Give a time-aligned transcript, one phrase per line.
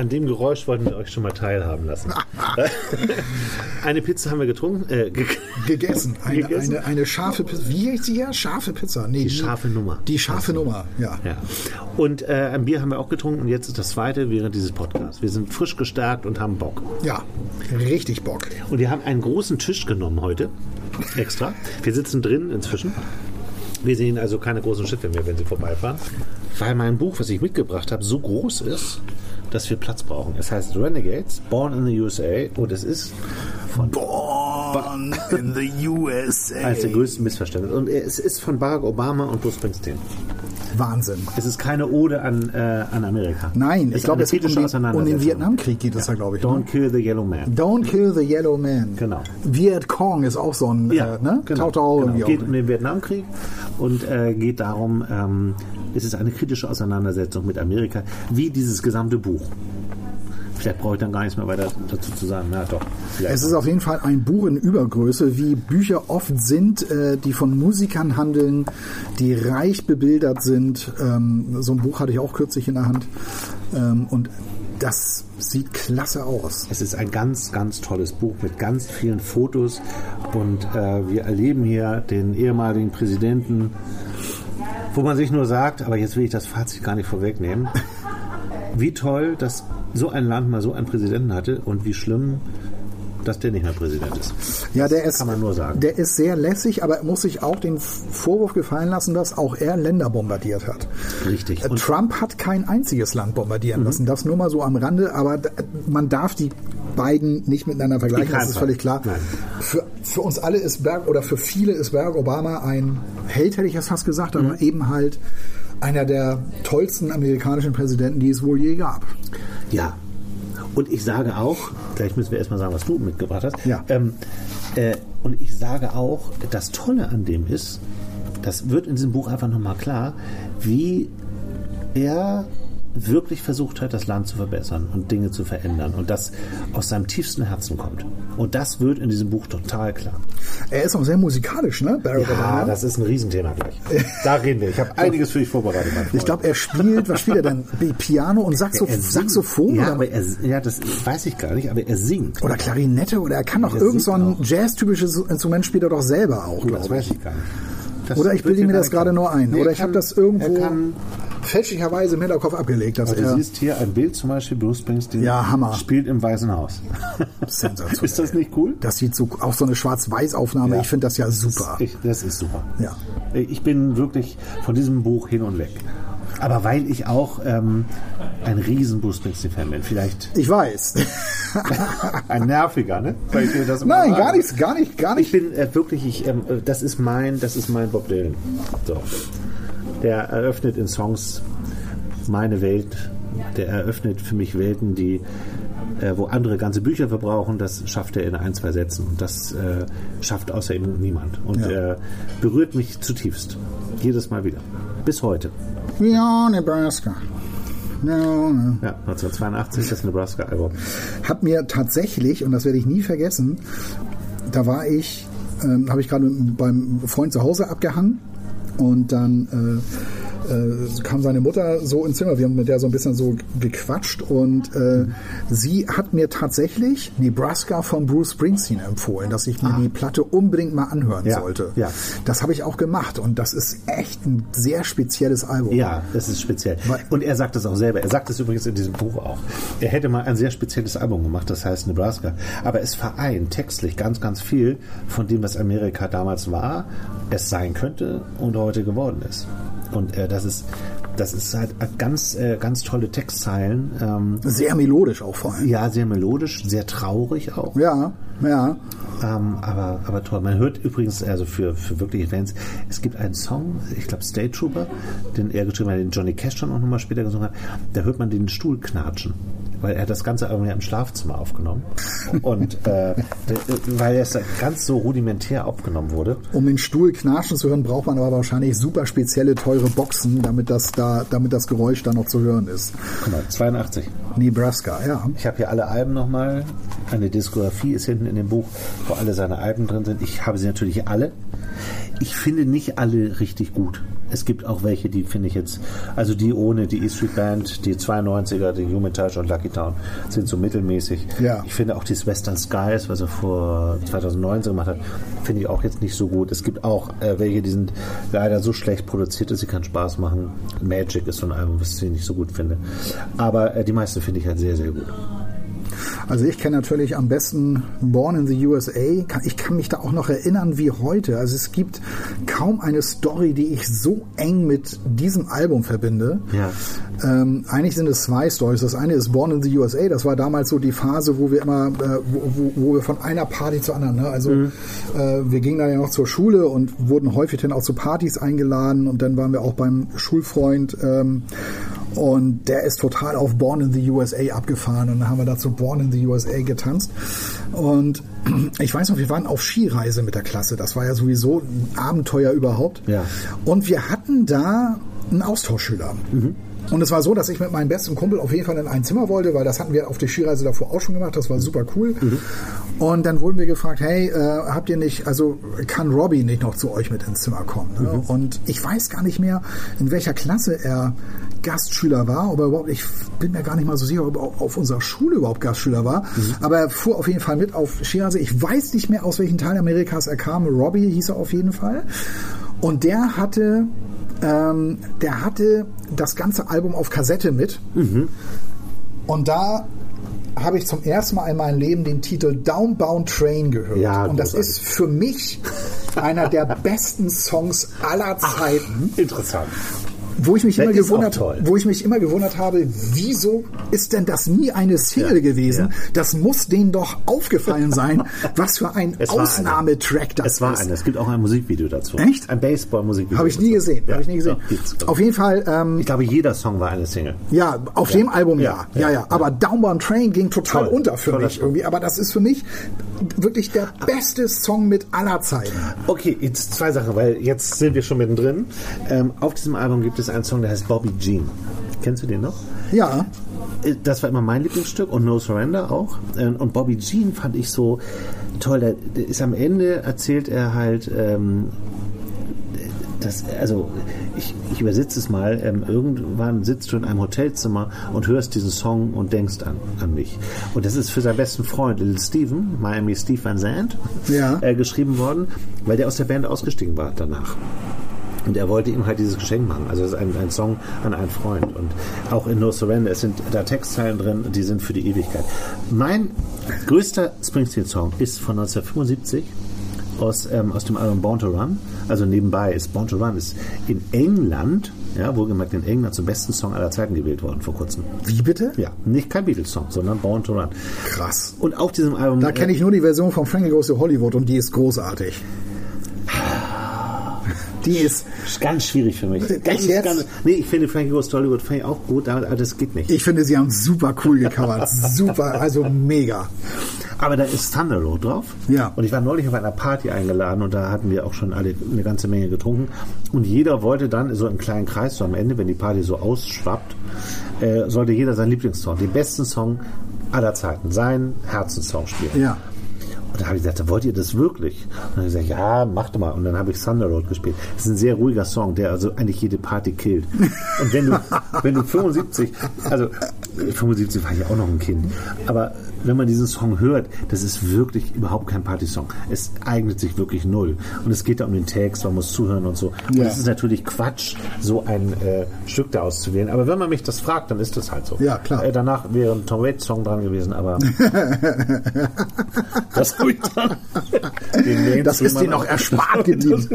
[0.00, 2.10] An dem Geräusch wollten wir euch schon mal teilhaben lassen.
[3.84, 5.26] eine Pizza haben wir getrunken, äh, ge
[5.66, 6.16] Gegessen.
[6.24, 6.76] Eine, Gegessen.
[6.78, 7.68] Eine, eine scharfe Pizza.
[7.68, 8.32] Wie heißt sie ja?
[8.32, 9.06] Scharfe Pizza.
[9.06, 9.98] Nee, Die scharfe Nummer.
[10.08, 11.18] Die scharfe Nummer, ja.
[11.22, 11.36] Ja.
[11.98, 14.72] Und äh, ein Bier haben wir auch getrunken und jetzt ist das zweite während dieses
[14.72, 15.20] Podcasts.
[15.20, 16.80] Wir sind frisch gestärkt und haben Bock.
[17.02, 17.22] Ja,
[17.78, 18.48] richtig Bock.
[18.70, 20.48] Und wir haben einen großen Tisch genommen heute.
[21.16, 21.52] Extra.
[21.82, 22.94] Wir sitzen drin inzwischen.
[23.84, 25.98] Wir sehen also keine großen Schiffe mehr, wenn sie vorbeifahren.
[26.58, 29.02] Weil mein Buch, was ich mitgebracht habe, so groß ist,
[29.50, 30.34] dass wir Platz brauchen.
[30.38, 33.12] Es heißt Renegades, Born in the USA und es ist
[33.74, 36.56] von Born in the USA.
[36.66, 37.76] eines der größten Missverständnisse.
[37.76, 39.96] Und es ist von Barack Obama und Bruce Springsteen.
[40.76, 41.26] Wahnsinn.
[41.36, 43.50] Es ist keine Ode an, äh, an Amerika.
[43.54, 45.20] Nein, es ich glaube, es geht um den, um den.
[45.20, 46.44] Vietnamkrieg geht es ja, glaube ich.
[46.44, 46.64] Don't Ne?
[46.70, 47.54] kill the yellow man.
[47.56, 48.94] Don't kill the yellow man.
[48.96, 49.20] Genau.
[49.42, 51.42] Viet Cong ist auch so ein, Ja, äh, ne?
[51.44, 52.24] genau, Tau Tau genau.
[52.26, 53.24] Geht um den Vietnamkrieg
[53.78, 55.54] und äh, geht darum, ähm,
[55.94, 59.42] es ist eine kritische Auseinandersetzung mit Amerika, wie dieses gesamte Buch.
[60.60, 62.48] Vielleicht brauche ich dann gar nichts mehr weiter dazu zu sagen.
[62.50, 62.82] Na doch,
[63.16, 63.34] vielleicht.
[63.34, 67.32] Es ist auf jeden Fall ein Buch in Übergröße, wie Bücher oft sind, äh, die
[67.32, 68.66] von Musikern handeln,
[69.18, 70.92] die reich bebildert sind.
[71.00, 73.06] Ähm, so ein Buch hatte ich auch kürzlich in der Hand.
[73.74, 74.28] Ähm, und
[74.80, 76.66] das sieht klasse aus.
[76.70, 79.80] Es ist ein ganz, ganz tolles Buch mit ganz vielen Fotos
[80.34, 83.70] und äh, wir erleben hier den ehemaligen Präsidenten,
[84.94, 87.68] wo man sich nur sagt, aber jetzt will ich das Fazit gar nicht vorwegnehmen,
[88.76, 89.64] wie toll, dass
[89.94, 92.40] so ein Land mal so einen Präsidenten hatte und wie schlimm,
[93.24, 94.34] dass der nicht mehr Präsident ist.
[94.72, 95.78] Ja, der Das ist, kann man nur sagen.
[95.80, 99.56] der ist sehr lässig, aber er muss sich auch den Vorwurf gefallen lassen, dass auch
[99.56, 100.88] er Länder bombardiert hat.
[101.26, 101.62] Richtig.
[101.64, 103.34] Äh, Und Trump hat kein einziges Land Mhm.
[103.34, 104.06] bombardieren lassen.
[104.06, 105.38] Das nur mal so am Rande, aber
[105.86, 106.48] man darf die
[106.96, 109.02] beiden nicht miteinander vergleichen, das ist völlig klar.
[109.04, 109.16] Nein.
[109.60, 113.66] Für, für uns alle ist Barack, oder für viele ist Barack Obama ein Held, hätte
[113.68, 114.46] ich jetzt fast gesagt, Mhm.
[114.46, 115.18] aber eben halt
[115.80, 119.04] einer der tollsten amerikanischen Präsidenten, die es wohl je gab.
[119.70, 119.96] Ja.
[120.74, 123.64] Und ich sage auch, gleich müssen wir erstmal sagen, was du mitgebracht hast.
[123.64, 123.84] Ja.
[123.88, 124.14] Ähm,
[124.76, 127.80] äh, und ich sage auch, das Tolle an dem ist,
[128.42, 130.14] das wird in diesem Buch einfach nochmal klar,
[130.60, 131.08] wie
[131.94, 132.46] er
[132.94, 136.32] wirklich versucht hat, das Land zu verbessern und Dinge zu verändern und das
[136.72, 138.04] aus seinem tiefsten Herzen kommt.
[138.36, 140.20] Und das wird in diesem Buch total klar.
[140.70, 142.64] Er ist auch sehr musikalisch, ne, Barack Ja, Obama.
[142.64, 143.80] das ist ein Riesenthema gleich.
[144.24, 144.70] Da reden wir.
[144.70, 145.92] Ich habe einiges für dich vorbereitet.
[146.12, 147.64] Ich glaube, er spielt, was spielt er denn?
[147.98, 148.98] Piano und Saxo Er.
[148.98, 149.76] Saxophon?
[149.76, 152.42] Ja, aber er, ja, das weiß ich gar nicht, aber er singt.
[152.42, 156.46] Oder Klarinette oder er kann doch irgend so ein Jazz-typisches Instrument spielt er doch selber
[156.46, 157.22] auch, Das glaube weiß ich.
[157.22, 157.44] gar nicht.
[158.08, 159.50] Das Oder ich bilde mir das gerade nur ein.
[159.50, 160.58] Nee, Oder er ich habe das irgendwo
[161.42, 164.78] fälschlicherweise im Hinterkopf abgelegt, dass aber du er siehst hier ein Bild zum Beispiel, Bruce
[164.78, 165.72] Springsteen Ja, Hammer.
[165.74, 166.80] spielt im Weißen Haus.
[167.46, 168.04] Sensationell.
[168.04, 168.74] Ist das nicht cool?
[168.80, 170.76] das sieht so auch so eine Schwarz-Weiß-Aufnahme.
[170.76, 170.80] Ja.
[170.82, 171.76] Ich finde das ja super.
[171.78, 172.62] Ich, das ist super.
[172.78, 172.96] Ja.
[173.34, 175.70] Ich bin wirklich von diesem Buch hin und weg.
[176.38, 177.84] Aber weil ich auch ähm,
[178.44, 179.82] ein riesen Bruce Springsteen-Fan bin.
[179.82, 180.94] Vielleicht Ich weiß.
[182.28, 183.14] ein nerviger, ne?
[183.32, 185.50] Ich das Nein, gar nichts, gar nicht, gar Ich nicht.
[185.50, 188.34] bin äh, wirklich, ich, ähm, äh, das ist mein, das ist mein Bob Dylan.
[188.86, 189.02] So.
[190.02, 191.42] Der eröffnet in Songs
[192.28, 192.96] meine Welt.
[193.56, 195.20] Der eröffnet für mich Welten, die,
[196.00, 197.58] äh, wo andere ganze Bücher verbrauchen.
[197.58, 199.06] Das schafft er in ein, zwei Sätzen.
[199.06, 199.86] Und das äh,
[200.20, 201.40] schafft außer ihm niemand.
[201.44, 201.92] Und Ja.
[201.92, 201.96] äh,
[202.40, 203.56] berührt mich zutiefst.
[204.02, 204.58] Jedes Mal wieder.
[205.04, 205.50] Bis heute.
[206.00, 207.14] Ja, Nebraska.
[208.02, 208.76] Ja, ja.
[208.82, 210.70] Ja, 1982 das Nebraska-Album.
[211.28, 213.58] Hab mir tatsächlich, und das werde ich nie vergessen,
[214.52, 215.26] da war ich,
[215.62, 218.18] ähm, habe ich gerade beim Freund zu Hause abgehangen
[218.80, 219.82] und dann
[220.48, 222.38] äh, kam seine Mutter so ins Zimmer.
[222.38, 225.06] Wir haben mit der so ein bisschen so gequatscht und äh,
[225.50, 230.74] sie hat mir tatsächlich Nebraska von Bruce Springsteen empfohlen, dass ich mir die Platte unbedingt
[230.74, 231.72] mal anhören Ja, sollte.
[231.76, 231.90] ja.
[232.24, 235.74] Das habe ich auch gemacht und das ist echt ein sehr spezielles Album.
[235.74, 236.76] Ja, das ist speziell.
[237.10, 238.00] Und er sagt es auch selber.
[238.02, 239.38] Er sagt es übrigens in diesem Buch auch.
[239.80, 242.34] Er hätte mal ein sehr spezielles Album gemacht, das heißt Nebraska.
[242.64, 244.78] Aber es vereint textlich ganz, ganz viel
[245.08, 246.84] von dem, was Amerika damals war,
[247.30, 249.46] es sein könnte und heute geworden ist.
[249.92, 250.64] Und äh, das ist
[251.16, 253.90] das ist halt ganz äh, ganz tolle Textzeilen.
[254.00, 255.68] Ähm, sehr melodisch auch vor allem.
[255.68, 257.76] Ja, sehr melodisch, sehr traurig auch.
[257.76, 258.76] Ja, ja.
[259.22, 260.40] Ähm, aber, aber toll.
[260.40, 262.54] Man hört übrigens, also für, für wirkliche Fans,
[262.88, 264.86] es gibt einen Song, ich glaube State Trooper,
[265.36, 267.54] den er geschrieben hat, den Johnny Cash schon auch nochmal später gesungen hat.
[267.92, 269.34] Da hört man den Stuhl knatschen
[269.80, 271.82] weil er hat das Ganze irgendwie im Schlafzimmer aufgenommen.
[272.42, 273.14] Und äh,
[273.86, 276.36] weil es ganz so rudimentär aufgenommen wurde.
[276.52, 280.70] Um den Stuhl knarschen zu hören, braucht man aber wahrscheinlich super spezielle, teure Boxen, damit
[280.70, 282.94] das da, damit das Geräusch da noch zu hören ist.
[283.24, 284.08] Guck mal, 82.
[284.36, 285.28] Nebraska, ja.
[285.36, 286.64] Ich habe hier alle Alben nochmal.
[287.10, 288.66] Eine Diskografie ist hinten in dem Buch,
[289.08, 290.22] wo alle seine Alben drin sind.
[290.22, 291.32] Ich habe sie natürlich alle.
[292.20, 294.02] Ich finde nicht alle richtig gut.
[294.30, 295.80] Es gibt auch welche, die finde ich jetzt,
[296.16, 299.94] also die ohne die E-Street Band, die 92er, die Humitage und Lucky Town
[300.28, 301.26] sind so mittelmäßig.
[301.40, 301.62] Ja.
[301.66, 304.98] Ich finde auch dieses Western Skies, was er vor 2019 gemacht hat,
[305.44, 306.52] finde ich auch jetzt nicht so gut.
[306.52, 307.92] Es gibt auch äh, welche, die sind
[308.32, 310.52] leider so schlecht produziert, dass sie keinen Spaß machen.
[310.82, 312.76] Magic ist so ein Album, was ich nicht so gut finde.
[313.36, 315.06] Aber äh, die meisten finde ich halt sehr, sehr gut.
[316.28, 318.90] Also ich kenne natürlich am besten Born in the USA.
[319.44, 321.38] Ich kann mich da auch noch erinnern wie heute.
[321.38, 322.00] Also es gibt
[322.46, 326.40] kaum eine Story, die ich so eng mit diesem Album verbinde.
[326.52, 326.70] Ja.
[327.22, 328.80] Ähm, eigentlich sind es zwei Stories.
[328.80, 330.08] Das eine ist Born in the USA.
[330.08, 333.20] Das war damals so die Phase, wo wir immer, äh, wo, wo, wo, wir von
[333.22, 334.16] einer Party zur anderen.
[334.16, 334.28] Ne?
[334.28, 334.72] Also mhm.
[335.16, 338.38] äh, wir gingen dann ja noch zur Schule und wurden häufig dann auch zu Partys
[338.38, 340.96] eingeladen und dann waren wir auch beim Schulfreund.
[341.02, 341.42] Ähm,
[342.14, 345.10] und der ist total auf Born in the USA abgefahren.
[345.10, 347.10] Und dann haben wir dazu Born in the USA getanzt.
[347.72, 348.22] Und
[348.78, 350.76] ich weiß noch, wir waren auf Skireise mit der Klasse.
[350.76, 353.02] Das war ja sowieso ein Abenteuer überhaupt.
[353.06, 353.24] Ja.
[353.64, 354.98] Und wir hatten da
[355.30, 356.14] einen Austauschschüler.
[356.32, 356.56] Mhm.
[356.90, 359.04] Und es war so, dass ich mit meinem besten Kumpel auf jeden Fall in ein
[359.04, 361.36] Zimmer wollte, weil das hatten wir auf der Skireise davor auch schon gemacht.
[361.36, 362.16] Das war super cool.
[362.20, 362.38] Mhm.
[362.98, 366.74] Und dann wurden wir gefragt, hey, äh, habt ihr nicht, also kann Robbie nicht noch
[366.74, 367.94] zu euch mit ins Zimmer kommen?
[367.94, 368.12] Ne?
[368.14, 368.20] Mhm.
[368.20, 369.62] Und ich weiß gar nicht mehr,
[370.00, 371.14] in welcher Klasse er
[371.62, 373.04] Gastschüler war, aber überhaupt, ich
[373.38, 376.22] bin mir gar nicht mal so sicher, ob er auf unserer Schule überhaupt Gastschüler war.
[376.22, 376.54] Mhm.
[376.60, 378.38] Aber er fuhr auf jeden Fall mit auf Skireise.
[378.38, 380.66] Ich weiß nicht mehr, aus welchem Teil Amerikas er kam.
[380.66, 382.04] Robbie hieß er auf jeden Fall.
[382.80, 383.86] Und der hatte
[384.42, 387.80] ähm, der hatte das ganze Album auf Kassette mit.
[387.94, 388.28] Mhm.
[389.26, 389.86] Und da
[390.56, 393.98] habe ich zum ersten Mal in meinem Leben den Titel Downbound Train gehört.
[393.98, 395.60] Ja, und das ist für mich
[396.16, 399.10] einer der besten Songs aller Zeiten.
[399.14, 399.68] Ach, interessant
[400.42, 404.46] wo ich mich immer gewundert, wo ich mich immer gewundert habe, wieso ist denn das
[404.46, 405.88] nie eine Single ja, gewesen?
[405.90, 406.10] Ja.
[406.12, 408.22] Das muss denen doch aufgefallen sein,
[408.56, 410.52] was für ein Ausnahmetrack das ist.
[410.54, 410.80] Es war ist.
[410.80, 410.92] eine.
[410.92, 412.16] Es gibt auch ein Musikvideo dazu.
[412.16, 412.48] Echt?
[412.48, 413.38] Ein Baseball-Musikvideo.
[413.38, 414.04] Habe ich nie gesehen.
[414.06, 414.14] Ja.
[414.14, 414.56] Habe ich nie gesehen.
[415.06, 415.64] Auf jeden Fall.
[415.66, 417.34] Ähm, ich glaube, jeder Song war eine Single.
[417.50, 418.86] Ja, auf dem Album ja.
[418.94, 419.26] Ja, ja.
[419.28, 420.94] Aber Downbound Train ging total Toll.
[420.94, 421.84] unter für Toller mich irgendwie.
[421.84, 422.64] Aber das ist für mich
[423.36, 425.76] wirklich der beste Song mit aller Zeiten.
[426.06, 428.66] Okay, jetzt zwei Sachen, weil jetzt sind wir schon mittendrin.
[429.08, 431.48] Ähm, auf diesem Album gibt es einen Song, der heißt Bobby Jean.
[432.02, 432.54] Kennst du den noch?
[432.92, 433.26] Ja.
[433.82, 436.18] Äh, das war immer mein Lieblingsstück und No Surrender auch.
[436.36, 437.98] Äh, und Bobby Jean fand ich so
[438.58, 438.80] toll.
[438.80, 441.66] Der ist am Ende erzählt er halt, ähm,
[443.20, 443.90] das, also
[444.36, 448.70] ich, ich übersetze es mal, ähm, irgendwann sitzt du in einem Hotelzimmer und hörst diesen
[448.70, 450.38] Song und denkst an, an mich.
[450.74, 453.96] Und das ist für seinen besten Freund, Little Steven, Miami Steve Van Zandt,
[454.28, 454.58] ja.
[454.62, 455.48] äh, geschrieben worden,
[455.84, 457.56] weil der aus der Band ausgestiegen war danach.
[458.46, 459.86] Und er wollte ihm halt dieses Geschenk machen.
[459.88, 461.64] Also es ist ein, ein Song an einen Freund.
[461.76, 461.90] Und
[462.30, 465.44] auch in No Surrender, es sind da Textzeilen drin, die sind für die Ewigkeit.
[465.90, 466.30] Mein
[466.86, 469.44] größter Springsteen-Song ist von 1975
[470.20, 471.78] aus, ähm, aus dem Album Born to Run.
[472.08, 473.56] Also nebenbei ist Born to Run ist
[473.88, 478.04] in England, ja, wohlgemerkt in England zum besten Song aller Zeiten gewählt worden vor kurzem.
[478.24, 478.72] Wie bitte?
[478.76, 480.68] Ja, nicht kein Beatles-Song, sondern Born to Run.
[481.06, 481.54] Krass.
[481.58, 482.40] Und auf diesem Album.
[482.40, 485.40] Da kenne ich nur die Version von Frankie Goes to Hollywood und die ist großartig.
[487.84, 488.26] Die ist
[488.60, 489.46] ganz schwierig für mich.
[489.62, 490.04] Ganz, jetzt?
[490.04, 493.10] Ganz, nee, ich finde Frankie Goes to Hollywood ich auch gut, aber das geht nicht.
[493.10, 494.88] Ich finde, sie haben super cool gecovert.
[495.14, 496.48] super, also mega.
[497.18, 498.46] Aber da ist Thunder Road drauf.
[498.68, 498.92] Ja.
[498.96, 501.74] Und ich war neulich auf einer Party eingeladen und da hatten wir auch schon alle
[501.92, 502.88] eine ganze Menge getrunken.
[503.32, 506.18] Und jeder wollte dann so im kleinen Kreis, so am Ende, wenn die Party so
[506.18, 506.96] ausschwappt,
[507.60, 509.80] äh, sollte jeder seinen Lieblingssong, den besten Song
[510.32, 512.40] aller Zeiten, seinen Herzenssong spielen.
[512.40, 512.56] Ja.
[513.32, 514.86] Und da habe ich gesagt, wollt ihr das wirklich?
[514.86, 516.30] Und dann habe ich gesagt, ja, macht mal.
[516.30, 517.56] Und dann habe ich Thunder Road gespielt.
[517.74, 520.24] Das ist ein sehr ruhiger Song, der also eigentlich jede Party killt.
[520.80, 521.20] Und wenn du,
[521.62, 522.52] wenn du 75,
[522.84, 523.08] also
[523.56, 525.06] 75 war ich auch noch ein Kind,
[525.46, 525.72] aber
[526.04, 529.06] wenn man diesen Song hört, das ist wirklich überhaupt kein Partysong.
[529.30, 530.76] Es eignet sich wirklich null.
[531.04, 532.92] Und es geht da um den Text, man muss zuhören und so.
[533.08, 533.24] Und Ja.
[533.24, 536.50] es ist natürlich Quatsch, so ein äh, Stück da auszuwählen.
[536.50, 538.16] Aber wenn man mich das fragt, dann ist das halt so.
[538.20, 538.64] Ja, klar.
[538.64, 540.78] Äh, danach wäre ein Tom Waits Song dran gewesen, aber
[542.94, 543.76] das habe ich dann.
[544.64, 546.68] den Das ist denen auch erspart geblieben.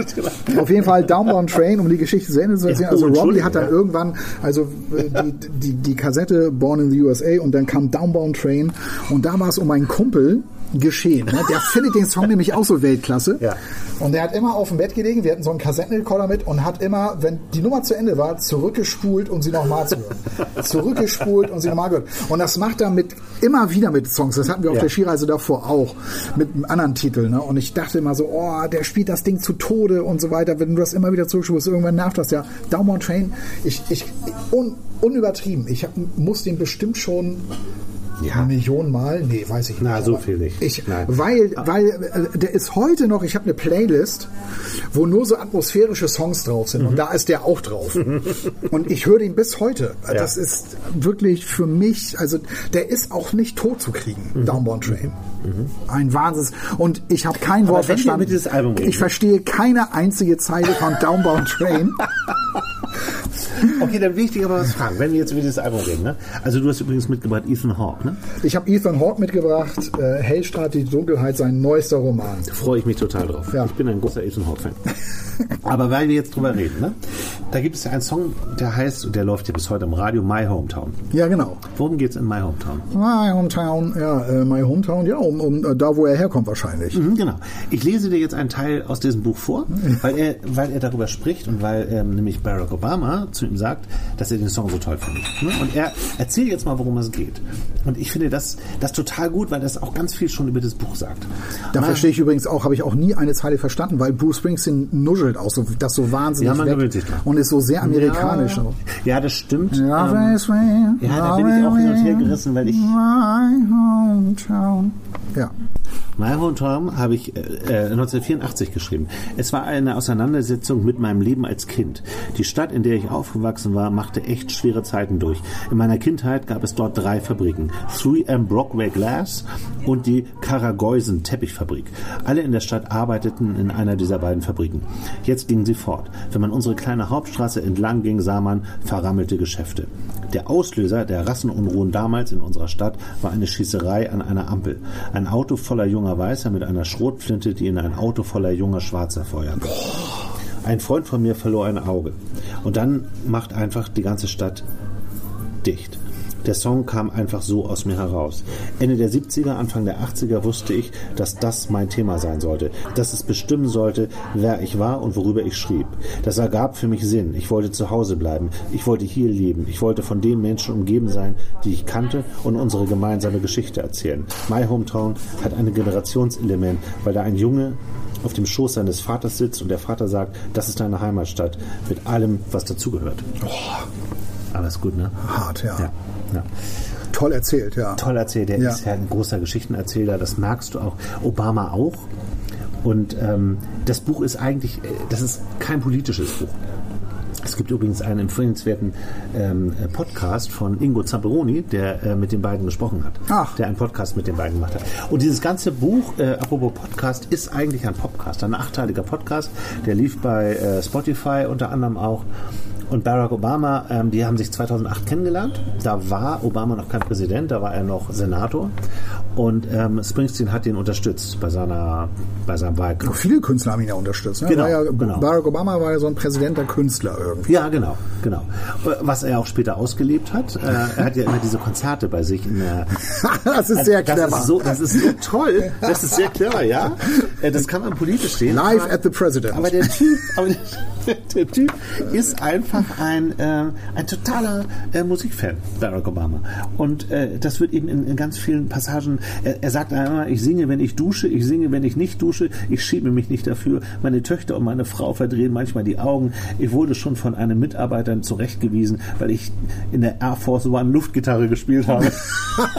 [0.57, 2.89] Auf jeden Fall Downbound Train, um die Geschichte zu Ende zu erzählen.
[2.89, 7.41] Also Robbie hat dann irgendwann, also äh, die, die, die Kassette Born in the USA
[7.41, 8.71] und dann kam Downbound Train
[9.09, 10.43] und da war es um einen Kumpel
[10.73, 11.27] geschehen.
[11.27, 11.39] Ne?
[11.49, 13.37] Der findet den Song nämlich auch so Weltklasse.
[13.39, 13.55] Ja.
[13.99, 16.65] Und der hat immer auf dem Bett gelegen, wir hatten so einen Kassettenrekorder mit und
[16.65, 20.63] hat immer, wenn die Nummer zu Ende war, zurückgespult, um sie nochmal zu hören.
[20.63, 22.07] zurückgespult und sie nochmal gehört.
[22.29, 24.35] Und das macht er mit, immer wieder mit Songs.
[24.35, 24.81] Das hatten wir auf Ja.
[24.81, 25.95] der Skireise davor auch.
[26.35, 27.29] Mit einem anderen Titel.
[27.29, 27.41] Ne?
[27.41, 30.59] Und ich dachte immer so, oh, der spielt das Ding zu Tode und so weiter.
[30.59, 32.43] Wenn du das immer wieder zurückspulst, irgendwann nervt das ja.
[32.69, 34.05] Downbound Train, ich, ich,
[34.51, 35.67] un, unübertrieben.
[35.69, 37.37] Ich hab, muss den bestimmt schon
[38.21, 38.43] Ja.
[38.45, 39.83] Millionen Mal, nee, weiß ich nicht.
[39.83, 40.61] Na, so viel nicht.
[40.61, 41.05] Ich, Nein.
[41.09, 44.29] weil, weil äh, der ist heute noch, ich habe eine Playlist,
[44.93, 46.87] wo nur so atmosphärische Songs drauf sind Mhm.
[46.89, 47.95] und da ist der auch drauf.
[48.71, 49.95] und ich höre den bis heute.
[50.07, 50.13] Ja.
[50.13, 52.39] Das ist wirklich für mich, also
[52.73, 54.45] der ist auch nicht tot zu kriegen, Mhm.
[54.45, 55.11] Downbound Train.
[55.87, 56.51] Ein Wahnsinns.
[56.77, 58.75] Und ich habe kein Wort verstanden.
[58.81, 61.91] ich verstehe keine einzige Zeile von Downbound Train.
[63.81, 66.03] Okay, dann will ich dich aber was fragen, wenn wir jetzt über dieses Album reden.
[66.03, 66.15] Ne?
[66.43, 68.17] Also du hast übrigens mitgebracht Ethan Hawke, ne?
[68.43, 72.37] Ich habe Ethan Hawke mitgebracht, äh, Hellstrahl, die Dunkelheit, sein neuester Roman.
[72.45, 73.53] Da freue ich mich total drauf.
[73.53, 73.65] Ja.
[73.65, 74.73] Ich bin ein großer Ethan Hawke-Fan.
[75.63, 76.93] Aber weil wir jetzt drüber reden, ne?
[77.51, 79.93] da gibt es ja einen Song, der heißt, und der läuft ja bis heute im
[79.93, 80.93] Radio, My Hometown.
[81.11, 81.57] Ja, genau.
[81.77, 82.81] Worum geht's in My Hometown?
[82.93, 86.97] My Hometown, ja, äh, My Hometown, ja, um, um äh, da, wo er herkommt wahrscheinlich.
[86.97, 87.35] Mhm, genau.
[87.71, 89.65] Ich lese dir jetzt einen Teil aus diesem Buch vor,
[90.01, 93.87] weil er, weil er darüber spricht und weil ähm, nämlich Barack Obama zu ihm sagt,
[94.17, 95.23] dass er den Song so toll findet.
[95.41, 95.49] Ne?
[95.61, 97.41] Und er erzählt jetzt mal, worum es geht.
[97.85, 100.73] Und ich finde das, das total gut, weil das auch ganz viel schon über das
[100.73, 101.25] Buch sagt.
[101.73, 104.37] Da My- verstehe ich übrigens auch, habe ich auch nie eine Zeile verstanden, weil Bruce
[104.37, 107.83] Springsteen nuschelt auch so, das so wahnsinnig Ja, man weg sich und ist so sehr
[107.83, 108.57] amerikanisch.
[108.57, 108.65] Ja,
[109.05, 109.75] ja das stimmt.
[109.77, 114.91] Ja, Ähm, ja, da bin ich auch hin und her gerissen, weil ich My hometown.
[115.35, 115.51] Ja.
[116.17, 119.07] My Hometown habe ich äh, äh, 1984 geschrieben.
[119.35, 122.03] Es war eine Auseinandersetzung mit meinem Leben als Kind.
[122.37, 125.41] Die Stadt, in der ich aufgewachsen war, machte echt schwere Zeiten durch.
[125.69, 127.71] In meiner Kindheit gab es dort drei Fabriken.
[127.89, 129.43] 3M Brockway Glass
[129.85, 131.85] und die Karagoysen Teppichfabrik.
[132.23, 134.83] Alle in der Stadt arbeiteten in einer dieser beiden Fabriken.
[135.23, 136.09] Jetzt gingen sie fort.
[136.31, 139.87] Wenn man unsere kleine Hauptstraße entlang ging, sah man verrammelte Geschäfte.
[140.33, 144.79] Der Auslöser der Rassenunruhen damals in unserer Stadt war eine Schießerei an einer Ampel.
[145.13, 149.25] Ein Auto voller junger Weißer mit einer Schrotflinte, die in ein Auto voller junger Schwarzer
[149.25, 149.67] feuerte.
[150.63, 152.13] Ein Freund von mir verlor ein Auge.
[152.63, 154.63] Und dann macht einfach die ganze Stadt
[155.65, 155.99] dicht.
[156.45, 158.43] Der Song kam einfach so aus mir heraus.
[158.79, 163.13] Ende der 70er, Anfang der 80er wusste ich, dass das mein Thema sein sollte, dass
[163.13, 165.87] es bestimmen sollte, wer ich war und worüber ich schrieb.
[166.23, 167.33] Das ergab für mich Sinn.
[167.35, 168.51] Ich wollte zu Hause bleiben.
[168.71, 169.65] Ich wollte hier leben.
[169.69, 174.25] Ich wollte von den Menschen umgeben sein, die ich kannte und unsere gemeinsame Geschichte erzählen.
[174.47, 177.73] My Hometown hat ein Generationselement, weil da ein Junge
[178.23, 181.57] auf dem Schoß seines Vaters sitzt und der Vater sagt, das ist deine Heimatstadt
[181.89, 183.23] mit allem, was dazugehört.
[184.55, 185.11] Alles gut, ne?
[185.27, 185.75] Hart, ja.
[185.79, 185.91] Ja,
[186.33, 186.43] ja.
[187.11, 187.95] Toll erzählt, ja.
[187.95, 188.49] Toll erzählt.
[188.49, 188.69] Der Ja.
[188.71, 190.17] ist ja ein großer Geschichtenerzähler.
[190.17, 190.95] Das merkst du auch.
[191.23, 191.93] Obama auch.
[192.83, 196.47] Und ähm, das Buch ist eigentlich, äh, das ist kein politisches Buch.
[197.43, 198.93] Es gibt übrigens einen empfehlenswerten
[199.37, 203.13] ähm, Podcast von Ingo Zamperoni, der äh, mit den beiden gesprochen hat.
[203.29, 203.55] Ach.
[203.55, 204.81] Der einen Podcast mit den beiden gemacht hat.
[205.11, 209.51] Und dieses ganze Buch, äh, apropos Podcast, ist eigentlich ein Podcast, ein achteiliger Podcast.
[209.85, 212.23] Der lief bei äh, Spotify unter anderem auch.
[212.89, 215.59] Und Barack Obama, ähm, die haben sich 2008 kennengelernt.
[215.83, 218.69] Da war Obama noch kein Präsident, da war er noch Senator.
[219.35, 222.07] Und ähm, Springsteen hat ihn unterstützt bei seiner
[222.45, 223.17] bei seinem Wahlkampf.
[223.17, 224.43] Viele Künstler haben ihn ja unterstützt.
[224.43, 224.49] Ne?
[224.49, 225.19] Genau, ja, genau.
[225.19, 227.53] Barack Obama war ja so ein Präsident der Künstler irgendwie.
[227.53, 228.43] Ja, genau, genau.
[229.01, 230.55] Was er auch später ausgelebt hat.
[230.55, 230.59] Äh,
[230.95, 232.85] er hat ja immer diese Konzerte bei sich in der.
[233.43, 234.37] das ist sehr das clever.
[234.37, 235.71] Ist so, das ist so toll.
[235.81, 236.95] Das ist sehr clever, ja.
[237.41, 238.55] Äh, Das kann man politisch sehen.
[238.55, 239.55] Live at the President.
[239.55, 240.57] Aber der Typ, aber der,
[241.35, 241.73] der Typ
[242.13, 246.41] ist einfach ein, äh, ein totaler äh, Musikfan, Barack Obama.
[246.77, 250.67] Und äh, das wird eben in, in ganz vielen Passagen, er, sagt einmal, ich singe,
[250.67, 253.81] wenn ich dusche, ich singe, wenn ich nicht dusche, ich schäme mich nicht dafür.
[254.01, 256.33] Meine Töchter und meine Frau verdrehen manchmal die Augen.
[256.59, 259.51] Ich wurde schon von einem Mitarbeiter zurechtgewiesen, weil ich
[259.91, 262.11] in der Air Force One Luftgitarre gespielt habe.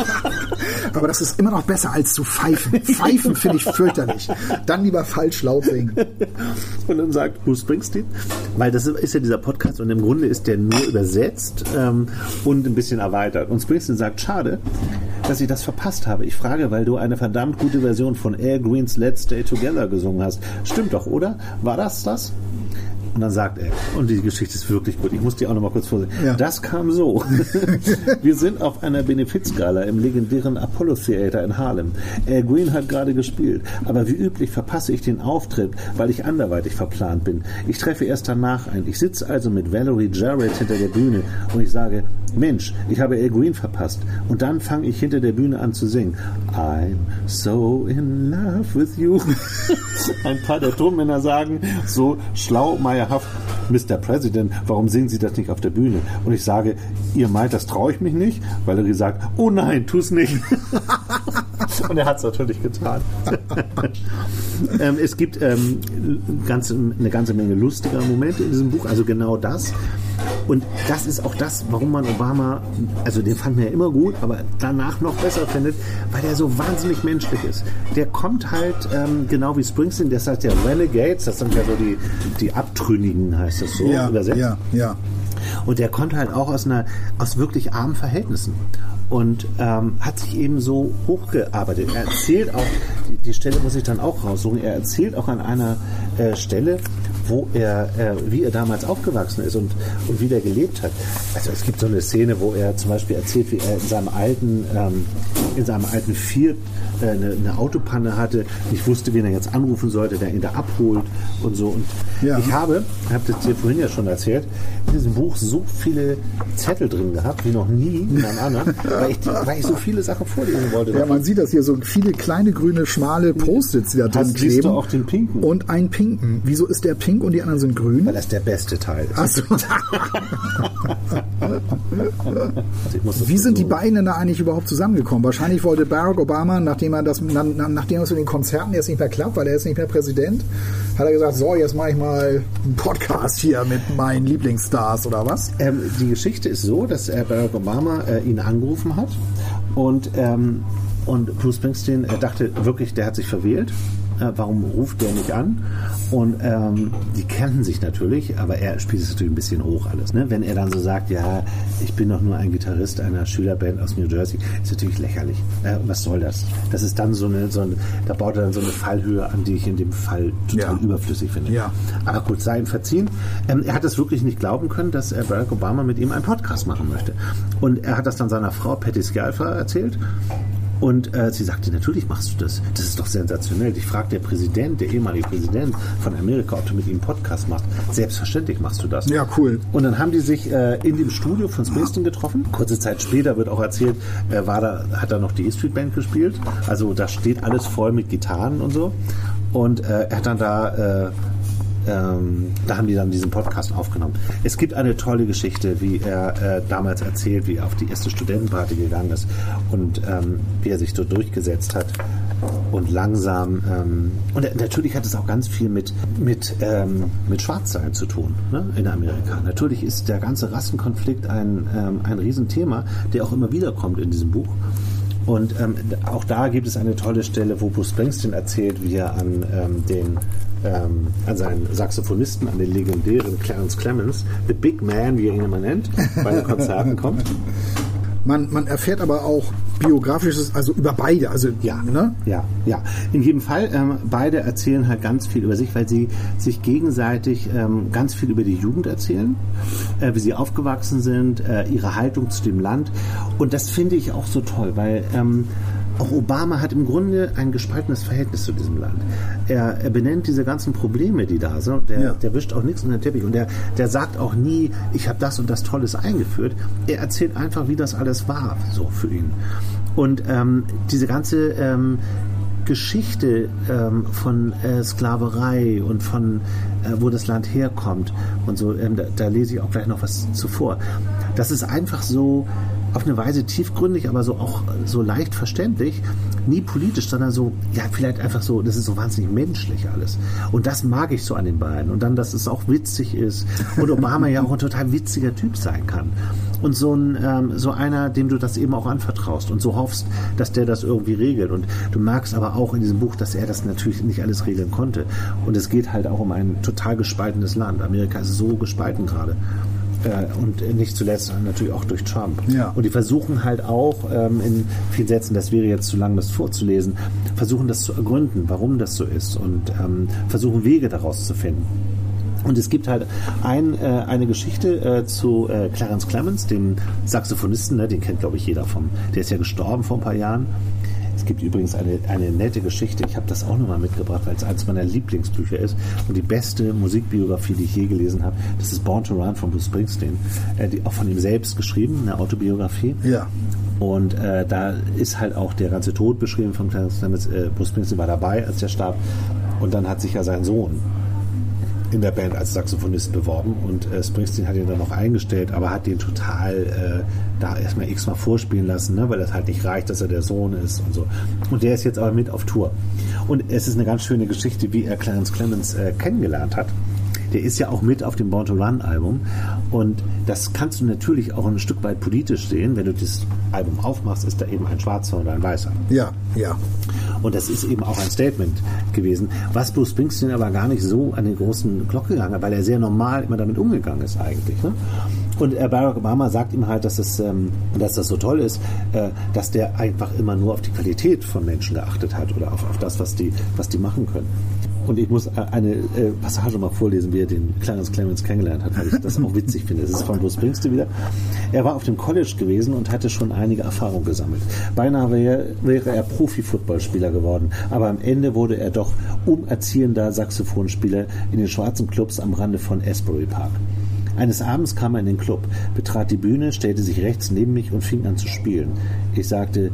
[0.93, 2.81] Aber das ist immer noch besser als zu pfeifen.
[2.81, 4.29] Pfeifen finde ich fürchterlich.
[4.65, 5.95] Dann lieber falsch laut singen.
[6.87, 8.07] Und dann sagt Bruce Springsteen,
[8.57, 12.07] weil das ist ja dieser Podcast und im Grunde ist der nur übersetzt ähm,
[12.45, 13.51] und ein bisschen erweitert.
[13.51, 14.59] Und Springsteen sagt, schade,
[15.27, 16.25] dass ich das verpasst habe.
[16.25, 20.23] Ich frage, weil du eine verdammt gute Version von Air Greens Let's Stay Together gesungen
[20.23, 20.41] hast.
[20.65, 21.39] Stimmt doch, oder?
[21.63, 22.33] War das das?
[23.17, 25.63] Und dann sagt er, und die Geschichte ist wirklich gut, ich muss die auch noch
[25.63, 26.11] mal kurz vorsehen.
[26.23, 26.35] Ja.
[26.35, 27.25] Das kam so.
[28.23, 31.93] Wir sind auf einer Benefizgala im legendären Apollo Theater in Harlem.
[32.29, 36.75] Al Green hat gerade gespielt, aber wie üblich verpasse ich den Auftritt, weil ich anderweitig
[36.75, 37.45] verplant bin.
[37.67, 38.87] Ich treffe erst danach ein.
[38.87, 41.23] Ich sitze also mit Valerie Jarrett hinter der Bühne
[41.55, 42.05] und ich sage,
[42.37, 44.01] Mensch, ich habe Al Green verpasst.
[44.29, 46.17] Und dann fange ich hinter der Bühne an zu singen.
[46.53, 46.97] I'm
[47.27, 49.19] so in love with you.
[50.25, 53.27] Ein paar der Tonmänner sagen, so schlau, meierhaft,
[53.71, 53.97] Mr.
[53.97, 56.01] President, warum singen Sie das nicht auf der Bühne?
[56.25, 56.77] Und ich sage,
[57.15, 58.43] ihr meint, das traue ich mich nicht?
[58.65, 60.35] Valerie sagt, oh nein, tu es nicht.
[61.89, 63.01] Und er hat es natürlich getan.
[64.81, 65.81] ähm, es gibt ähm,
[66.47, 69.73] ganz, eine ganze Menge lustiger Momente in diesem Buch, also genau das.
[70.47, 72.63] Und das ist auch das, warum man Obama,
[73.05, 75.75] also den fand man ja immer gut, aber danach noch besser findet,
[76.13, 77.65] weil er so wahnsinnig menschlich ist.
[77.95, 81.75] Der kommt halt, ähm, genau wie Springsteen, das heißt ja Renegades, das sind ja so
[81.75, 81.99] die,
[82.41, 84.39] die Abtrünnigen, heißt das so ja, übersetzt.
[84.39, 84.97] Ja, ja.
[85.65, 86.87] Und der kommt halt auch aus einer,
[87.19, 88.55] aus wirklich armen Verhältnissen
[89.09, 91.91] und ähm, hat sich eben so hochgearbeitet.
[91.95, 92.65] Er erzählt auch,
[93.09, 95.77] die, die, Stelle muss ich dann auch raussuchen, er erzählt auch an einer
[96.19, 96.79] äh, Stelle,
[97.29, 99.73] wo er, äh, wie er damals aufgewachsen ist und,
[100.09, 100.91] und wie er gelebt hat.
[101.35, 104.09] Also es gibt so eine Szene, wo er zum Beispiel erzählt, wie er in seinem
[104.09, 105.07] alten, ähm,
[105.57, 106.57] in seinem alten Fiat
[107.01, 110.51] äh, eine, eine, Autopanne hatte, nicht wusste, wen er jetzt anrufen sollte, der ihn da
[110.51, 111.05] abholt
[111.43, 111.69] und so.
[111.69, 111.85] Und
[112.23, 112.39] ja.
[112.39, 114.47] ich habe, ich habe das dir vorhin ja schon erzählt,
[114.87, 116.17] in diesem Buch so viele
[116.57, 120.03] Zettel drin gehabt, wie noch nie in einem anderen, weil ich, weil ich so viele
[120.03, 120.93] Sachen vorlesen wollte.
[120.93, 124.63] Ja, man sieht das hier, so viele kleine, grüne, schmale Post-its, die da drin kleben.
[124.63, 125.43] du auch den pinken?
[125.43, 126.43] Und einen pinken.
[126.45, 128.07] Wieso ist der pink und die anderen sind grün?
[128.07, 129.19] Weil das der beste Teil ist.
[129.19, 129.43] Achso.
[133.07, 135.25] also Wie sind die beiden da eigentlich überhaupt zusammengekommen?
[135.25, 139.09] Wahrscheinlich wollte Barack Obama, nachdem er das, nachdem es in den Konzerten jetzt nicht mehr
[139.09, 140.43] klappt, weil er ist nicht mehr Präsident,
[140.99, 145.27] hat er gesagt, so, jetzt mache ich mal einen Podcast hier mit meinen Lieblingsstars oder
[145.27, 145.53] was?
[145.59, 149.09] Ähm, die Geschichte ist so, dass äh, Barack Obama äh, ihn angerufen hat.
[149.75, 150.65] Und ähm,
[151.07, 153.73] und Bruce Springsteen er dachte wirklich, der hat sich verwählt
[154.21, 155.63] äh, warum ruft der nicht an?
[156.11, 160.13] Und ähm, die kannten sich natürlich, aber er spielt es natürlich ein bisschen hoch alles.
[160.13, 160.27] Ne?
[160.29, 161.43] Wenn er dann so sagt, ja,
[161.83, 165.39] ich bin doch nur ein Gitarrist einer Schülerband aus New Jersey, ist natürlich lächerlich.
[165.65, 166.45] Äh, was soll das?
[166.71, 169.45] Das ist dann so eine, so eine, da baut er dann so eine Fallhöhe an,
[169.45, 170.81] die ich in dem Fall total ja.
[170.83, 171.53] überflüssig finde.
[171.53, 171.73] Ja.
[172.05, 173.11] Aber gut, sei ihm verziehen.
[173.49, 176.23] Ähm, er hat es wirklich nicht glauben können, dass äh, Barack Obama mit ihm einen
[176.23, 177.13] Podcast machen möchte.
[177.61, 179.99] Und er hat das dann seiner Frau Patty Scialfa erzählt.
[180.81, 182.63] Und äh, sie sagte, natürlich machst du das.
[182.75, 183.77] Das ist doch sensationell.
[183.77, 187.49] Ich frage der Präsident, der ehemalige Präsident von Amerika, ob du mit ihm einen Podcast
[187.49, 187.65] machst.
[187.93, 189.09] Selbstverständlich machst du das.
[189.09, 189.61] Ja, cool.
[189.73, 192.45] Und dann haben die sich äh, in dem Studio von Springsteen getroffen.
[192.53, 193.97] Kurze Zeit später wird auch erzählt,
[194.31, 196.35] er war da, hat da noch die E-Street Band gespielt.
[196.67, 198.93] Also da steht alles voll mit Gitarren und so.
[199.53, 201.11] Und äh, er hat dann da äh,
[201.87, 204.15] ähm, da haben die dann diesen Podcast aufgenommen.
[204.45, 208.11] Es gibt eine tolle Geschichte, wie er äh, damals erzählt, wie er auf die erste
[208.11, 209.27] Studentenparty gegangen ist
[209.71, 211.87] und ähm, wie er sich so durchgesetzt hat
[212.73, 213.63] und langsam.
[213.71, 218.35] Ähm, und natürlich hat es auch ganz viel mit, mit, ähm, mit Schwarzsein zu tun
[218.53, 219.41] ne, in Amerika.
[219.45, 224.11] Natürlich ist der ganze Rassenkonflikt ein, ähm, ein Riesenthema, der auch immer wieder kommt in
[224.11, 224.49] diesem Buch.
[225.27, 229.15] Und ähm, auch da gibt es eine tolle Stelle, wo Bruce Springsteen erzählt, wie er
[229.15, 230.19] an ähm, den
[230.67, 235.45] ähm, an seinen Saxophonisten, an den legendären Clarence Clemens, The Big Man, wie er ihn
[235.45, 235.91] immer nennt,
[236.23, 237.25] bei den Konzerten kommt.
[238.25, 242.15] Man, man erfährt aber auch biografisches, also über beide, also ja, ne?
[242.25, 242.83] ja, ja.
[243.13, 247.49] In jedem Fall, ähm, beide erzählen halt ganz viel über sich, weil sie sich gegenseitig
[247.55, 249.37] ähm, ganz viel über die Jugend erzählen,
[250.01, 252.91] äh, wie sie aufgewachsen sind, äh, ihre Haltung zu dem Land.
[253.39, 255.47] Und das finde ich auch so toll, weil ähm,
[255.99, 259.01] auch Obama hat im Grunde ein gespaltenes Verhältnis zu diesem Land.
[259.49, 261.89] Er, er benennt diese ganzen Probleme, die da sind.
[261.89, 262.13] Der, ja.
[262.13, 263.25] der wischt auch nichts unter den Teppich.
[263.25, 263.47] Und der,
[263.79, 266.55] der sagt auch nie, ich habe das und das Tolles eingeführt.
[266.87, 269.31] Er erzählt einfach, wie das alles war, so für ihn.
[269.95, 271.99] Und ähm, diese ganze ähm,
[272.67, 276.41] Geschichte ähm, von äh, Sklaverei und von
[276.85, 278.13] äh, wo das Land herkommt
[278.47, 280.79] und so, ähm, da, da, lese ich auch gleich noch was zuvor.
[281.37, 282.47] Das ist einfach so
[282.97, 286.03] auf eine Weise tiefgründig, aber so auch so leicht verständlich,
[286.47, 290.19] nie politisch, sondern so, ja, vielleicht einfach so, das ist so wahnsinnig menschlich alles.
[290.51, 291.93] Und das mag ich so an den beiden.
[291.93, 295.57] Und dann, dass es auch witzig ist und Obama ja auch ein total witziger Typ
[295.57, 296.11] sein kann.
[296.63, 300.07] und so, ein, ähm, so einer, dem du das eben auch anvertraust und so hoffst,
[300.37, 301.51] dass der das irgendwie regelt.
[301.51, 304.71] Und du merkst aber auch in diesem Buch, dass er das natürlich nicht alles regeln
[304.71, 305.05] konnte.
[305.45, 307.83] Und es geht halt auch um ein total gespaltenes Land.
[307.83, 309.37] Amerika ist so gespalten gerade.
[310.07, 312.43] Äh, und nicht zuletzt natürlich auch durch Trump.
[312.49, 312.73] Ja.
[312.75, 316.31] Und die versuchen halt auch ähm, in vielen Sätzen, das wäre jetzt zu lang, das
[316.31, 316.97] vorzulesen,
[317.35, 321.67] versuchen das zu ergründen, warum das so ist und ähm, versuchen Wege daraus zu finden.
[322.45, 323.07] Und es gibt halt
[323.43, 328.37] ein, äh, eine Geschichte äh, zu äh, Clarence Clemens, dem Saxophonisten, ne, den kennt glaube
[328.37, 330.47] ich jeder vom, der ist ja gestorben vor ein paar Jahren.
[331.17, 334.45] Es gibt übrigens eine, eine nette Geschichte, ich habe das auch nochmal mitgebracht, weil es
[334.45, 335.77] eines meiner Lieblingsbücher ist
[336.09, 339.51] und die beste Musikbiografie, die ich je gelesen habe, das ist Born to Run von
[339.51, 340.19] Bruce Springsteen,
[340.59, 342.95] äh, die, auch von ihm selbst geschrieben, eine Autobiografie.
[343.03, 343.27] Ja.
[343.81, 347.27] Und äh, da ist halt auch der ganze Tod beschrieben von Clarence Clemens.
[347.27, 348.97] Äh, Bruce Springsteen war dabei, als er starb.
[349.61, 350.81] Und dann hat sich ja sein Sohn
[351.91, 355.71] in der Band als Saxophonist beworben und äh, Springsteen hat ihn dann noch eingestellt, aber
[355.71, 359.91] hat den total äh, da erstmal x-mal vorspielen lassen, ne, weil das halt nicht reicht,
[359.91, 361.07] dass er der Sohn ist und so.
[361.51, 362.73] Und der ist jetzt aber mit auf Tour.
[363.29, 366.67] Und es ist eine ganz schöne Geschichte, wie er Clarence Clemens äh, kennengelernt hat.
[367.33, 369.21] Der ist ja auch mit auf dem Born to Run Album
[369.71, 372.77] und das kannst du natürlich auch ein Stück weit politisch sehen.
[372.77, 375.73] Wenn du das Album aufmachst, ist da eben ein Schwarzer und ein Weißer.
[375.91, 376.57] Ja, ja.
[377.23, 378.63] Und das ist eben auch ein Statement
[378.93, 382.53] gewesen, was Bruce Springsteen aber gar nicht so an den großen Glocke gegangen hat, weil
[382.53, 384.63] er sehr normal immer damit umgegangen ist eigentlich.
[384.63, 384.73] Ne?
[385.39, 388.61] Und äh, Barack Obama sagt ihm halt, dass, es, ähm, dass das so toll ist,
[388.93, 392.69] äh, dass der einfach immer nur auf die Qualität von Menschen geachtet hat oder auf,
[392.69, 394.29] auf das, was die, was die machen können.
[394.87, 398.65] Und ich muss äh, eine äh, Passage mal vorlesen, wie er den Clarence Clemens kennengelernt
[398.65, 399.83] hat, weil ich das auch witzig finde.
[399.83, 400.87] Es ist von Bruce Springsteen wieder.
[401.53, 404.43] Er war auf dem College gewesen und hatte schon einige Erfahrungen gesammelt.
[404.75, 408.93] Beinahe wäre, wäre er Profi-Footballspieler geworden, aber am Ende wurde er doch
[409.25, 413.51] umerziehender Saxophonspieler in den schwarzen Clubs am Rande von Asbury Park.
[414.17, 417.73] Eines Abends kam er in den Club, betrat die Bühne, stellte sich rechts neben mich
[417.73, 418.71] und fing an zu spielen.
[419.15, 419.71] Ich sagte,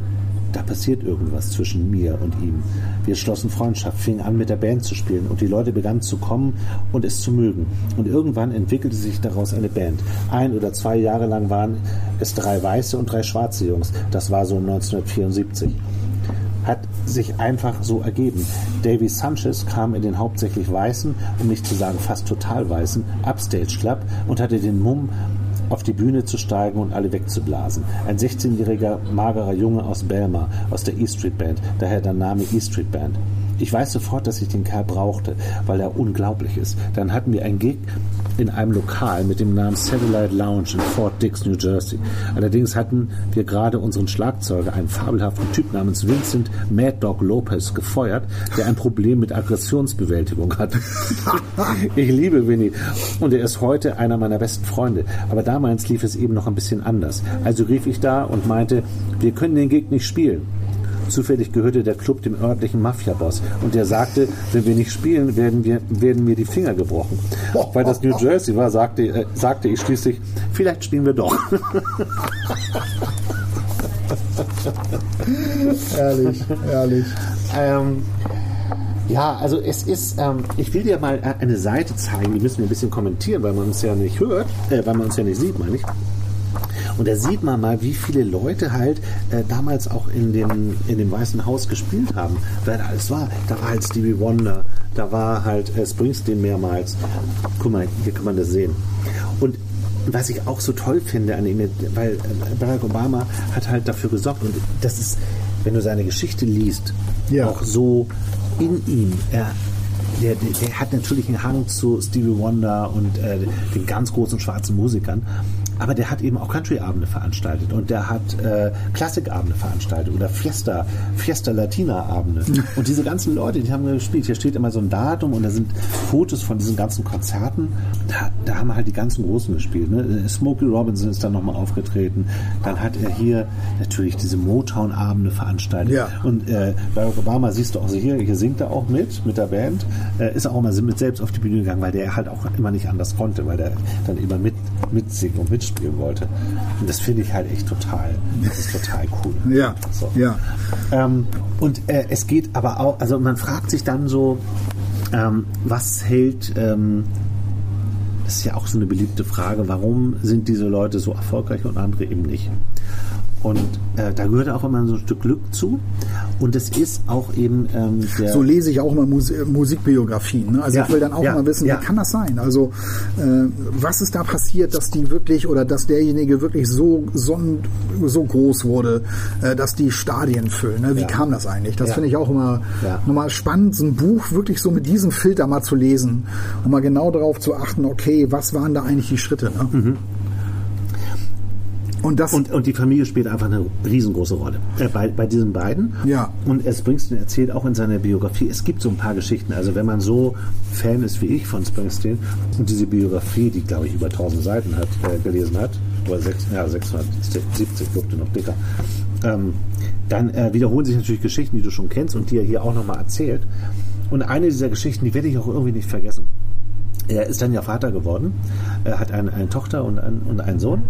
[0.52, 2.62] da passiert irgendwas zwischen mir und ihm.
[3.04, 6.18] Wir schlossen Freundschaft, fingen an mit der Band zu spielen und die Leute begannen zu
[6.18, 6.54] kommen
[6.92, 7.66] und es zu mögen.
[7.96, 10.00] Und irgendwann entwickelte sich daraus eine Band.
[10.30, 11.78] Ein oder zwei Jahre lang waren
[12.20, 13.92] es drei weiße und drei schwarze Jungs.
[14.10, 15.74] Das war so 1974
[16.64, 18.46] hat sich einfach so ergeben.
[18.82, 23.78] Davy Sanchez kam in den hauptsächlich weißen, um nicht zu sagen fast total weißen, Upstage
[23.80, 25.08] Club und hatte den Mumm,
[25.70, 27.84] auf die Bühne zu steigen und alle wegzublasen.
[28.06, 32.60] Ein 16-jähriger, magerer Junge aus Belmar, aus der E Street Band, daher der Name E
[32.60, 33.16] Street Band.
[33.58, 35.36] Ich weiß sofort, dass ich den Kerl brauchte,
[35.66, 36.76] weil er unglaublich ist.
[36.94, 37.78] Dann hatten wir einen Gig
[38.38, 41.98] in einem Lokal mit dem Namen Satellite Lounge in Fort Dix, New Jersey.
[42.34, 48.24] Allerdings hatten wir gerade unseren Schlagzeuger, einen fabelhaften Typ namens Vincent Mad Dog Lopez, gefeuert,
[48.56, 50.74] der ein Problem mit Aggressionsbewältigung hat.
[51.96, 52.72] ich liebe Winnie
[53.20, 55.04] und er ist heute einer meiner besten Freunde.
[55.30, 57.22] Aber damals lief es eben noch ein bisschen anders.
[57.44, 58.82] Also rief ich da und meinte,
[59.20, 60.46] wir können den Gig nicht spielen.
[61.12, 65.62] Zufällig gehörte der Club dem örtlichen Mafia-Boss und der sagte, wenn wir nicht spielen, werden,
[65.64, 67.18] wir, werden mir die Finger gebrochen.
[67.72, 70.20] Weil das New Jersey war, sagte, äh, sagte ich schließlich,
[70.52, 71.36] vielleicht spielen wir doch.
[75.96, 77.06] Ehrlich, ehrlich.
[77.56, 78.02] ähm,
[79.08, 82.66] ja, also es ist, ähm, ich will dir mal eine Seite zeigen, die müssen wir
[82.66, 85.38] ein bisschen kommentieren, weil man uns ja nicht hört, äh, weil man uns ja nicht
[85.40, 85.82] sieht, meine ich.
[86.98, 88.98] Und da sieht man mal, wie viele Leute halt
[89.30, 92.36] äh, damals auch in dem, in dem Weißen Haus gespielt haben.
[92.64, 93.28] Wer da alles war.
[93.48, 96.96] Da war halt Stevie Wonder, da war halt äh, Springsteen mehrmals.
[97.58, 98.74] Guck mal, hier kann man das sehen.
[99.40, 99.56] Und
[100.06, 101.60] was ich auch so toll finde an ihm,
[101.94, 105.18] weil äh, Barack Obama hat halt dafür gesorgt und das ist,
[105.64, 106.92] wenn du seine Geschichte liest,
[107.30, 107.48] Ja.
[107.48, 108.06] auch so
[108.58, 109.12] in ihm.
[109.30, 109.50] Er,
[110.20, 113.38] der, der, der hat natürlich einen Hang zu Stevie Wonder und äh,
[113.74, 115.22] den ganz großen schwarzen Musikern.
[115.82, 120.86] Aber der hat eben auch Country-Abende veranstaltet und der hat äh, Klassikabende veranstaltet oder Fiesta,
[121.16, 122.44] Fiesta Latina-Abende.
[122.76, 124.26] Und diese ganzen Leute, die haben gespielt.
[124.26, 125.72] Hier steht immer so ein Datum und da sind
[126.08, 127.68] Fotos von diesen ganzen Konzerten.
[128.06, 129.90] Da, da haben halt die ganzen Großen gespielt.
[129.90, 130.28] Ne?
[130.28, 132.26] Smokey Robinson ist dann nochmal aufgetreten.
[132.62, 133.48] Dann hat er hier
[133.80, 135.94] natürlich diese Motown-Abende veranstaltet.
[135.94, 136.08] Ja.
[136.22, 139.36] Und äh, Barack Obama siehst du auch so hier, hier singt er auch mit, mit
[139.36, 139.84] der Band.
[140.20, 142.70] Äh, ist auch mal mit selbst auf die Bühne gegangen, weil der halt auch immer
[142.70, 143.72] nicht anders konnte, weil der
[144.06, 144.54] dann immer mit,
[144.92, 146.28] mitsingen und mitspielen wollte.
[146.80, 149.34] Und das finde ich halt echt total, das ist total cool.
[149.56, 150.10] Ja, So.
[150.14, 150.38] ja.
[150.90, 151.26] Ähm,
[151.60, 154.38] und äh, es geht aber auch, also man fragt sich dann so,
[155.12, 157.04] ähm, was hält, ähm,
[158.24, 161.76] das ist ja auch so eine beliebte Frage, warum sind diese Leute so erfolgreich und
[161.76, 162.50] andere eben nicht?
[163.42, 163.58] Und
[163.96, 165.80] äh, da gehört auch immer so ein Stück Glück zu.
[166.38, 168.02] Und es ist auch eben ähm.
[168.32, 170.52] So lese ich auch immer Mus Musikbiografien.
[170.52, 170.62] Ne?
[170.62, 171.80] Also Ja, ich will dann auch ja, mal wissen, ja.
[171.80, 172.38] wie kann das sein?
[172.38, 172.72] Also
[173.18, 177.38] äh, was ist da passiert, dass die wirklich oder dass derjenige wirklich so so,
[178.04, 179.02] so groß wurde,
[179.42, 180.82] äh, dass die Stadien füllen?
[180.82, 180.96] Ne?
[180.96, 181.76] Wie kam das eigentlich?
[181.76, 182.62] Das finde ich auch immer
[183.06, 186.24] nochmal spannend, so ein Buch wirklich so mit diesem Filter mal zu lesen
[186.64, 189.50] und mal genau darauf zu achten, okay, was waren da eigentlich die Schritte?
[189.50, 189.96] Ne?
[192.02, 195.52] Und das Und, und die Familie spielt einfach eine riesengroße Rolle äh, bei, bei diesen
[195.52, 195.94] beiden.
[196.04, 196.32] Ja.
[196.44, 199.52] Und es Springsteen erzählt auch in seiner Biografie, es gibt so ein paar Geschichten.
[199.52, 200.34] Also wenn man so
[200.72, 202.18] Fan ist wie ich von Springsteen
[202.58, 205.70] und diese Biografie, die glaube ich über 1000 Seiten hat, äh, gelesen hat,
[206.08, 208.54] oder sechs, ja, 670, wirkte noch dicker,
[209.24, 209.54] ähm,
[210.08, 212.74] dann äh, wiederholen sich natürlich Geschichten, die du schon kennst und die er hier auch
[212.74, 213.42] nochmal erzählt.
[214.10, 216.26] Und eine dieser Geschichten, die werde ich auch irgendwie nicht vergessen.
[217.08, 218.34] Er ist dann ja Vater geworden,
[218.84, 220.82] er hat eine, eine Tochter und, ein, und einen Sohn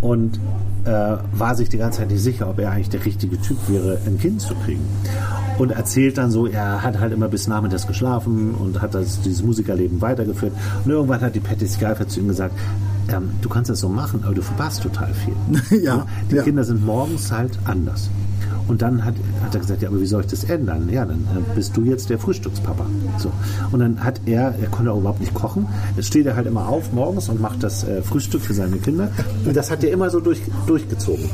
[0.00, 0.38] und
[0.84, 3.98] äh, war sich die ganze Zeit nicht sicher, ob er eigentlich der richtige Typ wäre,
[4.06, 4.84] ein Kind zu kriegen.
[5.58, 9.42] Und erzählt dann so, er hat halt immer bis nachmittags geschlafen und hat das, dieses
[9.42, 10.52] Musikerleben weitergeführt.
[10.84, 12.54] Und irgendwann hat die Patty Skyfer zu ihm gesagt,
[13.12, 15.34] ähm, du kannst das so machen, aber du verpasst total viel.
[15.82, 16.42] Ja, die ja.
[16.42, 18.08] Kinder sind morgens halt anders.
[18.70, 20.88] Und dann hat, hat er gesagt, ja, aber wie soll ich das ändern?
[20.92, 22.86] Ja, dann äh, bist du jetzt der Frühstückspapa.
[23.18, 23.32] So.
[23.72, 25.66] Und dann hat er, er konnte auch überhaupt nicht kochen.
[25.96, 29.10] Jetzt steht er halt immer auf morgens und macht das äh, Frühstück für seine Kinder.
[29.44, 31.28] Und das hat er immer so durch, durchgezogen.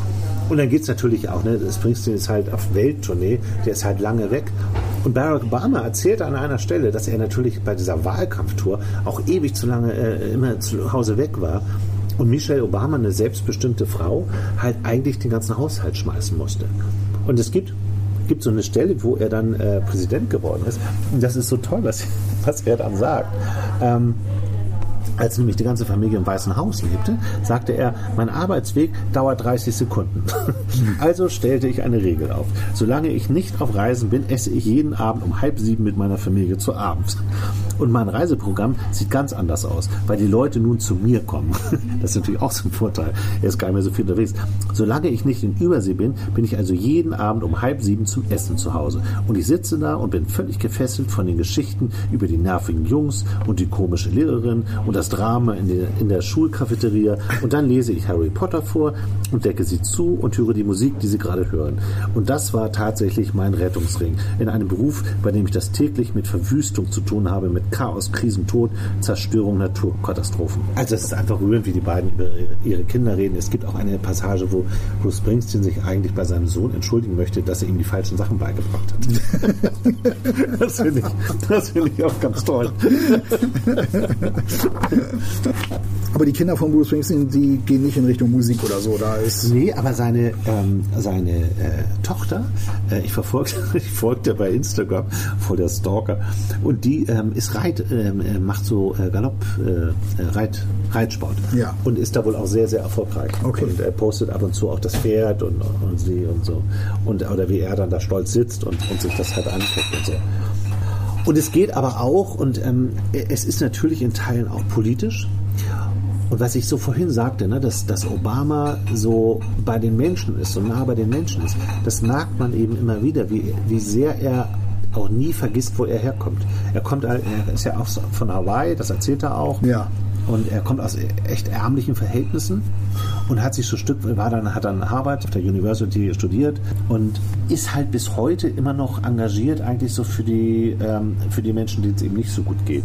[0.48, 1.60] Und dann geht es natürlich auch, ne?
[1.70, 4.44] Springsteen ist halt auf Welttournee, der ist halt lange weg.
[5.04, 9.54] Und Barack Obama erzählte an einer Stelle, dass er natürlich bei dieser Wahlkampftour auch ewig
[9.54, 11.60] zu lange äh, immer zu Hause weg war.
[12.16, 16.64] Und Michelle Obama, eine selbstbestimmte Frau, halt eigentlich den ganzen Haushalt schmeißen musste.
[17.26, 17.72] Und es gibt,
[18.28, 20.80] gibt so eine Stelle, wo er dann äh, Präsident geworden ist.
[21.12, 22.04] Und das ist so toll, was,
[22.44, 23.34] was er dann sagt.
[23.80, 24.14] Ähm,
[25.16, 29.74] als nämlich die ganze Familie im Weißen Haus lebte, sagte er, mein Arbeitsweg dauert 30
[29.74, 30.22] Sekunden.
[30.98, 32.46] Also stellte ich eine Regel auf.
[32.74, 36.18] Solange ich nicht auf Reisen bin, esse ich jeden Abend um halb sieben mit meiner
[36.18, 37.16] Familie zu Abend.
[37.78, 41.52] Und mein Reiseprogramm sieht ganz anders aus, weil die Leute nun zu mir kommen.
[42.00, 43.12] Das ist natürlich auch so ein Vorteil.
[43.42, 44.34] Er ist gar nicht mehr so viel unterwegs.
[44.72, 48.24] Solange ich nicht in Übersee bin, bin ich also jeden Abend um halb sieben zum
[48.28, 49.02] Essen zu Hause.
[49.26, 53.24] Und ich sitze da und bin völlig gefesselt von den Geschichten über die nervigen Jungs
[53.46, 57.18] und die komische Lehrerin und das Drama in der, in der Schulcafeteria.
[57.42, 58.94] Und dann lese ich Harry Potter vor
[59.30, 61.78] und decke sie zu und höre die Musik, die sie gerade hören.
[62.14, 64.16] Und das war tatsächlich mein Rettungsring.
[64.38, 68.10] In einem Beruf, bei dem ich das täglich mit Verwüstung zu tun habe, mit Chaos,
[68.10, 70.62] Krisen, Tod, Zerstörung, Naturkatastrophen.
[70.74, 72.28] Also es ist einfach rührend, wie die beiden über
[72.64, 73.36] ihre Kinder reden.
[73.36, 74.64] Es gibt auch eine Passage, wo
[75.02, 78.38] Bruce Springsteen sich eigentlich bei seinem Sohn entschuldigen möchte, dass er ihm die falschen Sachen
[78.38, 80.60] beigebracht hat.
[80.60, 82.70] das finde ich, das finde ich auch ganz toll.
[86.14, 88.96] aber die Kinder von Bruce Springsteen, die gehen nicht in Richtung Musik oder so.
[88.96, 92.46] Da ist Nee, aber seine, ähm, seine äh, Tochter,
[92.90, 95.06] äh, ich verfolge ich folgte bei Instagram,
[95.38, 96.20] voll der Stalker,
[96.62, 101.36] und die ähm, ist Reit, ähm, äh, macht so äh, Galopp, äh, äh, Reit, Reitsport.
[101.54, 101.74] Ja.
[101.84, 103.32] Und ist da wohl auch sehr, sehr erfolgreich.
[103.42, 103.64] Okay.
[103.64, 106.62] Und er postet ab und zu auch das Pferd und, und sie und so.
[107.04, 110.06] Und, oder wie er dann da stolz sitzt und, und sich das halt anguckt und
[110.06, 110.12] so.
[111.26, 115.28] Und es geht aber auch, und ähm, es ist natürlich in Teilen auch politisch.
[116.30, 120.52] Und was ich so vorhin sagte, ne, dass, dass Obama so bei den Menschen ist,
[120.52, 124.20] so nah bei den Menschen ist, das merkt man eben immer wieder, wie, wie sehr
[124.20, 124.48] er
[124.92, 126.42] auch nie vergisst, wo er herkommt.
[126.74, 127.20] Er kommt, er
[127.52, 129.62] ist ja auch von Hawaii, das erzählt er auch.
[129.62, 129.88] Ja.
[130.26, 130.96] Und er kommt aus
[131.28, 132.62] echt ärmlichen Verhältnissen
[133.28, 137.20] und hat sich so Stück, war dann, hat dann Harvard auf der University studiert und
[137.48, 141.82] ist halt bis heute immer noch engagiert eigentlich so für die, ähm, für die Menschen,
[141.82, 142.84] denen es eben nicht so gut geht.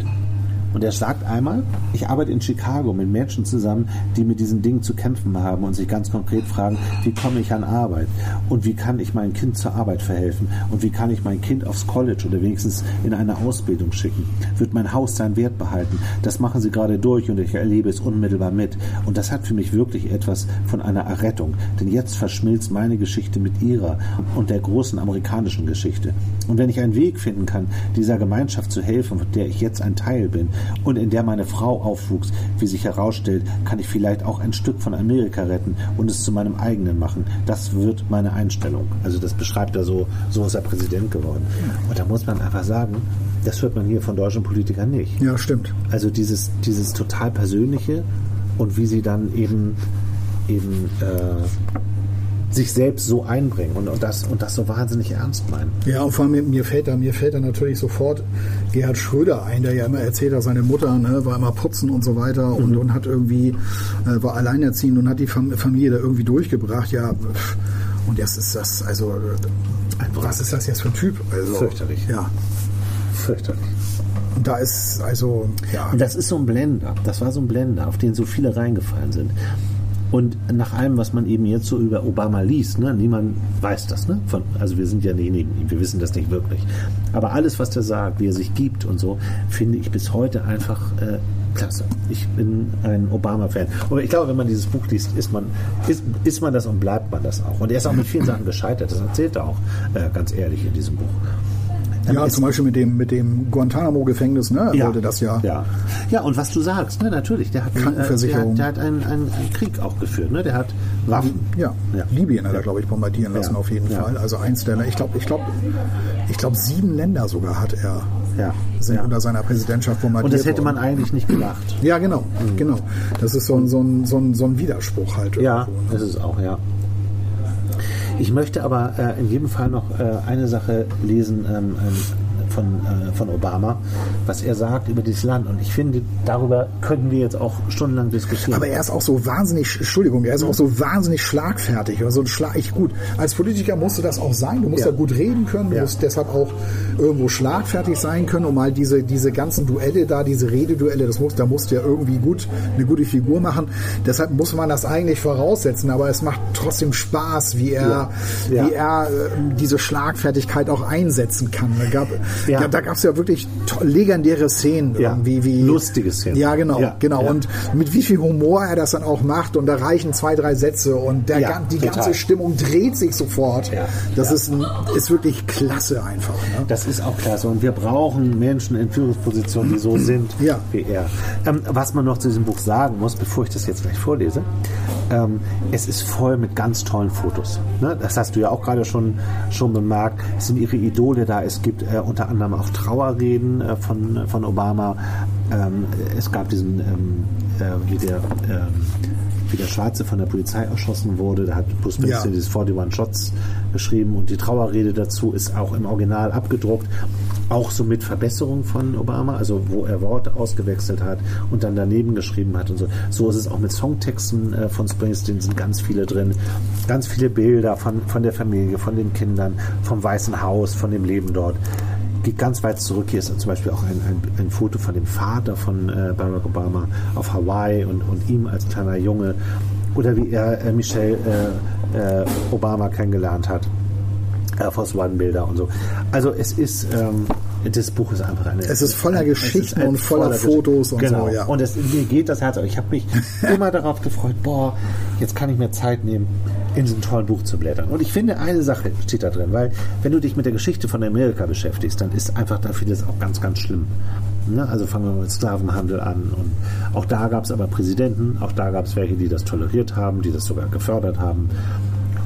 [0.73, 4.81] Und er sagt einmal, ich arbeite in Chicago mit Menschen zusammen, die mit diesen Dingen
[4.81, 8.07] zu kämpfen haben und sich ganz konkret fragen, wie komme ich an Arbeit
[8.49, 11.67] und wie kann ich mein Kind zur Arbeit verhelfen und wie kann ich mein Kind
[11.67, 14.25] aufs College oder wenigstens in eine Ausbildung schicken.
[14.57, 15.99] Wird mein Haus seinen Wert behalten?
[16.21, 18.77] Das machen sie gerade durch und ich erlebe es unmittelbar mit.
[19.05, 23.39] Und das hat für mich wirklich etwas von einer Errettung, denn jetzt verschmilzt meine Geschichte
[23.39, 23.97] mit ihrer
[24.35, 26.13] und der großen amerikanischen Geschichte.
[26.51, 29.81] Und wenn ich einen Weg finden kann, dieser Gemeinschaft zu helfen, von der ich jetzt
[29.81, 30.49] ein Teil bin,
[30.83, 34.81] und in der meine Frau aufwuchs, wie sich herausstellt, kann ich vielleicht auch ein Stück
[34.81, 37.23] von Amerika retten und es zu meinem eigenen machen.
[37.45, 38.85] Das wird meine Einstellung.
[39.01, 41.45] Also das beschreibt er so, so ist er Präsident geworden.
[41.87, 42.97] Und da muss man einfach sagen,
[43.45, 45.21] das hört man hier von deutschen Politikern nicht.
[45.21, 45.73] ja, stimmt.
[45.89, 48.03] Also dieses, dieses total persönliche
[48.57, 49.77] und wie sie dann eben
[50.49, 51.81] eben äh,
[52.51, 55.71] sich selbst so einbringen und, und, das, und das so wahnsinnig ernst meinen.
[55.85, 58.23] Ja, und vor allem mir fällt da, mir fällt da natürlich sofort
[58.71, 62.03] Gerhard Schröder ein, der ja immer erzählt hat, seine Mutter ne, war immer putzen und
[62.03, 62.63] so weiter mhm.
[62.63, 66.91] und, und hat irgendwie, äh, war alleinerziehend und hat die Familie da irgendwie durchgebracht.
[66.91, 67.13] Ja,
[68.07, 69.15] und jetzt ist das, also,
[70.15, 71.15] was ist das jetzt für ein Typ?
[71.31, 72.07] Also, Fürchterlich.
[72.09, 72.29] Ja.
[73.13, 73.61] Fürchterlich.
[74.35, 75.89] Und da ist, also, ja.
[75.91, 76.95] Und das ist so ein Blender.
[77.03, 79.31] Das war so ein Blender, auf den so viele reingefallen sind.
[80.11, 84.07] Und nach allem, was man eben jetzt so über Obama liest, ne, niemand weiß das,
[84.07, 84.19] ne?
[84.27, 86.59] Von, also wir sind ja nicht neben ihm, wir wissen das nicht wirklich.
[87.13, 89.17] Aber alles, was der sagt, wie er sich gibt und so,
[89.49, 91.19] finde ich bis heute einfach äh,
[91.55, 91.85] klasse.
[92.09, 93.67] Ich bin ein Obama-Fan.
[93.89, 95.45] Und ich glaube, wenn man dieses Buch liest, ist man,
[95.87, 97.59] ist, ist man das und bleibt man das auch.
[97.59, 98.91] Und er ist auch mit vielen Sachen gescheitert.
[98.91, 99.57] Das erzählt er auch
[99.93, 101.05] äh, ganz ehrlich in diesem Buch.
[102.11, 104.59] Ja, zum Beispiel mit dem, mit dem Guantanamo-Gefängnis, ne?
[104.71, 104.85] Er Ja.
[104.87, 105.39] wollte das ja.
[105.43, 105.65] Ja.
[106.09, 108.51] ja, und was du sagst, ne, natürlich, der hat, einen, äh, der Krankenversicherung.
[108.51, 110.43] hat, der hat einen, einen, einen Krieg auch geführt, ne?
[110.43, 110.67] der hat
[111.07, 111.39] Waffen.
[111.57, 112.03] Ja, Ja.
[112.11, 113.59] Libyen hat er, glaube ich, bombardieren lassen Ja.
[113.59, 114.03] auf jeden Ja.
[114.03, 114.17] Fall.
[114.17, 115.43] Also eins der, ich glaube, ich glaube,
[116.29, 118.01] ich glaube, sieben Länder sogar hat er
[118.37, 118.53] Ja.
[118.79, 119.03] sind ja.
[119.03, 120.85] unter seiner Präsidentschaft bombardiert Und das hätte man worden.
[120.85, 121.75] eigentlich nicht gedacht.
[121.81, 122.23] Ja, genau,
[122.57, 122.77] genau.
[123.19, 125.35] Das ist so ein, so ein, so ein, so ein Widerspruch halt.
[125.37, 125.99] Ja, irgendwo, ne?
[125.99, 126.57] das ist auch, ja.
[128.21, 131.95] Ich möchte aber äh, in jedem Fall noch äh, eine Sache lesen ähm, ähm,
[132.51, 133.77] von, äh, von Obama,
[134.25, 135.47] was er sagt über dieses Land.
[135.47, 138.53] Und ich finde, darüber könnten wir jetzt auch stundenlang diskutieren.
[138.53, 142.01] Aber er ist auch so wahnsinnig, Entschuldigung, er ist auch so wahnsinnig schlagfertig.
[142.01, 144.61] Oder so ein Schlag, ich, gut, als Politiker musst du das auch sein.
[144.61, 144.95] Du musst ja, Ja.
[144.95, 145.69] gut reden können.
[145.69, 145.81] Du Ja.
[145.83, 146.51] musst deshalb auch
[146.97, 151.35] irgendwo schlagfertig sein können, um mal diese, diese ganzen Duelle da, diese Rededuelle, das muss,
[151.35, 153.67] da musst du ja irgendwie gut, eine gute Figur machen.
[154.05, 155.89] Deshalb muss man das eigentlich voraussetzen.
[155.89, 158.09] Aber es macht trotzdem Spaß, wie er, Ja.
[158.51, 158.67] Ja.
[158.67, 161.71] wie er äh, diese Schlagfertigkeit auch einsetzen kann.
[161.79, 162.07] Da gab,
[162.47, 162.61] Ja.
[162.61, 162.67] ja.
[162.67, 163.47] da gab es ja wirklich
[163.81, 165.11] legendäre Szenen Ja.
[165.11, 166.37] irgendwie, wie Lustige Szenen.
[166.37, 166.95] Ja, genau, Ja.
[166.99, 167.23] genau.
[167.29, 170.55] Und mit wie viel Humor er das dann auch macht und da reichen zwei, drei
[170.55, 171.95] Sätze und der, die total.
[171.95, 173.71] ganze Stimmung dreht sich sofort.
[174.15, 174.31] Das.
[174.31, 176.33] Ist, ein, ist wirklich klasse einfach.
[176.57, 176.65] Ne?
[176.67, 177.47] Das ist auch klasse.
[177.49, 180.33] Und wir brauchen Menschen in Führungspositionen, die so sind
[180.71, 181.05] wie er.
[181.45, 184.41] Ähm, was man noch zu diesem Buch sagen muss, bevor ich das jetzt gleich vorlese,
[185.11, 187.59] ähm, es ist voll mit ganz tollen Fotos.
[187.81, 187.97] Ne?
[188.01, 190.21] Das hast du ja auch gerade schon, schon bemerkt.
[190.37, 191.43] Es sind ihre Idole da.
[191.43, 194.95] Es gibt äh, unter anderem auch Trauerreden äh, von, von Obama.
[195.51, 195.85] Ähm,
[196.17, 197.23] es gab diesen, ähm,
[197.59, 198.17] äh, wie der...
[198.49, 198.85] Ähm,
[199.51, 201.45] wie der Schwarze von der Polizei erschossen wurde.
[201.45, 202.37] Da hat Bruce Springsteen Ja.
[202.37, 203.33] dieses 41 Shots
[203.73, 206.87] geschrieben und die Trauerrede dazu ist auch im Original abgedruckt.
[207.49, 212.15] Auch so mit Verbesserung von Obama, also wo er Worte ausgewechselt hat und dann daneben
[212.15, 212.87] geschrieben hat und so.
[213.09, 216.33] So ist es auch mit Songtexten äh, von Springsteen, sind ganz viele drin.
[216.87, 221.03] Ganz viele Bilder von, von der Familie, von den Kindern, vom Weißen Haus, von dem
[221.03, 221.57] Leben dort
[222.23, 223.07] geht ganz weit zurück.
[223.09, 226.45] Hier ist zum Beispiel auch ein, ein, ein Foto von dem Vater von äh, Barack
[226.45, 229.35] Obama auf Hawaii und, und ihm als kleiner Junge.
[229.95, 231.17] Oder wie er äh, Michelle
[231.93, 233.67] äh, äh, Obama kennengelernt hat.
[234.59, 235.69] Air Force One Bilder und so.
[236.11, 237.25] Also es ist, ähm,
[237.69, 238.61] das Buch ist einfach eine...
[238.63, 241.27] Es ist voller Geschichten ein und voller Gesch- Fotos und genau.
[241.27, 241.45] so, ja.
[241.45, 242.57] Und es, mir geht das Herz.
[242.57, 243.05] Ich habe mich
[243.53, 244.77] immer darauf gefreut, boah,
[245.19, 246.27] jetzt kann ich mir Zeit nehmen,
[246.75, 247.89] in so einem tollen Buch zu blättern.
[247.89, 250.87] Und ich finde, eine Sache steht da drin, weil wenn du dich mit der Geschichte
[250.87, 253.87] von Amerika beschäftigst, dann ist einfach da vieles auch ganz, ganz schlimm.
[254.47, 254.67] Ne?
[254.67, 256.31] Also fangen wir mit Sklavenhandel an.
[256.35, 256.51] Und
[256.93, 260.21] auch da gab es aber Präsidenten, auch da gab es welche, die das toleriert haben,
[260.21, 261.49] die das sogar gefördert haben.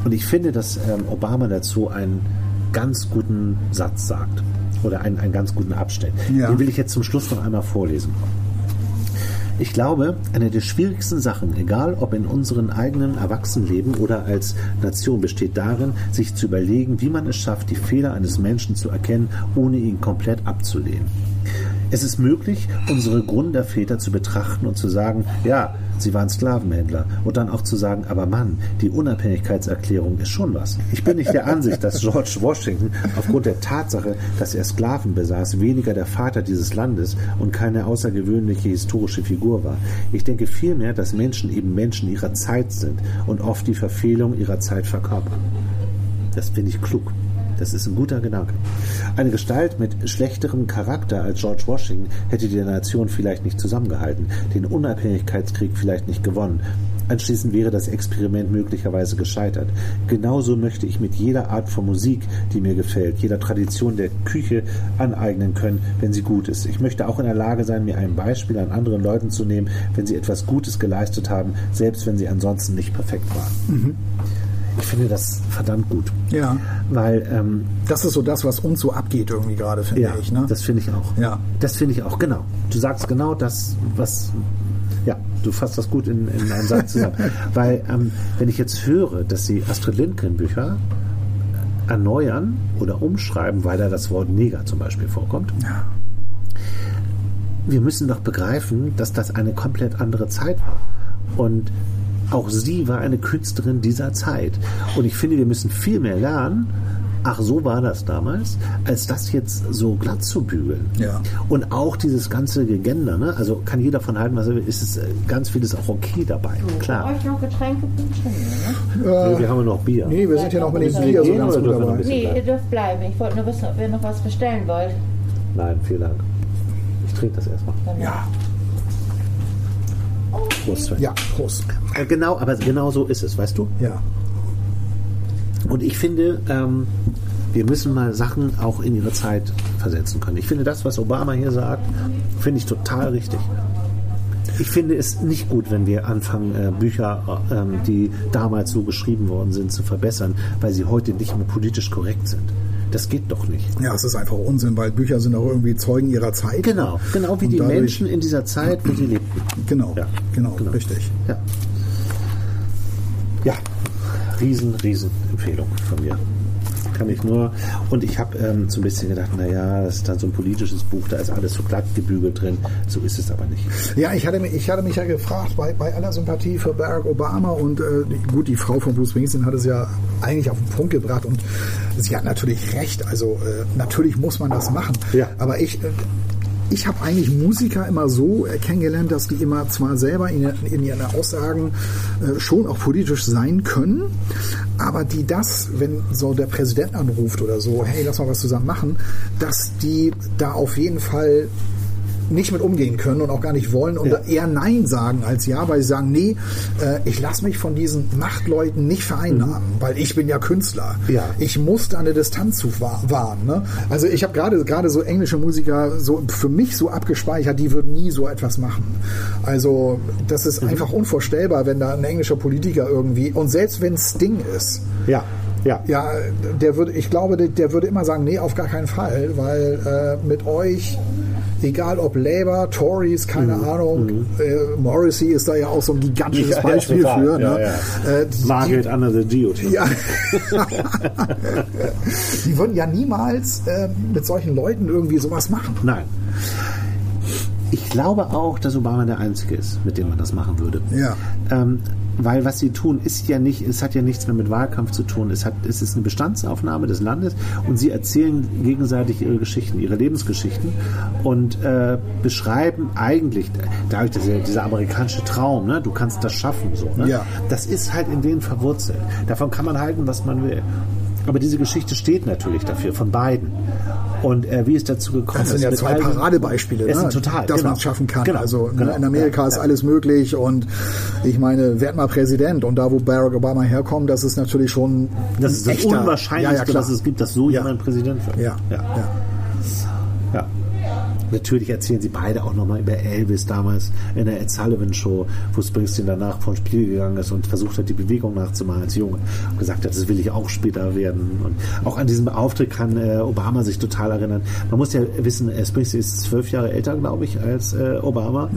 [0.03, 2.21] Und ich finde, dass ähm, Obama dazu einen
[2.71, 4.43] ganz guten Satz sagt.
[4.83, 6.13] Oder einen, einen ganz guten Abschnitt.
[6.35, 6.49] Ja.
[6.49, 8.13] Den will ich jetzt zum Schluss noch einmal vorlesen.
[9.57, 15.21] Ich glaube, eine der schwierigsten Sachen, egal ob in unserem eigenen Erwachsenenleben oder als Nation,
[15.21, 19.29] besteht darin, sich zu überlegen, wie man es schafft, die Fehler eines Menschen zu erkennen,
[19.55, 21.05] ohne ihn komplett abzulehnen.
[21.89, 27.05] Es ist möglich, unsere Gründerväter zu betrachten und zu sagen, ja, sie waren Sklavenhändler.
[27.23, 30.77] Und dann auch zu sagen, aber Mann, die Unabhängigkeitserklärung ist schon was.
[30.91, 35.59] Ich bin nicht der Ansicht, dass George Washington aufgrund der Tatsache, dass er Sklaven besaß,
[35.59, 39.77] weniger der Vater dieses Landes und keine außergewöhnliche historische Figur war.
[40.11, 44.59] Ich denke vielmehr, dass Menschen eben Menschen ihrer Zeit sind und oft die Verfehlung ihrer
[44.59, 45.39] Zeit verkörpern.
[46.35, 47.11] Das finde ich klug.
[47.59, 48.53] Das ist ein guter Gedanke.
[49.15, 54.65] Eine Gestalt mit schlechterem Charakter als George Washington hätte die Nation vielleicht nicht zusammengehalten, den
[54.65, 56.61] Unabhängigkeitskrieg vielleicht nicht gewonnen.
[57.07, 59.69] Anschließend wäre das Experiment möglicherweise gescheitert.
[60.07, 64.63] Genauso möchte ich mit jeder Art von Musik, die mir gefällt, jeder Tradition der Küche
[64.97, 66.65] aneignen können, wenn sie gut ist.
[66.65, 69.69] Ich möchte auch in der Lage sein, mir ein Beispiel an anderen Leuten zu nehmen,
[69.93, 73.95] wenn sie etwas Gutes geleistet haben, selbst wenn sie ansonsten nicht perfekt waren.
[74.77, 76.11] Ich finde das verdammt gut.
[76.29, 76.57] Ja.
[76.89, 80.31] Weil, ähm, Das ist so das, was uns so abgeht irgendwie gerade, finde ja, ich.
[80.31, 80.45] Ne?
[80.47, 81.17] das finde ich auch.
[81.17, 81.39] Ja.
[81.59, 82.43] Das finde ich auch, genau.
[82.69, 84.31] Du sagst genau das, was,
[85.05, 87.15] Ja, du fasst das gut in, in einem Satz zusammen.
[87.53, 90.77] Weil, ähm, wenn ich jetzt höre, dass sie Astrid Lindgren-Bücher
[91.87, 95.83] erneuern oder umschreiben, weil da das Wort Neger zum Beispiel vorkommt, Ja.
[97.67, 100.77] wir müssen doch begreifen, dass das eine komplett andere Zeit war.
[101.37, 101.71] Und
[102.31, 104.53] auch sie war eine Künstlerin dieser Zeit.
[104.95, 106.67] Und ich finde, wir müssen viel mehr lernen.
[107.27, 110.85] Ach, so war das damals, als das jetzt so glatt zu bügeln.
[110.99, 111.21] Ja.
[111.49, 113.33] Und auch dieses ganze Gegender, ne?
[113.35, 116.23] Also kann jeder von halten, was er will, ist es äh, ganz vieles auch okay
[116.23, 116.53] dabei.
[116.77, 117.07] Klar.
[117.07, 119.01] Euch noch Getränke wünschen?
[119.03, 119.09] Ne?
[119.09, 120.05] Äh, wir haben ja noch Bier.
[120.05, 121.81] Nee, wir sind hier noch mit dem Bier so ganz gut dürfen wir noch ein
[121.87, 121.97] dabei.
[121.97, 123.01] bisschen Nee, ihr dürft bleiben.
[123.11, 124.91] Ich wollte nur wissen, ob ihr noch was bestellen wollt.
[125.55, 126.15] Nein, vielen Dank.
[127.07, 127.73] Ich trinke das erstmal.
[127.99, 128.27] Ja,
[130.65, 130.93] Prost.
[130.99, 131.65] Ja, Prost.
[131.93, 133.67] Äh, Genau, aber genau so ist es, weißt du?
[133.79, 134.01] Ja.
[135.69, 136.87] Und ich finde, ähm,
[137.53, 140.37] wir müssen mal Sachen auch in ihre Zeit versetzen können.
[140.37, 141.83] Ich finde das, was Obama hier sagt,
[142.39, 143.39] finde ich total richtig.
[144.59, 148.83] Ich finde es nicht gut, wenn wir anfangen, äh, Bücher, äh, ähm, die damals so
[148.83, 152.43] geschrieben worden sind, zu verbessern, weil sie heute nicht mehr politisch korrekt sind.
[152.95, 153.65] Das geht doch nicht.
[153.81, 156.63] Ja, es ist einfach Unsinn, weil Bücher sind auch irgendwie Zeugen ihrer Zeit.
[156.63, 159.41] Genau, genau wie Und die dadurch- Menschen in dieser Zeit, wo sie lebten.
[159.67, 160.71] Genau, Ja, genau, genau.
[160.71, 161.11] richtig.
[161.27, 161.37] Ja.
[163.43, 163.53] Ja,
[164.39, 166.17] riesen, riesen Empfehlung von mir.
[166.97, 167.51] Kann ich nur.
[167.89, 170.81] Und ich habe ähm, so ein bisschen gedacht, naja, das ist dann so ein politisches
[170.83, 172.57] Buch, da ist alles so glatt gebügelt drin.
[172.87, 173.63] So ist es aber nicht.
[173.97, 177.05] Ja, ich hatte, mich- ich hatte mich ja gefragt, bei, bei aller Sympathie für Barack
[177.05, 177.83] Obama und äh,
[178.31, 179.87] gut, die Frau von Bruce Springsteen hat es ja
[180.21, 181.39] eigentlich auf den Punkt gebracht und
[181.97, 183.05] sie hat natürlich recht.
[183.07, 184.93] Also äh, natürlich muss man das machen.
[185.13, 185.27] Ja.
[185.37, 185.87] Aber ich, äh,
[186.69, 190.83] ich habe eigentlich Musiker immer so äh, kennengelernt, dass die immer zwar selber in, in
[190.83, 191.71] ihren Aussagen
[192.21, 194.03] äh, schon auch politisch sein können,
[194.77, 198.65] aber die das, wenn so der Präsident anruft oder so, hey, lass mal was zusammen
[198.65, 198.97] machen,
[199.39, 201.47] dass die da auf jeden Fall
[202.29, 204.19] nicht mit umgehen können und auch gar nicht wollen und Ja.
[204.27, 206.35] eher Nein sagen als Ja, weil sie sagen, nee,
[206.81, 210.95] äh, ich lasse mich von diesen Machtleuten nicht vereinnahmen, weil ich bin ja Künstler.
[211.07, 211.23] Ja.
[211.39, 213.39] Ich muss da eine Distanz zu wa- wahren.
[213.45, 213.63] Ne?
[213.89, 217.93] Also ich habe gerade gerade so englische Musiker so für mich so abgespeichert, die würden
[217.93, 218.83] nie so etwas machen.
[219.43, 224.37] Also das ist einfach unvorstellbar, wenn da ein englischer Politiker irgendwie und selbst wenn Sting
[224.55, 225.23] ist, Ja,
[225.63, 225.83] ja.
[225.87, 226.05] ja,
[226.59, 230.17] der würde, ich glaube, der, der würde immer sagen, nee, auf gar keinen Fall, weil
[230.23, 230.97] äh, mit euch,
[231.61, 236.45] egal ob Labour, Tories, keine Ahnung, äh, Morrissey ist da ja auch so ein gigantisches
[236.45, 236.51] Mhm.
[236.51, 237.23] Ja, ja, Beispiel total.
[237.23, 237.41] für.
[237.41, 237.61] Ja, ne?
[237.61, 238.11] ja.
[238.11, 239.73] Äh, die, Margaret under the Geotrope.
[239.73, 239.85] ja.
[242.45, 245.75] die würden ja niemals äh, mit solchen Leuten irgendwie sowas machen.
[245.83, 246.03] Nein.
[247.71, 250.81] Ich glaube auch, dass Obama der Einzige ist, mit dem man das machen würde.
[250.91, 251.15] Ja.
[251.51, 251.79] Ähm,
[252.17, 255.03] weil was sie tun, ist ja nicht, es hat ja nichts mehr mit Wahlkampf zu
[255.03, 255.31] tun.
[255.31, 257.35] Es, hat, es ist eine Bestandsaufnahme des Landes
[257.67, 260.71] und sie erzählen gegenseitig ihre Geschichten, ihre Lebensgeschichten
[261.23, 263.51] und äh, beschreiben eigentlich,
[263.89, 267.09] dadurch, dass ja dieser amerikanische Traum, ne, du kannst das schaffen, so, ne?
[267.09, 267.25] Ja.
[267.49, 268.99] das ist halt in denen verwurzelt.
[269.27, 270.61] Davon kann man halten, was man will.
[271.27, 273.51] Aber diese Geschichte steht natürlich dafür, von beiden.
[274.23, 275.63] Und äh, wie es dazu gekommen Das sind ist.
[275.63, 277.09] ja zwei Paradebeispiele, ne?
[277.09, 277.69] total, dass genau.
[277.69, 278.23] man es schaffen kann.
[278.23, 278.95] Genau, also ne, genau.
[278.95, 279.61] in Amerika Ja, ist ja.
[279.61, 280.65] alles möglich und
[281.23, 285.09] ich meine, werd mal Präsident und da, wo Barack Obama herkommt, das ist natürlich schon
[285.39, 288.37] Das ist das echter- Unwahrscheinlichste, ja, was es gibt, dass so jemand Präsident wird.
[288.37, 288.55] Ja.
[288.69, 288.77] ja.
[288.77, 289.09] ja.
[291.31, 295.61] Natürlich erzählen sie beide auch nochmal über Elvis damals in der Ed Sullivan Show, wo
[295.61, 299.17] Springsteen danach vom Spiel gegangen ist und versucht hat, die Bewegung nachzumachen als Junge.
[299.49, 301.41] Und gesagt hat, das will ich auch später werden.
[301.43, 301.55] Und
[301.85, 304.41] auch an diesem Auftritt kann äh, Obama sich total erinnern.
[304.69, 308.49] Man muss ja wissen, äh, Springsteen ist zwölf Jahre älter, glaube ich, als äh, Obama.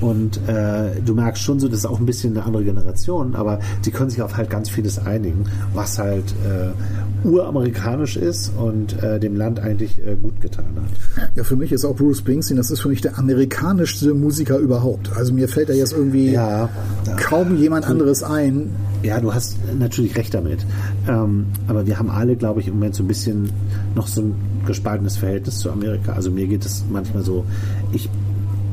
[0.00, 3.60] Und äh, du merkst schon so, das ist auch ein bisschen eine andere Generation, aber
[3.84, 9.18] die können sich auf halt ganz vieles einigen, was halt äh, uramerikanisch ist und äh,
[9.18, 11.28] dem Land eigentlich äh, gut getan hat.
[11.36, 15.10] Ja, für mich ist auch Bruce Springsteen, das ist für mich der amerikanischste Musiker überhaupt.
[15.16, 16.68] Also mir fällt da jetzt irgendwie Ja,
[17.06, 17.16] ja.
[17.16, 18.70] kaum jemand anderes ein.
[19.02, 20.64] Ja, du hast natürlich recht damit.
[21.08, 23.50] Ähm, aber wir haben alle, glaube ich, im Moment so ein bisschen
[23.94, 24.34] noch so ein
[24.66, 26.12] gespaltenes Verhältnis zu Amerika.
[26.12, 27.44] Also mir geht es manchmal so,
[27.92, 28.08] ich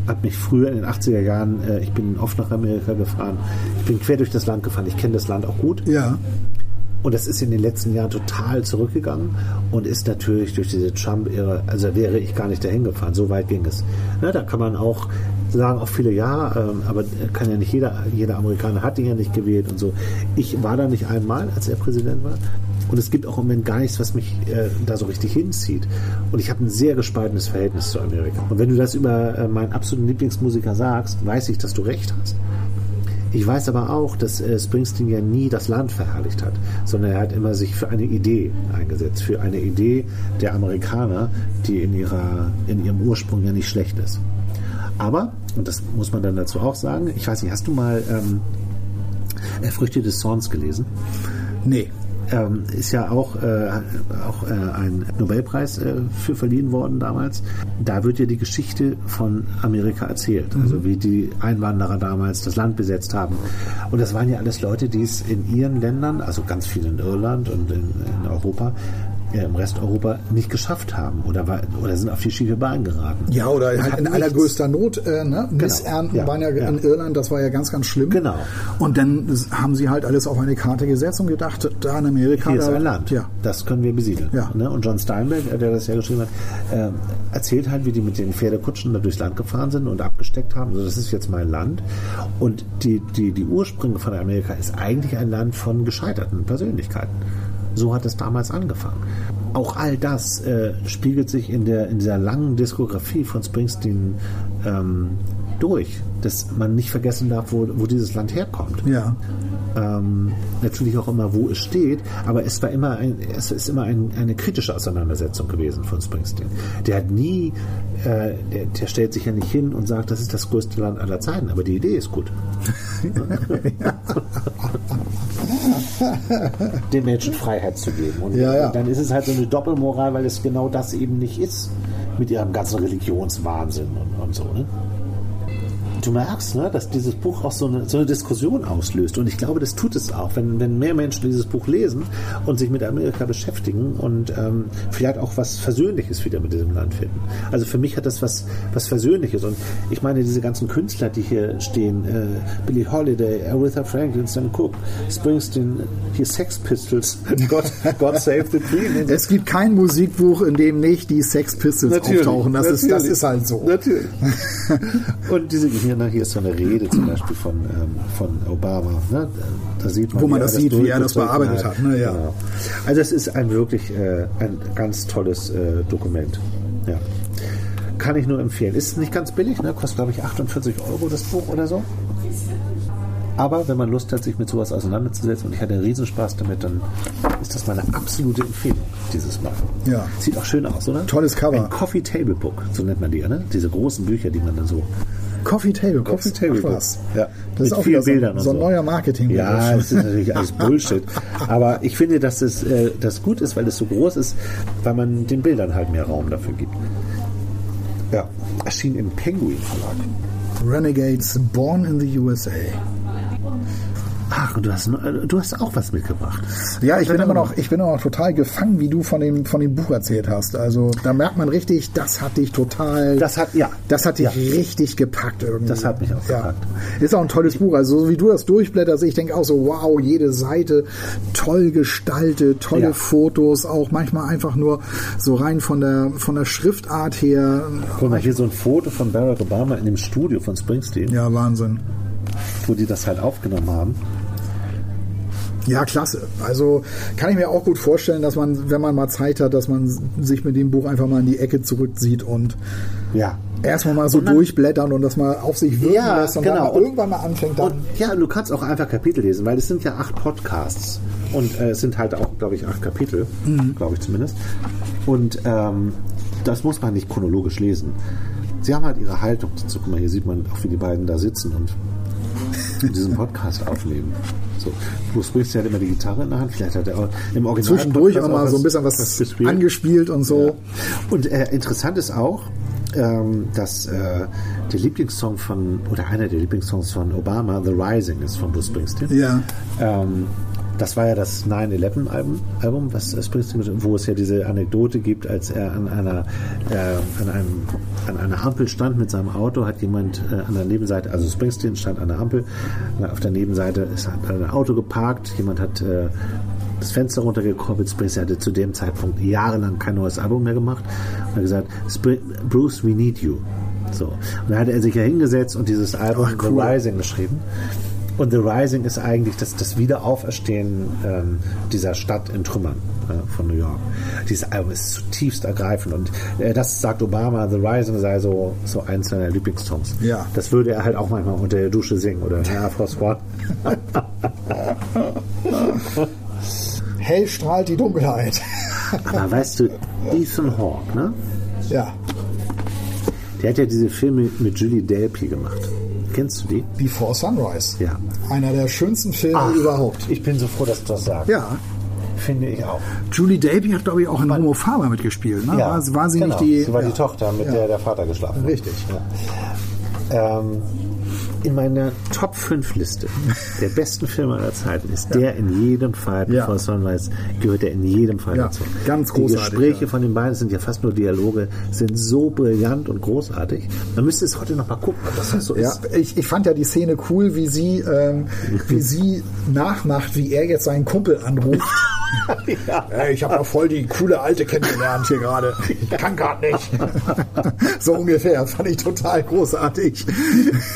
[0.08, 3.38] habe mich früher in den 80er Jahren, äh, ich bin oft nach Amerika gefahren,
[3.80, 5.88] ich bin quer durch das Land gefahren, ich kenne das Land auch gut.
[5.88, 6.18] Ja,
[7.04, 9.36] Und das ist in den letzten Jahren total zurückgegangen
[9.72, 13.48] und ist natürlich durch diese Trump-Ära, also wäre ich gar nicht dahin gefahren, so weit
[13.48, 13.84] ging es.
[14.22, 15.08] Na, da kann man auch
[15.50, 19.16] sagen, auch viele ja, ähm, aber kann ja nicht jeder, jeder Amerikaner hat ihn ja
[19.16, 19.94] nicht gewählt und so.
[20.36, 22.38] Ich war da nicht einmal, als er Präsident war.
[22.90, 25.88] Und es gibt auch im Moment gar nichts, was mich äh, da so richtig hinzieht.
[26.32, 28.44] Und ich habe ein sehr gespaltenes Verhältnis zu Amerika.
[28.50, 32.14] Und wenn du das über äh, meinen absoluten Lieblingsmusiker sagst, weiß ich, dass du recht
[32.22, 32.36] hast.
[33.34, 36.54] Ich weiß aber auch, dass äh, Springsteen ja nie das Land verherrlicht hat,
[36.86, 40.06] sondern er hat immer sich für eine Idee eingesetzt, für eine Idee
[40.42, 41.30] der Amerikaner,
[41.66, 44.20] die in, ihrer, in ihrem Ursprung ja nicht schlecht ist.
[44.98, 47.12] Aber und das muss man dann dazu auch sagen.
[47.16, 48.42] Ich weiß nicht, hast du mal ähm,
[49.72, 50.86] Früchte des Zorns gelesen?
[51.66, 51.90] Nee.
[52.32, 53.70] Ähm, ist ja auch, äh,
[54.28, 57.44] auch äh, ein Nobelpreis äh, für verliehen worden damals.
[57.84, 60.56] Da wird ja die Geschichte von Amerika erzählt.
[60.56, 60.84] Also mhm.
[60.86, 63.36] wie die Einwanderer damals das Land besetzt haben.
[63.92, 67.00] Und das waren ja alles Leute, die es in ihren Ländern, also ganz viel in
[67.00, 67.84] Irland und in,
[68.24, 68.74] in Europa,
[69.34, 73.32] im Rest Europa nicht geschafft haben oder, war, oder sind auf die schiefe Bahn geraten.
[73.32, 74.98] Ja, oder halt in allergrößter Not.
[75.06, 75.48] Äh, ne?
[75.50, 75.64] Genau.
[75.64, 78.10] Missernten ja, waren ja, ja, in Irland, das war ja ganz, ganz schlimm.
[78.10, 78.36] Genau.
[78.80, 82.50] Und dann haben sie halt alles auf eine Karte gesetzt und gedacht, da in Amerika.
[82.50, 83.12] Hier ist ein Land.
[83.12, 83.26] Ja.
[83.42, 84.30] Das können wir besiedeln.
[84.34, 84.52] Ja.
[84.54, 84.70] Ne?
[84.70, 86.92] Und John Steinbeck, der das ja geschrieben hat, äh,
[87.32, 90.72] erzählt halt, wie die mit den Pferdekutschen da durchs Land gefahren sind und abgesteckt haben.
[90.72, 91.82] Also das ist jetzt mein Land.
[92.40, 97.16] Und die, die, die Ursprünge von Amerika ist eigentlich ein Land von gescheiterten Persönlichkeiten.
[97.76, 99.04] So hat es damals angefangen.
[99.54, 104.16] Auch all das äh, spiegelt sich in, der, in dieser langen Diskografie von Springsteen
[104.66, 105.18] ähm,
[105.62, 108.84] durch, dass man nicht vergessen darf, wo, wo dieses Land herkommt.
[108.86, 109.16] Ja.
[109.76, 113.84] Ähm, natürlich auch immer, wo es steht, aber es war immer ein, es ist immer
[113.84, 116.50] ein, eine kritische Auseinandersetzung gewesen von Springsteen.
[116.86, 117.54] Der hat nie,
[118.04, 121.00] äh, der, der, stellt sich ja nicht hin und sagt, das ist das größte Land
[121.00, 122.32] aller Zeiten, aber die Idee ist gut.
[126.92, 128.22] Den Menschen Freiheit zu geben.
[128.22, 128.70] Und ja, ja.
[128.72, 131.70] dann ist es halt so eine Doppelmoral, weil es genau das eben nicht ist
[132.18, 134.44] mit ihrem ganzen Religionswahnsinn und, und so.
[134.44, 134.66] Ne?
[136.02, 139.18] Du merkst, ne, dass dieses Buch auch so eine, so eine Diskussion auslöst.
[139.18, 142.04] Und ich glaube, das tut es auch, wenn, wenn mehr Menschen dieses Buch lesen
[142.46, 146.94] und sich mit Amerika beschäftigen und ähm, vielleicht auch was Versöhnliches wieder mit diesem Land
[146.94, 147.20] finden.
[147.52, 149.44] Also für mich hat das was, was Versöhnliches.
[149.44, 149.56] Und
[149.90, 152.28] ich meine, diese ganzen Künstler, die hier stehen, äh,
[152.66, 154.74] Billie Holiday, Aretha Franklin, Stan Cook,
[155.10, 155.82] Springsteen,
[156.14, 157.18] hier Sex Pistols,
[157.50, 157.66] God,
[158.00, 159.10] God Save the Queen.
[159.10, 162.54] Es gibt kein Musikbuch, in dem nicht die Sex Pistols natürlich, auftauchen.
[162.54, 163.64] Das, Ist, das ist halt so.
[163.66, 164.08] Natürlich.
[165.30, 169.02] und diese hier, ne, hier ist so eine Rede zum Beispiel von, ähm, von Obama.
[169.10, 169.28] Ne?
[169.80, 171.80] Da sieht man, Wo man das sieht, wie er das bearbeitet hat.
[171.80, 172.00] Ne?
[172.00, 172.12] Ja.
[172.12, 172.34] Genau.
[172.86, 176.40] Also es ist ein wirklich äh, ein ganz tolles äh, Dokument.
[176.88, 176.98] Ja.
[177.98, 178.74] Kann ich nur empfehlen.
[178.74, 179.74] Ist nicht ganz billig, ne?
[179.74, 181.84] kostet glaube ich 48 Euro das Buch oder so.
[183.38, 186.82] Aber wenn man Lust hat, sich mit sowas auseinanderzusetzen und ich hatte Riesenspaß damit, dann
[187.42, 188.82] ist das meine absolute Empfehlung
[189.14, 189.54] dieses Mal.
[189.86, 190.06] Ja.
[190.20, 191.06] Sieht auch schön aus, oder?
[191.08, 191.64] Tolles Cover.
[191.64, 193.44] Ein Coffee Table Book, so nennt man die, ne?
[193.52, 194.84] Diese großen Bücher, die man dann so
[195.44, 197.00] Coffee Table Coffee Table was.
[197.16, 197.28] Ja.
[197.52, 199.30] Das Mit ist auch vielen Bildern so, so ein neuer Marketing.
[199.30, 201.04] Ja, das ist natürlich alles Bullshit.
[201.48, 204.36] Aber ich finde, dass es äh, das gut ist, weil es so groß ist,
[204.84, 206.74] weil man den Bildern halt mehr Raum dafür gibt.
[208.12, 208.28] Ja,
[208.66, 209.96] erschien im Penguin Verlag.
[210.66, 212.52] Renegades Born in the USA.
[214.34, 214.90] Ach, du hast,
[215.28, 216.42] du hast auch was mitgebracht.
[216.82, 219.44] Ja, ich bin immer noch, ich bin immer noch total gefangen, wie du von dem,
[219.44, 220.56] von dem Buch erzählt hast.
[220.56, 223.18] Also da merkt man richtig, das hat dich total.
[223.18, 223.70] Das hat, ja.
[223.90, 224.32] Das hat dich ja.
[224.32, 225.68] richtig gepackt irgendwie.
[225.68, 226.38] Das hat mich auch ja.
[226.38, 226.66] gepackt.
[227.02, 227.74] Ist auch ein tolles Buch.
[227.74, 230.86] Also so wie du das durchblätterst, ich denke auch so, wow, jede Seite
[231.34, 232.94] toll gestaltet, tolle ja.
[232.94, 234.80] Fotos, auch manchmal einfach nur
[235.18, 237.64] so rein von der, von der Schriftart her.
[238.00, 241.12] Guck mal, hier so ein Foto von Barack Obama in dem Studio von Springsteen.
[241.12, 241.82] Ja, Wahnsinn.
[242.66, 243.96] Wo die das halt aufgenommen haben.
[245.68, 246.24] Ja, klasse.
[246.46, 246.84] Also
[247.18, 249.88] kann ich mir auch gut vorstellen, dass man, wenn man mal Zeit hat, dass man
[250.20, 252.58] sich mit dem Buch einfach mal in die Ecke zurückzieht und
[253.14, 253.38] ja.
[253.64, 256.74] erstmal mal so dann, durchblättern und das mal auf sich wirken ja, lässt und genau.
[256.74, 257.60] dann irgendwann mal anfängt.
[257.60, 261.00] Dann und, ja, du kannst auch einfach Kapitel lesen, weil es sind ja acht Podcasts
[261.34, 263.76] und äh, es sind halt auch, glaube ich, acht Kapitel, mhm.
[263.76, 264.36] glaube ich zumindest.
[265.06, 265.94] Und ähm,
[266.44, 267.94] das muss man nicht chronologisch lesen.
[268.62, 269.80] Sie haben halt ihre Haltung dazu.
[269.80, 271.74] Guck mal, hier sieht man auch, wie die beiden da sitzen und
[272.82, 274.14] diesen Podcast aufnehmen.
[274.58, 274.72] So,
[275.14, 277.78] Bruce Springsteen hat immer die Gitarre in der Hand, vielleicht hat er auch im Original
[277.78, 280.48] zwischendurch auch mal so ein bisschen was, was angespielt und so.
[280.48, 280.54] Ja.
[281.10, 282.44] Und äh, interessant ist auch,
[282.96, 284.28] ähm, dass äh,
[284.72, 289.18] der Lieblingssong von, oder einer der Lieblingssongs von Obama, The Rising, ist von Bruce Springsteen.
[289.18, 289.42] Ja.
[289.80, 290.28] Ähm,
[290.82, 295.52] das war ja das 9-11-Album, Album, was Springsteen, wo es ja diese Anekdote gibt, als
[295.52, 296.26] er an einer,
[296.72, 297.62] äh, an, einem,
[298.08, 301.76] an einer Ampel stand mit seinem Auto, hat jemand äh, an der Nebenseite, also Springsteen
[301.76, 302.46] stand an der Ampel,
[303.12, 306.08] auf der Nebenseite ist ein Auto geparkt, jemand hat äh,
[306.80, 307.88] das Fenster runtergekurbelt.
[307.88, 310.84] Springsteen hatte zu dem Zeitpunkt jahrelang kein neues Album mehr gemacht
[311.28, 311.68] und hat gesagt,
[312.50, 313.38] Bruce, we need you.
[313.92, 314.06] So.
[314.08, 316.60] Und dann hat er sich ja hingesetzt und dieses Album Ach, cool.
[316.60, 317.40] The Rising geschrieben.
[318.22, 321.40] Und The Rising ist eigentlich das, das Wiederauferstehen ähm,
[321.72, 322.76] dieser Stadt in Trümmern
[323.10, 323.80] äh, von New York.
[324.30, 328.84] Dieses Album ist zutiefst ergreifend und äh, das sagt Obama, The Rising sei so, so
[328.84, 329.96] eins seiner Lieblingssongs.
[330.02, 330.28] Ja.
[330.36, 333.18] Das würde er halt auch manchmal unter der Dusche singen oder Air Force One.
[337.00, 338.40] Hell strahlt die Dunkelheit.
[339.14, 339.70] Aber weißt du,
[340.14, 341.12] Ethan Hawke, ne?
[341.70, 341.92] Ja
[343.42, 345.68] Der hat ja diese Filme mit Julie Delpy gemacht.
[346.14, 346.64] Kennst du die?
[346.78, 347.78] Before Sunrise.
[347.80, 347.98] Ja.
[348.30, 350.06] Einer der schönsten Filme Ach, überhaupt.
[350.10, 351.30] Ich bin so froh, dass du das sagst.
[351.30, 351.58] Ja.
[352.18, 352.80] Finde ich auch.
[353.12, 355.46] Julie Delpy hat, glaube ich, auch in Homo Faber mitgespielt.
[355.48, 355.58] Ne?
[355.58, 356.36] war, war sie genau.
[356.36, 356.64] nicht die.
[356.64, 356.90] Sie war ja.
[356.90, 357.54] die Tochter, mit Ja.
[357.54, 358.50] der der Vater geschlafen hat.
[358.50, 358.74] Richtig.
[358.90, 360.40] Ja.
[360.40, 360.62] Ähm,
[361.44, 363.08] in meiner Top 5 Liste
[363.62, 366.42] der besten Filme aller Zeiten ist der in jedem Fall, Ja.
[366.46, 367.10] Before Sunrise,
[367.42, 368.64] gehört der in jedem Fall Ja, dazu.
[368.86, 369.88] ganz Die großartig, Gespräche ja.
[369.88, 373.68] von den beiden sind ja fast nur Dialoge, sind so brillant und großartig.
[373.96, 375.96] Man müsste es heute noch mal gucken, ob das so Ja, ist.
[375.96, 378.26] ich, ich fand ja die Szene cool, wie sie, ähm,
[378.68, 381.62] wie sie nachmacht, wie er jetzt seinen Kumpel anruft.
[382.90, 385.54] Ey, ich habe ja voll die coole Alte kennengelernt hier gerade.
[385.70, 386.70] Ich kann gerade nicht.
[387.80, 388.46] so ungefähr.
[388.46, 390.06] Fand ich total großartig.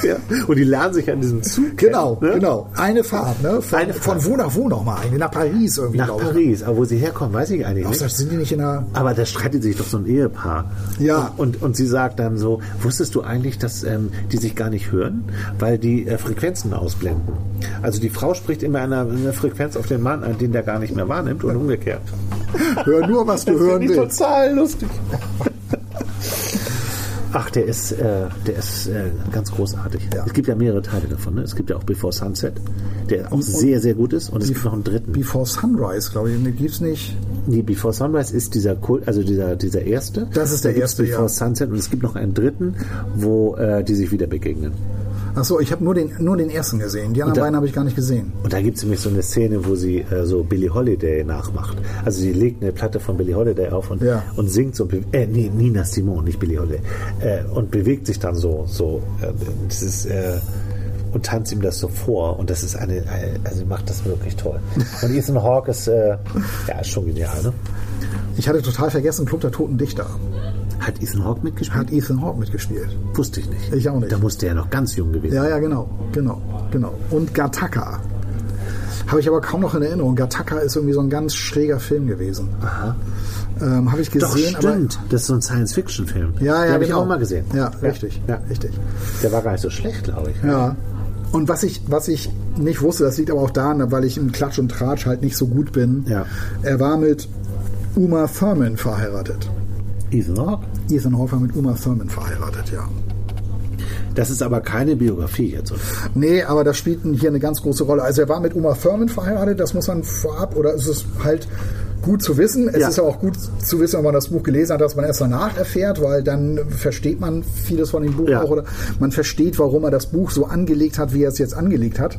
[0.04, 0.16] Ja.
[0.48, 2.40] Und die lernen sich an diesem Zug Genau, kennen, ne?
[2.40, 2.70] genau.
[2.76, 3.62] Eine Fahrt, ne?
[3.62, 4.22] Von, Eine Fahrt.
[4.24, 5.20] von wo nach wo nochmal eigentlich?
[5.20, 6.18] Nach Paris irgendwie, Nach.
[6.18, 8.10] Paris, aber wo sie herkommen, weiß ich eigentlich Ach, nicht.
[8.16, 8.86] sind die nicht in der.
[8.94, 10.72] Aber da streitet sich doch so ein Ehepaar.
[11.00, 11.34] Ja.
[11.38, 14.70] Und, und, und sie sagt dann so, wusstest du eigentlich, dass ähm, die sich gar
[14.70, 15.26] nicht hören,
[15.60, 17.22] weil die äh, Frequenzen ausblenden.
[17.82, 20.80] Also die Frau spricht immer eine, eine Frequenz auf den Mann ein, den der gar
[20.80, 22.02] nicht mehr wahrnimmt und umgekehrt.
[22.84, 24.18] Hör nur, was du Das hören willst.
[24.20, 24.90] total lustig.
[27.38, 30.08] Ach, der ist, äh, der ist äh, ganz großartig.
[30.16, 30.24] Ja.
[30.26, 31.36] Es gibt ja mehrere Teile davon.
[31.36, 31.42] Ne?
[31.42, 32.54] Es gibt ja auch Before Sunset,
[33.10, 34.30] der auch sehr, sehr gut ist.
[34.30, 35.12] Und es gibt noch einen dritten.
[35.12, 36.42] Before Sunrise, glaube ich.
[36.42, 37.14] Den gibt's nicht.
[37.46, 40.30] Nee, Before Sunrise ist dieser Kult, also dieser, dieser erste.
[40.34, 41.28] Das ist der Da erste, Before ja.
[41.28, 42.76] Sunset und es gibt noch einen dritten,
[43.18, 44.72] wo äh, die sich wieder begegnen.
[45.38, 47.14] Ach so, ich habe nur den, nur den ersten gesehen.
[47.14, 48.32] Die anderen da- beiden habe ich gar nicht gesehen.
[48.44, 51.78] Und da gibt es nämlich so eine Szene, wo sie äh, so Billie Holiday nachmacht.
[52.06, 54.24] Also sie legt eine Platte von Billie Holiday auf und, Ja.
[54.38, 56.80] und singt so, äh, nee, Nina Simone, nicht Billie Holiday,
[57.20, 59.28] äh, und bewegt sich dann so, so, äh,
[59.70, 60.38] dieses, äh,
[61.16, 63.02] und tanzt ihm das so vor und das ist eine,
[63.46, 64.60] also macht das wirklich toll.
[65.02, 66.18] Und Ethan Hawke ist, äh,
[66.68, 67.54] ja, ist schon genial, ne?
[68.38, 70.06] Ich hatte total vergessen, Club der Toten Dichter.
[70.82, 71.80] Hat Ethan Hawke mitgespielt?
[71.80, 72.90] Hat Ethan Hawke mitgespielt.
[73.14, 73.74] Wusste ich nicht.
[73.74, 74.12] Ich auch nicht.
[74.12, 76.94] Da musste er noch ganz jung gewesen Ja, ja, genau, genau, genau.
[77.12, 78.02] Und Gattaca.
[79.08, 80.16] Habe ich aber kaum noch in Erinnerung.
[80.16, 82.50] Gattaca ist irgendwie so ein ganz schräger Film gewesen.
[83.62, 85.00] Ähm, habe ich Doch, gesehen, stimmt.
[85.10, 86.34] das ist so ein Science-Fiction-Film.
[86.42, 87.04] Ja, ja, Den habe ich genau.
[87.04, 87.46] auch mal gesehen.
[87.54, 88.42] Ja, richtig, Ja.
[88.50, 88.72] richtig.
[89.24, 90.40] Der war gar nicht so schlecht, glaube ich.
[90.44, 90.76] aber ja.
[91.36, 94.32] Und was ich, was ich nicht wusste, das liegt aber auch daran, weil ich im
[94.32, 96.06] Klatsch und Tratsch halt nicht so gut bin.
[96.08, 96.26] Ja.
[96.62, 97.28] Er war mit
[97.98, 99.50] Uma Thurman verheiratet.
[100.12, 100.60] Ethan?
[100.90, 102.88] Ethan Hawke war mit Uma Thurman verheiratet, ja.
[104.16, 105.82] Das ist aber keine Biografie jetzt, oder?
[106.14, 108.04] Nee, aber das spielt hier eine ganz große Rolle.
[108.04, 111.50] Also er war mit Uma Thurman verheiratet, das muss man vorab, oder ist es halt
[112.06, 112.70] gut zu wissen.
[112.70, 112.88] Es Ja.
[112.90, 115.20] ist ja auch gut zu wissen, wenn man das Buch gelesen hat, dass man erst
[115.20, 118.42] danach erfährt, weil dann versteht man vieles von dem Buch Ja.
[118.44, 118.64] auch oder
[119.00, 122.18] man versteht, warum er das Buch so angelegt hat, wie er es jetzt angelegt hat.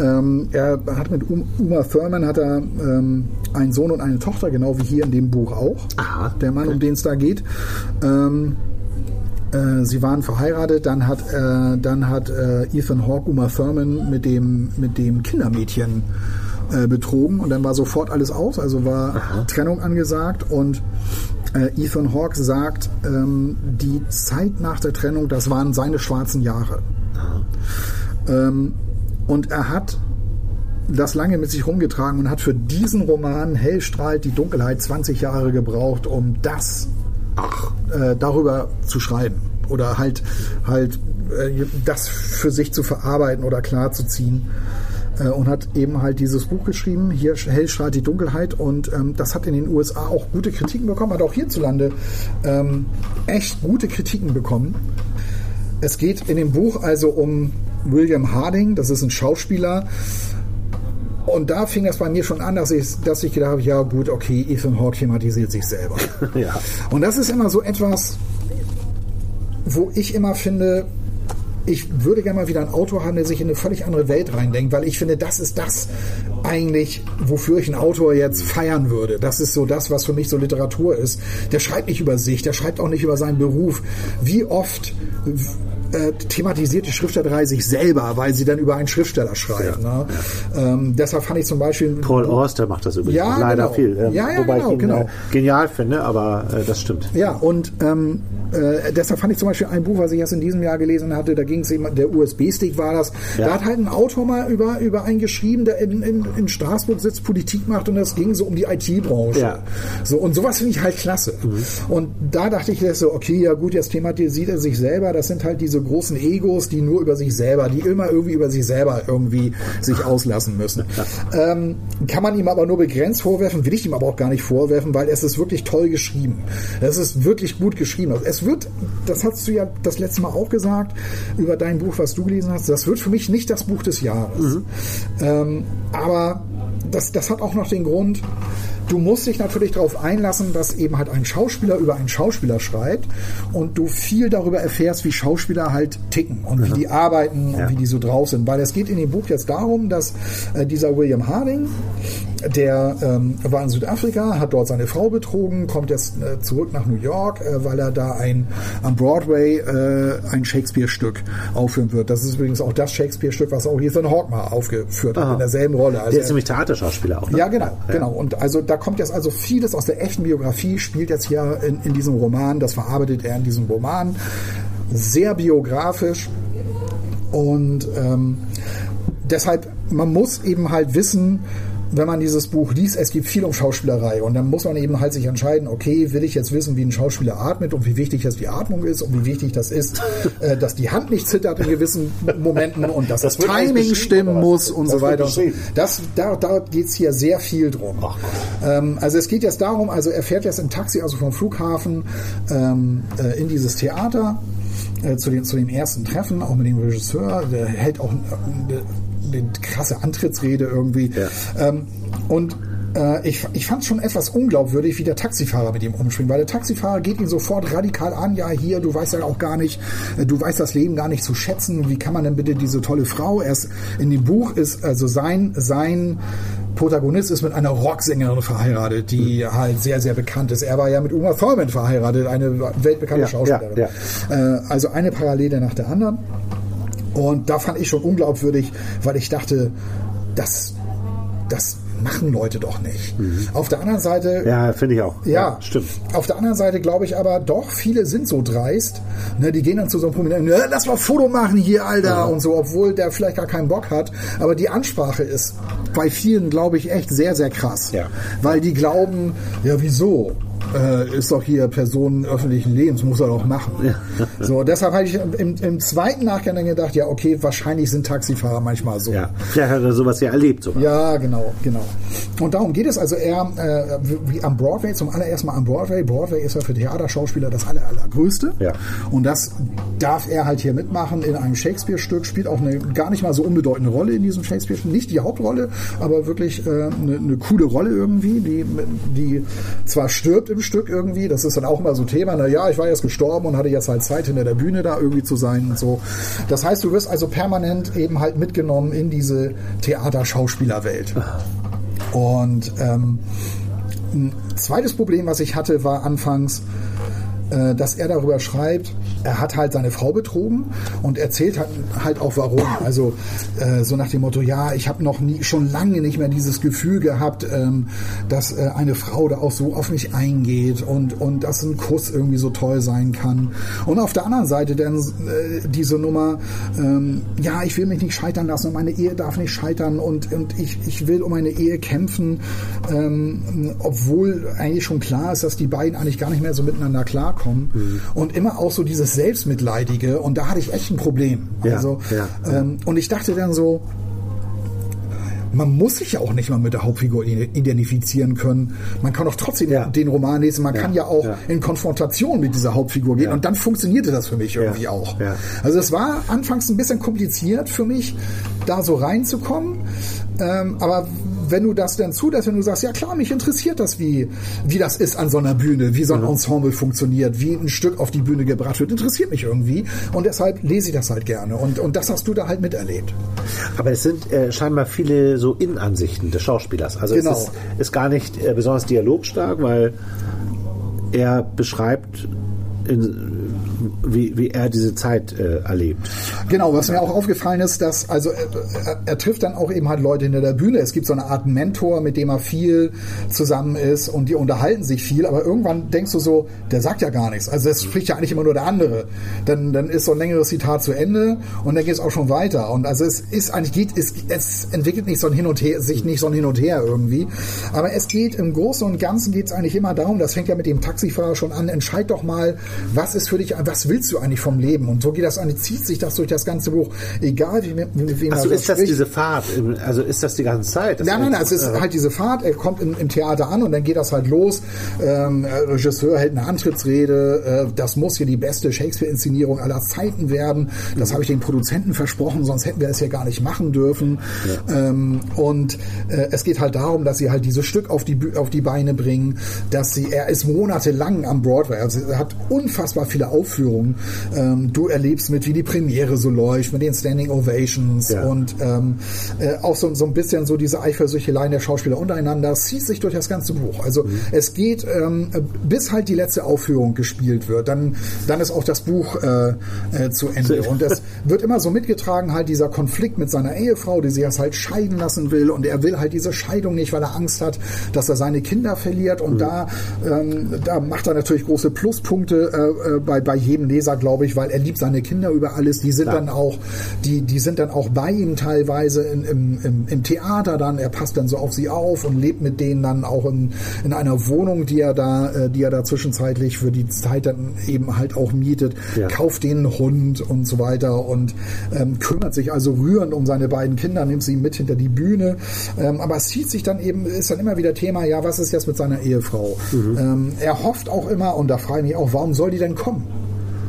[0.00, 3.24] Ähm, er hat mit Um- Uma Thurman hat er ähm,
[3.54, 5.76] einen Sohn und eine Tochter, genau wie hier in dem Buch auch.
[5.96, 6.34] Aha.
[6.40, 7.44] Der Mann, um den es da geht.
[8.02, 8.56] Ähm,
[9.52, 14.24] äh, sie waren verheiratet, dann hat, äh, dann hat äh, Ethan Hawke Uma Thurman mit
[14.24, 16.47] dem, mit dem Kindermädchen äh,
[16.88, 20.82] betrogen und dann war sofort alles aus, also war Trennung angesagt und
[21.54, 26.82] äh, Ethan Hawke sagt, ähm, die Zeit nach der Trennung, das waren seine schwarzen Jahre.
[28.28, 28.74] Ähm,
[29.26, 29.98] und er hat
[30.88, 35.20] das lange mit sich rumgetragen und hat für diesen Roman Hell strahlt die Dunkelheit 20
[35.20, 36.88] Jahre gebraucht, um das
[37.92, 39.36] äh, darüber zu schreiben
[39.68, 40.22] oder halt
[40.66, 40.98] halt
[41.38, 44.46] äh, das für sich zu verarbeiten oder klarzuziehen
[45.18, 49.14] äh, und hat eben halt dieses Buch geschrieben, hier Hell strahlt die Dunkelheit und ähm,
[49.16, 51.92] das hat in den USA auch gute Kritiken bekommen, hat auch hierzulande
[52.44, 52.86] ähm,
[53.26, 54.74] echt gute Kritiken bekommen.
[55.80, 57.52] Es geht in dem Buch also um
[57.84, 59.86] William Harding, das ist ein Schauspieler,
[61.28, 63.82] und da fing das bei mir schon an, dass ich, dass ich gedacht habe, ja
[63.82, 65.96] gut, okay, Ethan Hawke thematisiert sich selber.
[66.34, 66.58] Ja.
[66.90, 68.16] Und das ist immer so etwas,
[69.64, 70.86] wo ich immer finde,
[71.68, 74.34] ich würde gerne mal wieder einen Autor haben, der sich in eine völlig andere Welt
[74.34, 75.88] reindenkt, weil ich finde, das ist das
[76.42, 79.18] eigentlich, wofür ich einen Autor jetzt feiern würde.
[79.18, 81.20] Das ist so das, was für mich so Literatur ist.
[81.52, 83.82] Der schreibt nicht über sich, der schreibt auch nicht über seinen Beruf.
[84.22, 84.94] Wie oft
[85.92, 89.82] äh, thematisiert die Schriftstellerei sich selber, weil sie dann über einen Schriftsteller schreibt.
[89.82, 90.06] Ne?
[90.56, 93.74] Ähm, deshalb fand ich zum Beispiel Paul Auster macht das übrigens Ja, leider genau.
[93.74, 93.96] viel.
[93.98, 95.00] ähm, Ja, ja, wobei genau, ich ihn genau.
[95.00, 97.08] äh, genial finde, aber äh, das stimmt.
[97.14, 98.22] Ja, und ähm,
[98.52, 101.14] äh, deshalb fand ich zum Beispiel ein Buch, was ich erst in diesem Jahr gelesen
[101.14, 103.12] hatte, da ging es eben, der USB-Stick war das.
[103.36, 103.46] Ja.
[103.46, 107.00] Da hat halt ein Autor mal über, über einen geschrieben, der in, in, in Straßburg
[107.00, 109.40] sitzt, Politik macht und das ging so um die IT-Branche.
[109.40, 109.58] Ja.
[110.04, 111.34] So, und sowas finde ich halt klasse.
[111.88, 115.44] Und da dachte ich so, okay, ja gut, jetzt thematisiert er sich selber, das sind
[115.44, 118.66] halt diese diese großen Egos, die nur über sich selber, die immer irgendwie über sich
[118.66, 120.84] selber irgendwie sich auslassen müssen.
[121.32, 121.76] Ähm,
[122.06, 124.94] kann man ihm aber nur begrenzt vorwerfen, will ich ihm aber auch gar nicht vorwerfen,
[124.94, 126.42] weil es ist wirklich toll geschrieben.
[126.80, 128.14] Es ist wirklich gut geschrieben.
[128.24, 128.68] Es wird,
[129.04, 130.96] das hast du ja das letzte Mal auch gesagt,
[131.36, 134.00] über dein Buch, was du gelesen hast, das wird für mich nicht das Buch des
[134.00, 134.38] Jahres.
[134.38, 134.64] Mhm.
[135.20, 136.42] Ähm, aber
[136.90, 138.20] das, das hat auch noch den Grund,
[138.88, 143.06] du musst dich natürlich darauf einlassen, dass eben halt ein Schauspieler über einen Schauspieler schreibt
[143.52, 147.66] und du viel darüber erfährst, wie Schauspieler halt ticken und wie die arbeiten ja.
[147.66, 148.46] und wie die so drauf sind.
[148.46, 150.14] Weil es geht in dem Buch jetzt darum, dass
[150.54, 151.68] äh, dieser William Harding,
[152.54, 156.86] der ähm, war in Südafrika, hat dort seine Frau betrogen, kommt jetzt äh, zurück nach
[156.86, 158.46] New York, äh, weil er da ein
[158.82, 161.22] am Broadway äh, ein Shakespeare-Stück
[161.54, 162.10] aufführen wird.
[162.10, 165.74] Das ist übrigens auch das Shakespeare-Stück, was auch Ethan Hawke mal aufgeführt hat, in derselben
[165.74, 166.00] Rolle.
[166.00, 167.30] Also der ist nämlich Theaterschauspieler auch.
[167.30, 167.38] Ne?
[167.38, 167.94] Ja, genau, ja.
[167.94, 168.10] genau.
[168.10, 171.80] Und also da kommt jetzt also vieles aus der echten Biografie, spielt jetzt hier in,
[171.82, 174.16] in diesem Roman, das verarbeitet er in diesem Roman.
[174.92, 176.28] Sehr biografisch
[177.32, 178.38] und ähm,
[179.24, 181.40] deshalb, man muss eben halt wissen,
[181.92, 185.00] wenn man dieses Buch liest, es geht viel um Schauspielerei und dann muss man eben
[185.00, 188.22] halt sich entscheiden, okay, will ich jetzt wissen, wie ein Schauspieler atmet und wie wichtig
[188.22, 190.00] das die Atmung ist und wie wichtig das ist,
[190.40, 194.40] äh, dass die Hand nicht zittert in gewissen Momenten und dass das, das Timing stimmen
[194.40, 195.28] muss und so weiter.
[195.74, 197.98] Das, da, da geht's hier sehr viel drum.
[198.64, 202.04] Ähm, also es geht jetzt darum, also er fährt jetzt im Taxi, also vom Flughafen
[202.50, 204.40] ähm, äh, in dieses Theater
[205.02, 208.80] äh, zu, den, zu dem ersten Treffen, auch mit dem Regisseur, der hält auch äh,
[209.32, 211.10] eine krasse Antrittsrede irgendwie.
[211.14, 211.68] Ja.
[211.68, 211.86] Ähm,
[212.28, 212.56] und
[212.94, 216.38] äh, ich, ich fand es schon etwas unglaubwürdig, wie der Taxifahrer mit ihm umspringt, weil
[216.38, 219.80] der Taxifahrer geht ihn sofort radikal an, ja hier, du weißt ja auch gar nicht,
[220.18, 222.80] äh, du weißt das Leben gar nicht zu schätzen, wie kann man denn bitte diese
[222.80, 223.68] tolle Frau, erst
[223.98, 226.18] in dem Buch ist also sein, sein
[226.74, 229.52] Protagonist ist mit einer Rocksängerin verheiratet, die mhm.
[229.52, 230.62] halt sehr, sehr bekannt ist.
[230.62, 233.76] Er war ja mit Uma Thurman verheiratet, eine weltbekannte ja, Schauspielerin.
[233.76, 233.88] Ja,
[234.30, 234.56] ja.
[234.58, 236.18] Äh, also eine Parallele nach der anderen.
[237.18, 239.72] Und da fand ich schon unglaubwürdig, weil ich dachte,
[240.34, 240.74] das,
[241.48, 243.18] das machen Leute doch nicht.
[243.18, 243.48] Mhm.
[243.54, 244.44] Auf der anderen Seite.
[244.46, 245.16] Ja, finde ich auch.
[245.24, 245.88] Ja, ja, stimmt.
[246.12, 249.02] Auf der anderen Seite glaube ich aber doch, viele sind so dreist.
[249.40, 252.08] Ne, die gehen dann zu so einem Prominenten, ne, lass mal Foto machen hier, Alter,
[252.08, 252.24] ja.
[252.24, 254.12] und so, obwohl der vielleicht gar keinen Bock hat.
[254.38, 255.56] Aber die Ansprache ist
[255.92, 257.90] bei vielen, glaube ich, echt sehr, sehr krass.
[257.90, 258.06] Ja.
[258.42, 260.36] Weil die glauben, ja, wieso?
[260.74, 263.72] äh, ist doch hier Person öffentlichen Lebens, muss er doch machen.
[263.82, 263.94] Ja.
[264.40, 268.60] So, deshalb habe ich im, im, zweiten Nachgang dann gedacht, ja, okay, wahrscheinlich sind Taxifahrer
[268.60, 269.12] manchmal so.
[269.12, 270.82] Ja, vielleicht hat er sowas ja erlebt sogar.
[270.82, 271.84] Ja, genau, genau.
[272.40, 276.02] Und darum geht es also eher äh, wie am Broadway, zum allerersten Mal am Broadway.
[276.02, 278.52] Broadway ist ja für Theaterschauspieler das aller, allergrößte.
[278.60, 278.72] Ja.
[279.10, 279.52] Und das
[279.98, 283.42] darf er halt hier mitmachen in einem Shakespeare-Stück, spielt auch eine gar nicht mal so
[283.42, 284.92] unbedeutende Rolle in diesem Shakespeare-Stück.
[284.92, 285.68] Nicht die Hauptrolle,
[286.00, 288.64] aber wirklich äh, eine, eine coole Rolle irgendwie, die,
[289.16, 289.44] die
[289.84, 291.26] zwar stirbt im Stück irgendwie.
[291.28, 292.36] Das ist dann auch immer so Thema.
[292.36, 294.98] Na ja, ich war jetzt gestorben und hatte jetzt halt Zeit hinter der Bühne da
[294.98, 296.00] irgendwie zu sein und so.
[296.48, 301.14] Das heißt, du wirst also permanent eben halt mitgenommen in diese Theaterschauspielerwelt.
[302.12, 303.18] Und ähm,
[304.12, 306.62] ein zweites Problem, was ich hatte, war anfangs,
[307.50, 308.94] äh, dass er darüber schreibt,
[309.24, 310.66] er hat halt seine Frau betrogen
[311.02, 311.68] und erzählt halt,
[312.02, 312.62] halt auch warum.
[312.84, 313.14] Also
[313.58, 316.60] äh, so nach dem Motto, ja, ich habe noch nie, schon lange nicht mehr dieses
[316.60, 317.88] Gefühl gehabt, ähm,
[318.28, 322.10] dass äh, eine Frau da auch so auf mich eingeht und, und dass ein Kuss
[322.10, 323.52] irgendwie so toll sein kann.
[323.86, 326.38] Und auf der anderen Seite dann äh, diese Nummer,
[326.78, 330.32] ähm, ja, ich will mich nicht scheitern lassen und meine Ehe darf nicht scheitern und,
[330.32, 332.40] und ich, ich will um meine Ehe kämpfen,
[332.90, 337.04] ähm, obwohl eigentlich schon klar ist, dass die beiden eigentlich gar nicht mehr so miteinander
[337.04, 337.70] klarkommen.
[337.72, 338.00] Mhm.
[338.14, 341.48] Und immer auch so dieses dieses Selbstmitleidige und da hatte ich echt ein Problem.
[341.64, 343.82] Ja, also, ja, ähm, und ich dachte dann so,
[345.52, 348.76] man muss sich ja auch nicht mal mit der Hauptfigur identifizieren können.
[349.02, 349.86] Man kann auch trotzdem ja.
[349.86, 350.62] den Roman lesen.
[350.62, 350.80] Man ja.
[350.82, 351.38] kann ja auch ja.
[351.48, 353.32] in Konfrontation mit dieser Hauptfigur gehen.
[353.32, 355.16] Und dann funktionierte das für mich irgendwie auch.
[355.62, 358.14] Also es war anfangs ein bisschen kompliziert für mich,
[358.66, 359.78] da so reinzukommen.
[360.38, 361.08] Ähm, aber
[361.50, 364.28] wenn du das dann zulässt, wenn du sagst, ja klar, mich interessiert das, wie,
[364.66, 366.28] wie das ist an so einer Bühne, wie so ein mhm.
[366.28, 369.84] Ensemble funktioniert, wie ein Stück auf die Bühne gebracht wird, interessiert mich irgendwie.
[370.12, 371.56] Und deshalb lese ich das halt gerne.
[371.56, 373.12] Und, und das hast du da halt miterlebt.
[373.76, 376.96] Aber es sind äh, scheinbar viele so Innenansichten des Schauspielers.
[376.96, 377.32] Also genau.
[377.32, 379.94] es ist, ist gar nicht äh, besonders dialogstark, weil
[381.12, 382.28] er beschreibt
[382.88, 383.37] in,
[384.02, 386.08] wie, wie er diese Zeit äh, erlebt.
[386.48, 390.00] Genau, was mir auch aufgefallen ist, dass also er, er, trifft dann auch eben halt
[390.00, 390.78] Leute hinter der Bühne.
[390.78, 392.92] Es gibt so eine Art Mentor, mit dem er viel
[393.28, 397.10] zusammen ist und die unterhalten sich viel, aber irgendwann denkst du so, der sagt ja
[397.10, 397.48] gar nichts.
[397.48, 399.06] Also es spricht ja eigentlich immer nur der andere.
[399.44, 402.28] Dann, dann ist so ein längeres Zitat zu Ende und dann geht es auch schon
[402.28, 402.70] weiter.
[402.70, 405.80] Und also es ist eigentlich geht, es, es entwickelt nicht so ein Hin und Her,
[405.80, 407.26] sich nicht so ein Hin und Her irgendwie.
[407.72, 410.54] Aber es geht im Großen und Ganzen geht es eigentlich immer darum, das fängt ja
[410.54, 412.56] mit dem Taxifahrer schon an, entscheid doch mal,
[412.94, 414.88] was ist für dich, was willst du eigentlich vom Leben?
[414.88, 416.88] Und so geht das eigentlich, zieht sich das durch das ganze Buch.
[417.20, 418.92] Egal, wie, mit wem Also er ist das spricht.
[418.92, 419.44] diese Fahrt?
[419.84, 421.00] Also ist das die ganze Zeit?
[421.00, 423.48] Das Nein, nein, nein, es ist äh, halt diese Fahrt, er kommt im, im Theater
[423.48, 424.62] an und dann geht das halt los.
[425.02, 430.30] Ähm, der Regisseur hält eine Antrittsrede, äh, das muss hier die beste Shakespeare-Inszenierung aller Zeiten
[430.30, 430.70] werden.
[430.96, 434.18] Das habe ich den Produzenten versprochen, sonst hätten wir es ja gar nicht machen dürfen.
[434.72, 438.50] Ähm, und äh, es geht halt darum, dass sie halt dieses Stück auf die, auf
[438.50, 439.38] die Beine bringen,
[439.70, 443.28] dass sie, er ist monatelang am Broadway, also er hat unfassbar viele
[443.58, 443.96] Aufführungen.
[444.36, 448.24] Ähm, du erlebst mit, wie die Premiere so läuft, mit den Standing Ovations Ja.
[448.24, 448.96] und ähm,
[449.38, 453.00] äh, auch so, so ein bisschen so diese Eifersüchteleien der Schauspieler untereinander, es zieht sich
[453.00, 453.84] durch das ganze Buch.
[453.84, 455.28] Also es geht, ähm,
[455.68, 457.96] bis halt die letzte Aufführung gespielt wird, dann,
[458.26, 459.54] dann ist auch das Buch äh,
[459.92, 460.62] äh, zu Ende.
[460.62, 464.38] Und es wird immer so mitgetragen, halt dieser Konflikt mit seiner Ehefrau, die sich jetzt
[464.38, 467.58] halt scheiden lassen will und er will halt diese Scheidung nicht, weil er Angst hat,
[467.92, 469.68] dass er seine Kinder verliert und da,
[470.06, 474.36] ähm, da macht er natürlich große Pluspunkte äh, äh, bei, bei jedem Leser, glaube ich,
[474.36, 476.16] weil er liebt seine Kinder über alles, die sind Klar.
[476.16, 476.56] dann auch,
[477.04, 480.88] die, die sind dann auch bei ihm teilweise in, im, im, im Theater dann, er
[480.90, 483.52] passt dann so auf sie auf und lebt mit denen dann auch in,
[483.84, 487.54] in einer Wohnung, die er da, äh, die er da zwischenzeitlich für die Zeit dann
[487.66, 489.08] eben halt auch mietet, Ja.
[489.08, 491.34] kauft einen Hund und so weiter und
[491.74, 495.36] ähm, kümmert sich also rührend um seine beiden Kinder, nimmt sie mit hinter die Bühne.
[495.80, 498.52] Ähm, aber es zieht sich dann eben, ist dann immer wieder Thema, ja, was ist
[498.52, 499.56] jetzt mit seiner Ehefrau?
[499.72, 502.74] Ähm, er hofft auch immer, und da frage ich mich auch, warum soll die denn
[502.74, 503.04] kommen?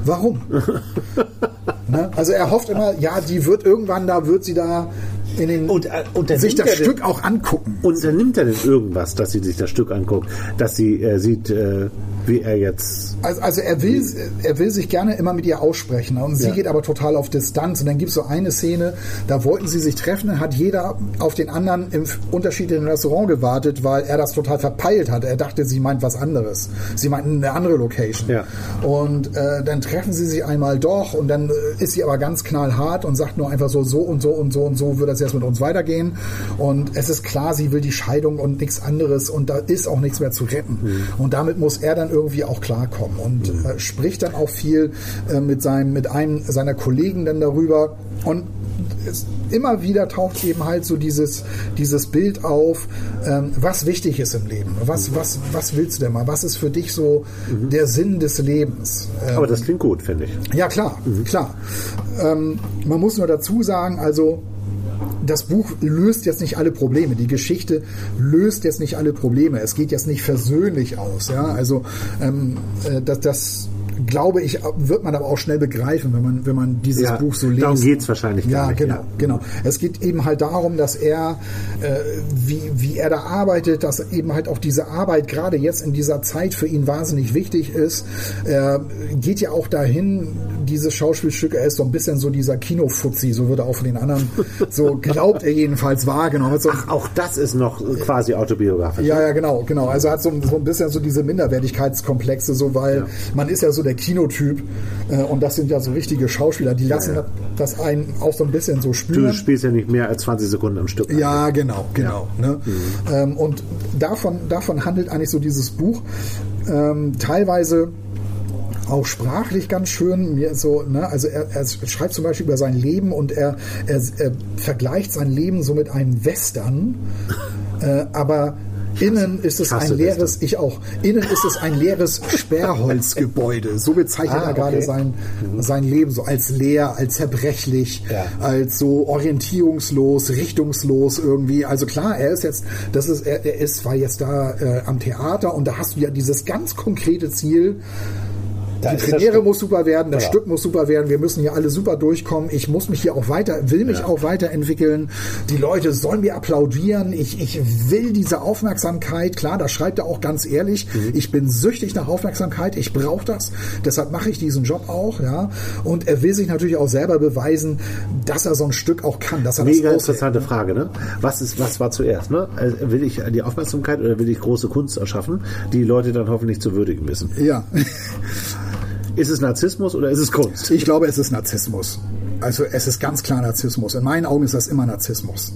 [0.05, 0.41] Warum?
[1.87, 2.11] ne?
[2.15, 4.89] Also er hofft immer, ja, die wird irgendwann, da wird sie da
[5.37, 7.79] in den Und, äh, und sich das er Stück auch angucken.
[7.81, 11.19] Und dann nimmt er denn irgendwas, dass sie sich das Stück anguckt, dass sie äh,
[11.19, 11.89] sieht, äh,
[12.29, 13.17] wie er jetzt.
[13.21, 14.03] Also, also er will,
[14.43, 16.23] er will sich gerne immer mit ihr aussprechen ne?
[16.23, 16.53] und sie Ja.
[16.53, 17.81] geht aber total auf Distanz.
[17.81, 18.93] Und dann gibt es so eine Szene,
[19.27, 23.83] da wollten sie sich treffen, dann hat jeder auf den anderen im unterschiedlichen Restaurant gewartet,
[23.83, 25.23] weil er das total verpeilt hat.
[25.23, 26.69] Er dachte, sie meint was anderes.
[26.95, 28.29] Sie meinten eine andere Location.
[28.29, 28.43] Ja.
[28.83, 32.43] Und äh, dann treffen sie sich einmal doch und dann äh, ist sie aber ganz
[32.43, 35.19] knallhart und sagt nur einfach so, so und so und so und so wird das
[35.19, 36.17] jetzt mit uns weitergehen.
[36.57, 39.99] Und es ist klar, sie will die Scheidung und nichts anderes und da ist auch
[39.99, 40.79] nichts mehr zu retten.
[41.17, 44.91] Und damit muss er dann irgendwie auch klarkommen und äh, spricht dann auch viel
[45.31, 48.45] äh, mit seinem, mit einem seiner Kollegen dann darüber und
[49.05, 51.43] es, immer wieder taucht eben halt so dieses,
[51.77, 52.87] dieses Bild auf,
[53.25, 54.75] ähm, was wichtig ist im Leben.
[54.85, 56.27] Was, was, was willst du denn mal?
[56.27, 59.07] Was ist für dich so der Sinn des Lebens?
[59.27, 60.53] Ähm, Aber das klingt gut, finde ich.
[60.53, 61.55] ja, klar, klar.
[62.21, 64.43] Ähm, man muss nur dazu sagen, also
[65.25, 67.15] das Buch löst jetzt nicht alle Probleme.
[67.15, 67.83] Die Geschichte
[68.17, 69.59] löst jetzt nicht alle Probleme.
[69.59, 71.29] Es geht jetzt nicht versöhnlich aus.
[71.29, 71.83] Ja, also
[72.21, 73.69] ähm, äh, das, das
[74.05, 77.33] glaube ich, wird man aber auch schnell begreifen, wenn man, wenn man dieses Ja, Buch
[77.33, 77.61] so liest.
[77.63, 79.03] darum geht's wahrscheinlich gar Ja, nicht, genau, ja.
[79.17, 79.39] genau.
[79.63, 81.39] Es geht eben halt darum, dass er,
[81.81, 81.95] äh,
[82.35, 86.21] wie, wie er da arbeitet, dass eben halt auch diese Arbeit gerade jetzt in dieser
[86.21, 88.05] Zeit für ihn wahnsinnig wichtig ist.
[88.45, 88.81] Er
[89.19, 90.29] geht ja auch dahin,
[90.67, 93.97] dieses Schauspielstück, er ist so ein bisschen so dieser Kinofuzzi, so würde auch von den
[93.97, 94.29] anderen,
[94.69, 96.59] so glaubt er jedenfalls wahrgenommen.
[96.59, 99.05] So, Ach, auch das ist noch quasi autobiografisch.
[99.05, 99.87] ja, ja, genau, genau.
[99.87, 103.71] Also er hat so, so ein bisschen so diese Minderwertigkeitskomplexe, so weil man ist ja
[103.71, 104.61] so der Kinotyp
[105.09, 107.25] äh, und das sind ja so richtige Schauspieler, die lassen ja.
[107.57, 109.33] das einen auch so ein bisschen so Du spüren.
[109.33, 111.11] spielst ja nicht mehr als 20 Sekunden am Stück.
[111.11, 112.27] Ja, genau, genau.
[112.37, 112.59] Ne?
[113.11, 113.63] Ähm, und
[113.97, 116.01] davon, davon handelt eigentlich so dieses Buch.
[116.67, 117.89] Ähm, teilweise
[118.89, 120.35] auch sprachlich ganz schön.
[120.35, 123.55] Mir so, ne, also er, er schreibt zum Beispiel über sein Leben und er,
[123.87, 126.95] er, er vergleicht sein Leben so mit einem Western,
[127.81, 128.57] äh, aber
[128.99, 130.79] Innen ist es ein leeres, ich auch.
[131.01, 133.79] Innen ist es ein leeres Sperrholzgebäude.
[133.79, 134.85] So bezeichnet Ah, er gerade okay.
[134.85, 135.13] sein,
[135.59, 138.25] sein Leben so als leer, als zerbrechlich, Ja.
[138.39, 141.65] als so orientierungslos, richtungslos irgendwie.
[141.65, 144.99] Also klar, er ist jetzt, das ist, er, er ist, war jetzt da äh, am
[144.99, 147.77] Theater und da hast du ja dieses ganz konkrete Ziel.
[148.81, 150.31] Da Die Premiere muss super werden, das Genau.
[150.31, 152.49] Stück muss super werden, wir müssen hier alle super durchkommen.
[152.51, 155.09] Ich muss mich hier auch weiter, will mich auch weiterentwickeln.
[155.49, 157.13] Die Leute sollen mir applaudieren.
[157.13, 157.59] Ich, ich
[157.89, 159.35] will diese Aufmerksamkeit.
[159.35, 160.87] Klar, da schreibt er auch ganz ehrlich.
[160.93, 161.11] Mhm.
[161.13, 162.77] Ich bin süchtig nach Aufmerksamkeit.
[162.77, 163.51] Ich brauche das.
[163.85, 165.19] Deshalb mache ich diesen Job auch.
[165.19, 165.49] Ja.
[165.83, 167.79] Und er will sich natürlich auch selber beweisen,
[168.25, 170.89] dass er so ein Stück auch kann, dass er Mega das interessante Frage, ne?
[171.21, 172.47] Was ist, was war zuerst, ne?
[172.55, 175.41] Also, will ich die Aufmerksamkeit oder will ich große Kunst erschaffen,
[175.73, 177.31] die Leute dann hoffentlich zu würdigen wissen?
[177.37, 177.63] Ja,
[179.19, 180.71] Ist es Narzissmus oder ist es Kunst?
[180.71, 181.99] ich glaube, es ist Narzissmus.
[182.41, 183.95] Also es ist ganz klar Narzissmus.
[183.95, 185.53] In meinen Augen ist das immer Narzissmus.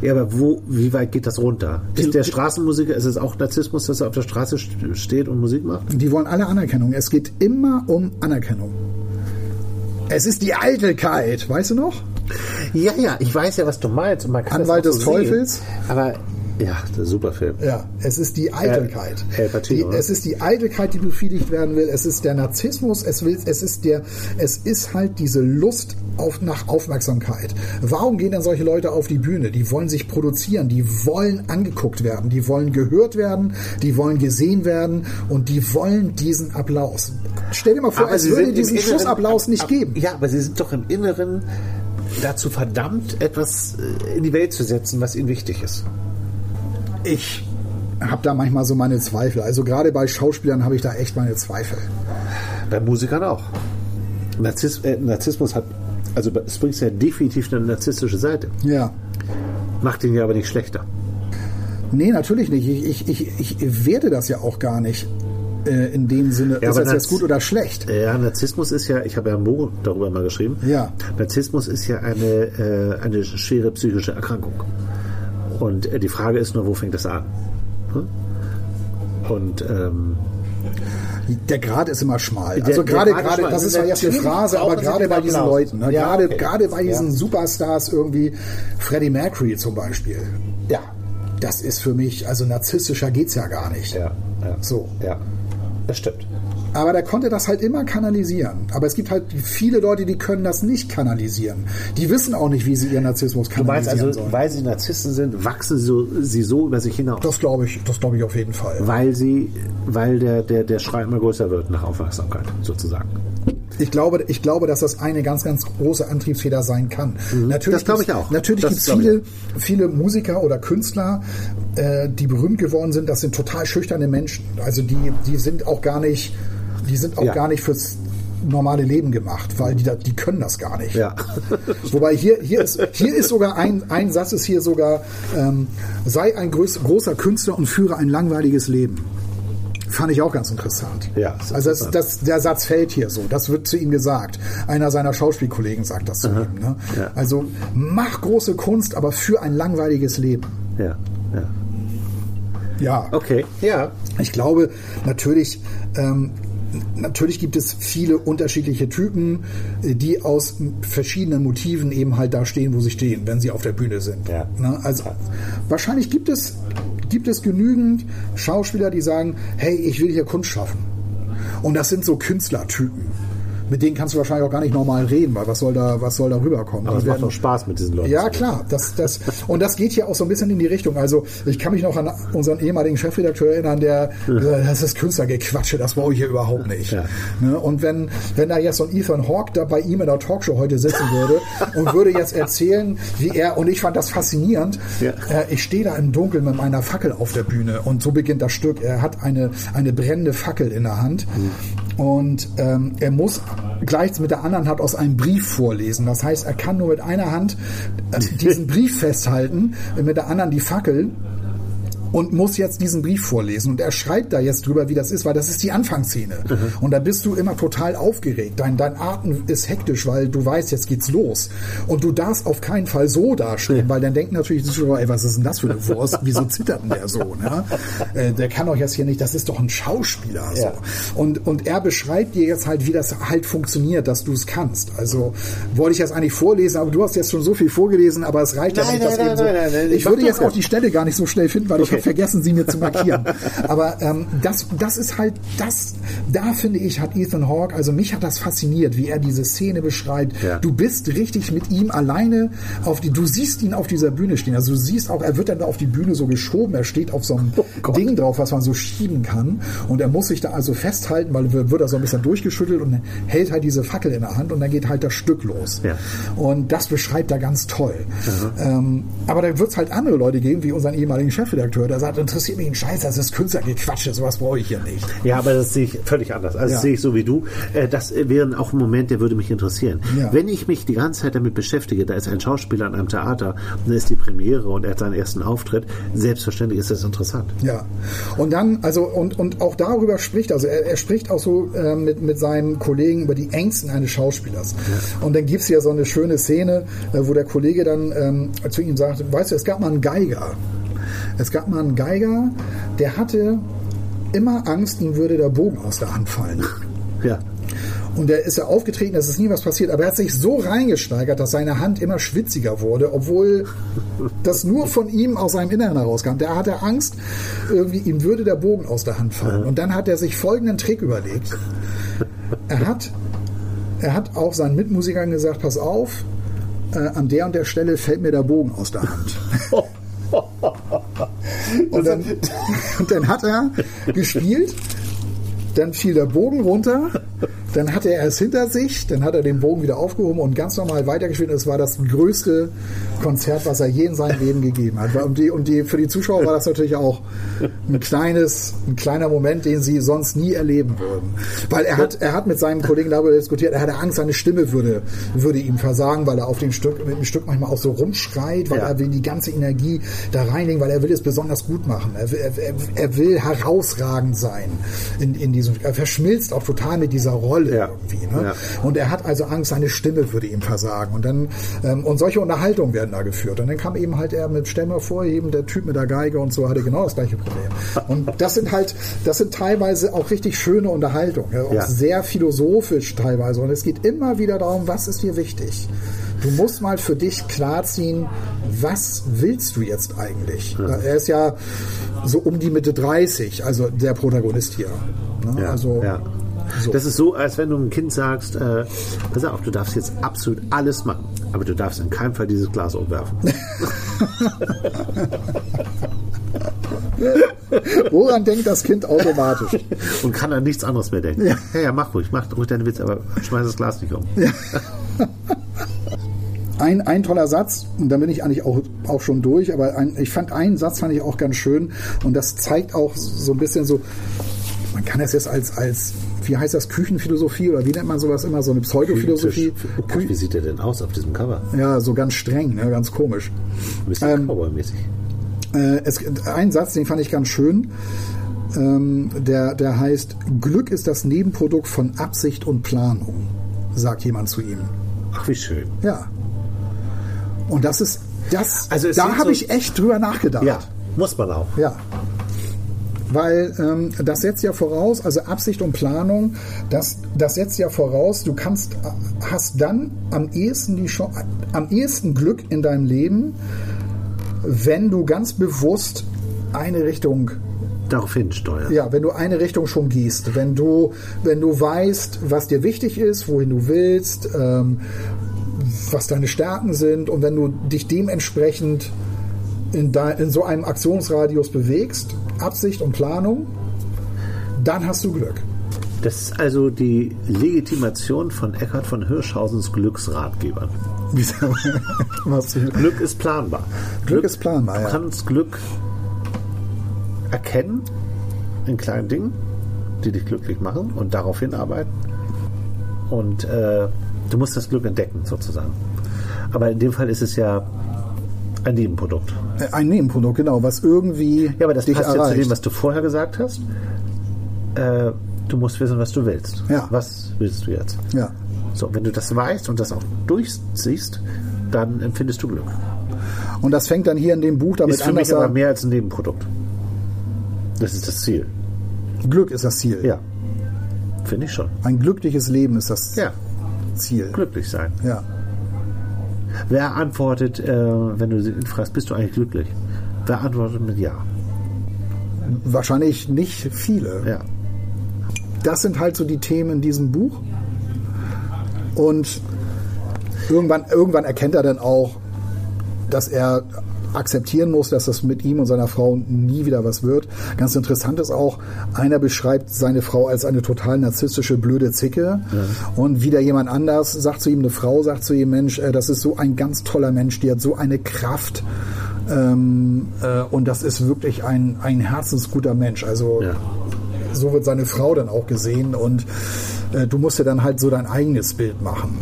[0.00, 1.82] Ja, aber wo, wie weit geht das runter?
[1.94, 5.38] Ist der Straßenmusiker, ist es auch Narzissmus, dass er auf der Straße st- steht und
[5.38, 5.84] Musik macht?
[5.92, 6.92] Die wollen alle Anerkennung.
[6.92, 8.72] Es geht immer um Anerkennung.
[10.08, 12.02] Es ist die Eitelkeit, weißt du noch?
[12.72, 14.26] Ja, ja, ich weiß ja, was du meinst.
[14.26, 15.54] Und man kann Anwalt auch des so Teufels?
[15.56, 16.14] Sehen, aber
[16.58, 17.54] Ja, der super Film.
[17.62, 19.24] Ja, es ist die Eitelkeit.
[19.36, 19.96] El Pacino, die, ne?
[19.96, 21.88] es ist die Eitelkeit, die befriedigt werden will.
[21.88, 23.02] Es ist der Narzissmus.
[23.02, 24.02] Es will, es ist der,
[24.38, 27.54] es ist halt diese Lust auf, nach Aufmerksamkeit.
[27.80, 29.50] Warum gehen dann solche Leute auf die Bühne?
[29.50, 30.68] Die wollen sich produzieren.
[30.68, 32.30] Die wollen angeguckt werden.
[32.30, 33.54] Die wollen gehört werden.
[33.82, 35.06] Die wollen gesehen werden.
[35.28, 37.12] Und die wollen diesen Applaus.
[37.52, 39.94] Stell dir mal vor, es sie würde diesen Inneren- Schlussapplaus nicht ab- geben.
[39.96, 41.42] Ja, aber sie sind doch im Inneren
[42.20, 43.76] dazu verdammt, etwas
[44.06, 45.84] äh, in die Welt zu setzen, was ihnen wichtig ist.
[47.04, 47.44] Ich
[48.00, 49.42] habe da manchmal so meine Zweifel.
[49.42, 51.78] Also gerade bei Schauspielern habe ich da echt meine Zweifel.
[52.70, 53.42] Bei Musikern auch.
[54.38, 55.64] Narziss, äh, Narzissmus hat,
[56.14, 58.48] also Springs ja definitiv eine narzisstische Seite.
[58.64, 58.92] Ja.
[59.82, 60.84] Macht ihn ja aber nicht schlechter.
[61.92, 62.66] Nee, natürlich nicht.
[62.66, 65.06] Ich, ich, ich, ich werte das ja auch gar nicht
[65.66, 67.88] äh, in dem Sinne, Ja, ist das jetzt gut oder schlecht.
[67.90, 70.56] Ja, Narzissmus ist ja, ich habe ja ein Buch darüber mal geschrieben.
[70.66, 70.92] Ja.
[71.18, 74.54] Narzissmus ist ja eine, äh, eine schwere psychische Erkrankung.
[75.60, 77.24] Und äh, die Frage ist nur, wo fängt das an?
[77.92, 78.08] Hm?
[79.28, 80.16] Und ähm,
[81.48, 82.56] Der Grad ist immer schmal.
[82.56, 85.52] Der- also gerade, gerade, das ist zwar jetzt eine Phrase, aber gerade bei diesen Applaus.
[85.54, 85.92] Leuten, ne?
[85.92, 86.36] Ja, gerade, okay.
[86.36, 87.12] gerade bei diesen Ja.
[87.12, 88.32] Superstars irgendwie,
[88.78, 90.18] Freddie Mercury zum Beispiel.
[90.68, 90.80] ja,
[91.40, 93.94] Das ist für mich, also narzisstischer geht's ja gar nicht.
[93.94, 94.10] ja,
[94.42, 94.56] ja.
[94.60, 94.88] So.
[95.02, 95.18] Ja,
[95.86, 96.26] das stimmt.
[96.74, 98.66] Aber der konnte das halt immer kanalisieren.
[98.72, 101.64] Aber es gibt halt viele Leute, die können das nicht kanalisieren.
[101.96, 104.32] Die wissen auch nicht, wie sie ihren Narzissmus Du meinst kanalisieren also, sollen.
[104.32, 107.20] weil sie Narzissten sind, wachsen so, sie so über sich hinaus.
[107.22, 108.76] Das glaube ich, das glaube ich auf jeden Fall.
[108.80, 109.52] Weil sie,
[109.86, 113.08] weil der, der, der Schrei immer größer wird nach Aufmerksamkeit, sozusagen.
[113.78, 117.14] Ich glaube, ich glaube, dass das eine ganz, ganz große Antriebsfeder sein kann.
[117.34, 117.70] Natürlich Mhm.
[117.72, 118.30] Das glaube ich auch.
[118.30, 119.22] Natürlich gibt es viele,
[119.58, 121.22] viele Musiker oder Künstler,
[121.76, 123.08] äh, die berühmt geworden sind.
[123.08, 124.44] Das sind total schüchterne Menschen.
[124.64, 126.34] Also die, die sind auch gar nicht,
[126.88, 127.34] die sind auch Ja.
[127.34, 127.96] gar nicht fürs
[128.48, 130.94] normale Leben gemacht, weil die, da- die können das gar nicht.
[130.96, 131.14] Ja.
[131.92, 135.02] Wobei hier, hier, ist, hier ist sogar ein, ein Satz ist hier sogar,
[135.36, 135.68] ähm,
[136.04, 138.96] sei ein groß, großer Künstler und führe ein langweiliges Leben.
[139.88, 141.10] Fand ich auch ganz interessant.
[141.16, 143.26] Ja, also das, das, der Satz fällt hier so.
[143.28, 144.40] Das wird zu ihm gesagt.
[144.66, 146.58] Einer seiner Schauspielkollegen sagt das zu ihm.
[146.58, 146.76] Ne?
[146.96, 147.10] Ja.
[147.14, 150.44] Also mach große Kunst, aber für ein langweiliges Leben.
[150.78, 150.96] Ja,
[151.34, 151.42] ja.
[152.80, 153.06] Ja.
[153.12, 153.92] Okay, ja.
[154.18, 154.70] Ich glaube,
[155.04, 155.60] natürlich,
[155.96, 156.30] ähm,
[156.96, 159.44] natürlich gibt es viele unterschiedliche Typen,
[159.82, 163.62] äh, die aus verschiedenen Motiven eben halt da stehen, wo sie stehen, wenn sie auf
[163.62, 164.28] der Bühne sind.
[164.28, 164.48] Ja.
[164.58, 164.80] Ne?
[164.82, 165.04] Also
[165.68, 166.56] wahrscheinlich gibt es,
[167.08, 168.04] gibt es genügend
[168.34, 170.78] Schauspieler, die sagen, hey, ich will hier Kunst schaffen.
[171.62, 173.02] Und das sind so Künstlertypen.
[173.72, 176.16] Mit denen kannst du wahrscheinlich auch gar nicht normal reden, weil was soll da, was
[176.16, 176.86] soll da rüberkommen?
[176.88, 178.10] Aber es macht doch Spaß mit diesen Leuten.
[178.10, 178.66] ja, klar.
[178.68, 180.98] Das, das, und das geht hier auch so ein bisschen in die Richtung.
[180.98, 184.98] Also ich kann mich noch an unseren ehemaligen Chefredakteur erinnern, der gesagt hat, das ist
[184.98, 186.92] Künstlergequatsche, das brauche ich hier überhaupt nicht.
[186.92, 187.04] Ja.
[187.40, 187.58] Ne?
[187.58, 190.58] Und wenn, wenn da jetzt so ein Ethan Hawke da bei ihm in der Talkshow
[190.58, 191.40] heute sitzen würde
[191.78, 195.12] und würde jetzt erzählen, wie er, und ich fand das faszinierend, Ja.
[195.30, 198.42] äh, ich stehe da im Dunkeln mit meiner Fackel auf der Bühne und so beginnt
[198.42, 198.82] das Stück.
[198.82, 201.26] Er hat eine, eine brennende Fackel in der Hand
[201.96, 203.40] und ähm, er muss
[203.84, 206.06] gleich mit der anderen Hand aus einem Brief vorlesen.
[206.06, 207.56] Das heißt, er kann nur mit einer Hand
[208.12, 211.10] äh, diesen Brief festhalten, mit der anderen die Fackel
[212.12, 213.72] und muss jetzt diesen Brief vorlesen.
[213.72, 216.44] Und er schreibt da jetzt drüber, wie das ist, weil das ist die Anfangsszene.
[216.80, 218.52] Und da bist du immer total aufgeregt.
[218.60, 221.50] Dein, dein Atem ist hektisch, weil du weißt, jetzt geht's los.
[221.86, 225.08] Und du darfst auf keinen Fall so dastehen, weil dann denken natürlich die Zuschauer, ey,
[225.08, 226.18] was ist denn das für eine Wurst?
[226.22, 227.34] Wieso zittert denn der so?
[227.34, 227.64] Ne?
[228.14, 230.50] Äh, der kann doch jetzt hier nicht, das ist doch ein Schauspieler.
[230.54, 230.62] So.
[230.62, 230.72] Ja.
[231.14, 234.90] Und, und er beschreibt dir jetzt halt, wie das halt funktioniert, dass du es kannst.
[234.98, 235.32] Also
[235.74, 238.56] wollte ich jetzt eigentlich vorlesen, aber du hast jetzt schon so viel vorgelesen, aber es
[238.56, 239.44] reicht ja nicht, das nein, eben so.
[239.44, 240.54] nein, nein, nein, Ich mach würde jetzt auch das.
[240.54, 241.92] die Stelle gar nicht so schnell finden, weil ich Okay.
[241.96, 243.24] habe vergessen, sie mir zu markieren.
[243.68, 245.94] Aber ähm, das, das ist halt, das,
[246.32, 249.82] da finde ich, hat Ethan Hawke, also mich hat das fasziniert, wie er diese Szene
[249.82, 250.42] beschreibt.
[250.42, 250.58] Ja.
[250.58, 252.50] Du bist richtig mit ihm alleine
[252.84, 254.54] auf die, du siehst ihn auf dieser Bühne stehen.
[254.54, 257.12] Also du siehst auch, er wird dann da auf die Bühne so geschoben, er steht
[257.12, 257.52] auf so einem
[257.84, 257.92] Oh.
[257.92, 259.60] Ding drauf, was man so schieben kann.
[259.88, 263.00] Und er muss sich da also festhalten, weil wird er so ein bisschen durchgeschüttelt und
[263.26, 265.80] hält halt diese Fackel in der Hand und dann geht halt das Stück los.
[265.82, 265.98] Ja.
[266.36, 267.94] Und das beschreibt er ganz toll.
[268.58, 272.18] Ähm, aber da wird es halt andere Leute geben, wie unseren ehemaligen Chefredakteur, der sagt,
[272.18, 275.06] interessiert mich ein Scheiß, das ist Künstlergequatsche, sowas brauche ich hier nicht.
[275.24, 276.56] Ja, aber das sehe ich völlig anders.
[276.56, 276.74] Also Ja.
[276.74, 277.44] das sehe ich so wie du.
[277.74, 280.00] Äh, Das wäre auch ein Moment, der würde mich interessieren.
[280.18, 280.32] Ja.
[280.32, 283.54] Wenn ich mich die ganze Zeit damit beschäftige, da ist ein Schauspieler an einem Theater
[283.84, 285.84] und da ist die Premiere und er hat seinen ersten Auftritt,
[286.14, 287.50] selbstverständlich ist das interessant.
[287.62, 287.84] Ja.
[288.38, 291.94] Und dann, also, und, und auch darüber spricht, also er, er spricht auch so äh,
[291.94, 294.74] mit, mit seinem Kollegen über die Ängsten eines Schauspielers.
[295.20, 298.80] Und dann gibt's ja so eine schöne Szene, äh, wo der Kollege dann ähm, zu
[298.82, 300.52] ihm sagt, weißt du, es gab mal einen Geiger.
[301.38, 302.50] Es gab mal einen Geiger,
[302.98, 303.58] der hatte
[304.32, 306.64] immer Angst, ihm würde der Bogen aus der Hand fallen.
[307.22, 307.38] Ja.
[308.14, 310.56] Und er ist ja aufgetreten, es ist nie was passiert, aber er hat sich so
[310.56, 313.66] reingesteigert, dass seine Hand immer schwitziger wurde, obwohl
[314.42, 316.36] das nur von ihm aus seinem Inneren herauskam.
[316.36, 317.14] Der hatte Angst,
[317.70, 319.64] irgendwie ihm würde der Bogen aus der Hand fallen.
[319.64, 321.56] Und dann hat er sich folgenden Trick überlegt.
[322.68, 323.10] Er hat,
[324.00, 326.24] er hat auch seinen Mitmusikern gesagt, pass auf,
[326.94, 329.38] äh, an der und der Stelle fällt mir der Bogen aus der Hand.
[331.90, 332.24] und, dann,
[333.08, 333.70] dann hat er
[334.12, 334.74] gespielt,
[335.74, 337.10] dann fiel der Bogen runter,
[337.74, 340.76] dann hatte er es hinter sich, dann hat er den Bogen wieder aufgehoben und ganz
[340.76, 341.50] normal weitergespielt.
[341.50, 342.68] Es war das größte
[343.22, 345.14] Konzert, was er je in seinem Leben gegeben hat.
[345.16, 347.20] Und, die, und die, für die Zuschauer war das natürlich auch
[347.88, 351.34] ein kleines, ein kleiner Moment, den sie sonst nie erleben würden.
[351.70, 354.72] Weil er hat, er hat mit seinem Kollegen darüber diskutiert, er hatte Angst, seine Stimme
[354.72, 355.02] würde,
[355.34, 358.70] würde ihm versagen, weil er auf dem Stück, mit dem Stück manchmal auch so rumschreit,
[358.70, 358.88] weil Ja.
[358.88, 360.00] er will die ganze Energie
[360.32, 362.14] da reinlegen, weil er will es besonders gut machen.
[362.18, 364.70] Er will, er, er will herausragend sein
[365.20, 367.88] in, in diesem, er verschmilzt auch total mit dieser Rolle Ja.
[367.88, 368.26] irgendwie.
[368.26, 368.42] Ne?
[368.44, 368.52] Ja.
[368.82, 371.14] Und er hat also Angst, seine Stimme würde ihm versagen.
[371.14, 371.48] Und dann,
[371.84, 373.60] ähm, und solche Unterhaltungen werden da geführt.
[373.60, 376.06] Und dann kam eben halt er mit, stell mal vor, eben der Typ mit der
[376.06, 377.70] Geige und so hatte genau das gleiche Problem.
[378.08, 378.94] Und das sind halt,
[379.24, 381.52] das sind teilweise auch richtig schöne Unterhaltungen.
[381.52, 381.86] Ja, auch Ja.
[381.86, 383.60] sehr philosophisch teilweise.
[383.60, 385.88] Und es geht immer wieder darum, was ist dir wichtig?
[386.42, 388.26] Du musst mal für dich klarziehen,
[388.80, 390.76] was willst du jetzt eigentlich?
[390.78, 391.54] Er ist ja
[392.24, 394.88] so um die Mitte 30, also der Protagonist hier.
[395.46, 395.62] Ne?
[395.62, 396.20] Ja, also, ja.
[396.80, 396.90] So.
[396.90, 398.84] Das ist so, als wenn du einem Kind sagst, äh,
[399.32, 402.70] pass auf, du darfst jetzt absolut alles machen, aber du darfst in keinem Fall dieses
[402.70, 403.36] Glas umwerfen.
[408.10, 409.80] Woran denkt das Kind automatisch?
[410.22, 411.46] Und kann an nichts anderes mehr denken.
[411.46, 411.56] Ja.
[411.72, 414.24] Ja, ja, mach ruhig, mach ruhig deinen Witz, aber schmeiß das Glas nicht um.
[416.78, 420.16] Ein, ein toller Satz, und da bin ich eigentlich auch, auch schon durch, aber ein,
[420.18, 421.92] ich fand einen Satz fand ich auch ganz schön
[422.24, 424.00] und das zeigt auch so ein bisschen so,
[424.92, 426.14] man kann es jetzt als, als
[426.48, 429.72] wie heißt das, Küchenphilosophie oder wie nennt man sowas immer, so eine Pseudophilosophie?
[429.98, 431.62] Oh Gott, wie sieht der denn aus auf diesem Cover?
[431.76, 433.50] Ja, so ganz streng, ne, ganz komisch.
[434.04, 434.94] Ein bisschen Ähm, Cowboy-mäßig.
[435.74, 437.90] Äh, es, ein Satz, den fand ich ganz schön.
[438.76, 443.46] Ähm, der, der heißt: Glück ist das Nebenprodukt von Absicht und Planung,
[443.94, 444.78] sagt jemand zu ihm.
[445.34, 445.84] Ach, wie schön.
[446.02, 446.26] Ja.
[447.68, 448.20] Und das ist,
[448.50, 450.64] das, Also da habe so- ich echt drüber nachgedacht.
[450.64, 450.78] Ja,
[451.16, 451.66] muss man auch.
[451.76, 451.96] Ja.
[453.32, 456.54] Weil ähm, das setzt ja voraus, also Absicht und Planung,
[456.90, 458.92] das, das setzt ja voraus, du kannst,
[459.40, 461.08] hast dann am ehesten, die
[461.72, 463.54] am ehesten Glück in deinem Leben,
[464.62, 466.24] wenn du ganz bewusst
[466.72, 467.50] eine Richtung
[468.08, 468.92] Daraufhin steuern.
[468.92, 471.12] ja, wenn du eine Richtung schon gehst, wenn du,
[471.44, 475.00] wenn du weißt, was dir wichtig ist, wohin du willst, ähm,
[476.10, 479.10] was deine Stärken sind und wenn du dich dementsprechend
[479.92, 483.66] in, de, in so einem Aktionsradius bewegst, Absicht und Planung,
[484.82, 485.54] dann hast du Glück.
[486.22, 490.88] Das ist also die Legitimation von Eckhard von Hirschhausens Glücksratgebern.
[492.44, 493.84] was, Glück ist planbar.
[494.26, 495.08] Glück ist planbar, Du ja.
[495.08, 495.78] kannst Glück
[497.50, 498.02] erkennen
[498.86, 499.52] in kleinen Dingen,
[500.24, 502.12] die dich glücklich machen und darauf hinarbeiten.
[503.30, 504.06] Und äh,
[504.50, 505.92] du musst das Glück entdecken, sozusagen.
[506.72, 507.84] Aber in dem Fall ist es ja
[508.84, 509.52] ein Nebenprodukt.
[509.92, 512.56] Ein Nebenprodukt, genau, was irgendwie Ja, aber das dich passt ja erreicht.
[512.56, 513.80] zu dem, was du vorher gesagt hast.
[514.94, 515.30] Äh,
[515.68, 516.82] du musst wissen, was du willst.
[516.88, 517.06] Ja.
[517.10, 518.16] Was willst du jetzt?
[518.34, 518.50] ja.
[518.94, 521.40] So, wenn du das weißt und das auch durchziehst,
[521.90, 522.84] dann empfindest du Glück.
[523.80, 525.64] Und das fängt dann hier in dem Buch damit Ist für an, mich dass aber
[525.64, 526.66] er, mehr als ein Nebenprodukt.
[527.98, 528.66] Das ist das Ziel.
[529.48, 530.20] Glück ist das Ziel.
[530.22, 530.38] Ja.
[531.44, 531.88] Finde ich schon.
[532.02, 533.52] Ein glückliches Leben ist das Ja.
[534.14, 534.50] Ziel.
[534.52, 535.10] Glücklich sein.
[535.24, 535.42] Ja.
[536.88, 539.88] Wer antwortet, äh, wenn du ihn fragst, bist du eigentlich glücklich?
[540.46, 541.32] Wer antwortet mit Ja?
[542.84, 544.42] Wahrscheinlich nicht viele.
[544.46, 544.60] Ja.
[545.82, 547.60] das sind halt so die Themen in diesem Buch.
[549.14, 549.60] Und
[550.68, 552.36] irgendwann, irgendwann erkennt er dann auch,
[553.30, 553.82] dass er
[554.34, 557.48] akzeptieren muss, dass das mit ihm und seiner Frau nie wieder was wird.
[557.76, 558.78] Ganz interessant ist auch,
[559.14, 562.60] einer beschreibt seine Frau als eine total narzisstische, blöde Zicke.
[563.16, 566.28] Und wieder jemand anders sagt zu ihm, eine Frau sagt zu ihm, Mensch, äh, das
[566.28, 568.82] ist so ein ganz toller Mensch, die hat so eine Kraft.
[569.50, 573.24] Ähm, äh, und das ist wirklich ein, ein herzensguter Mensch.
[573.24, 573.74] Also Ja.
[574.52, 576.46] so wird seine Frau dann auch gesehen und
[577.12, 579.38] äh, du musst dir dann halt so dein eigenes Bild machen.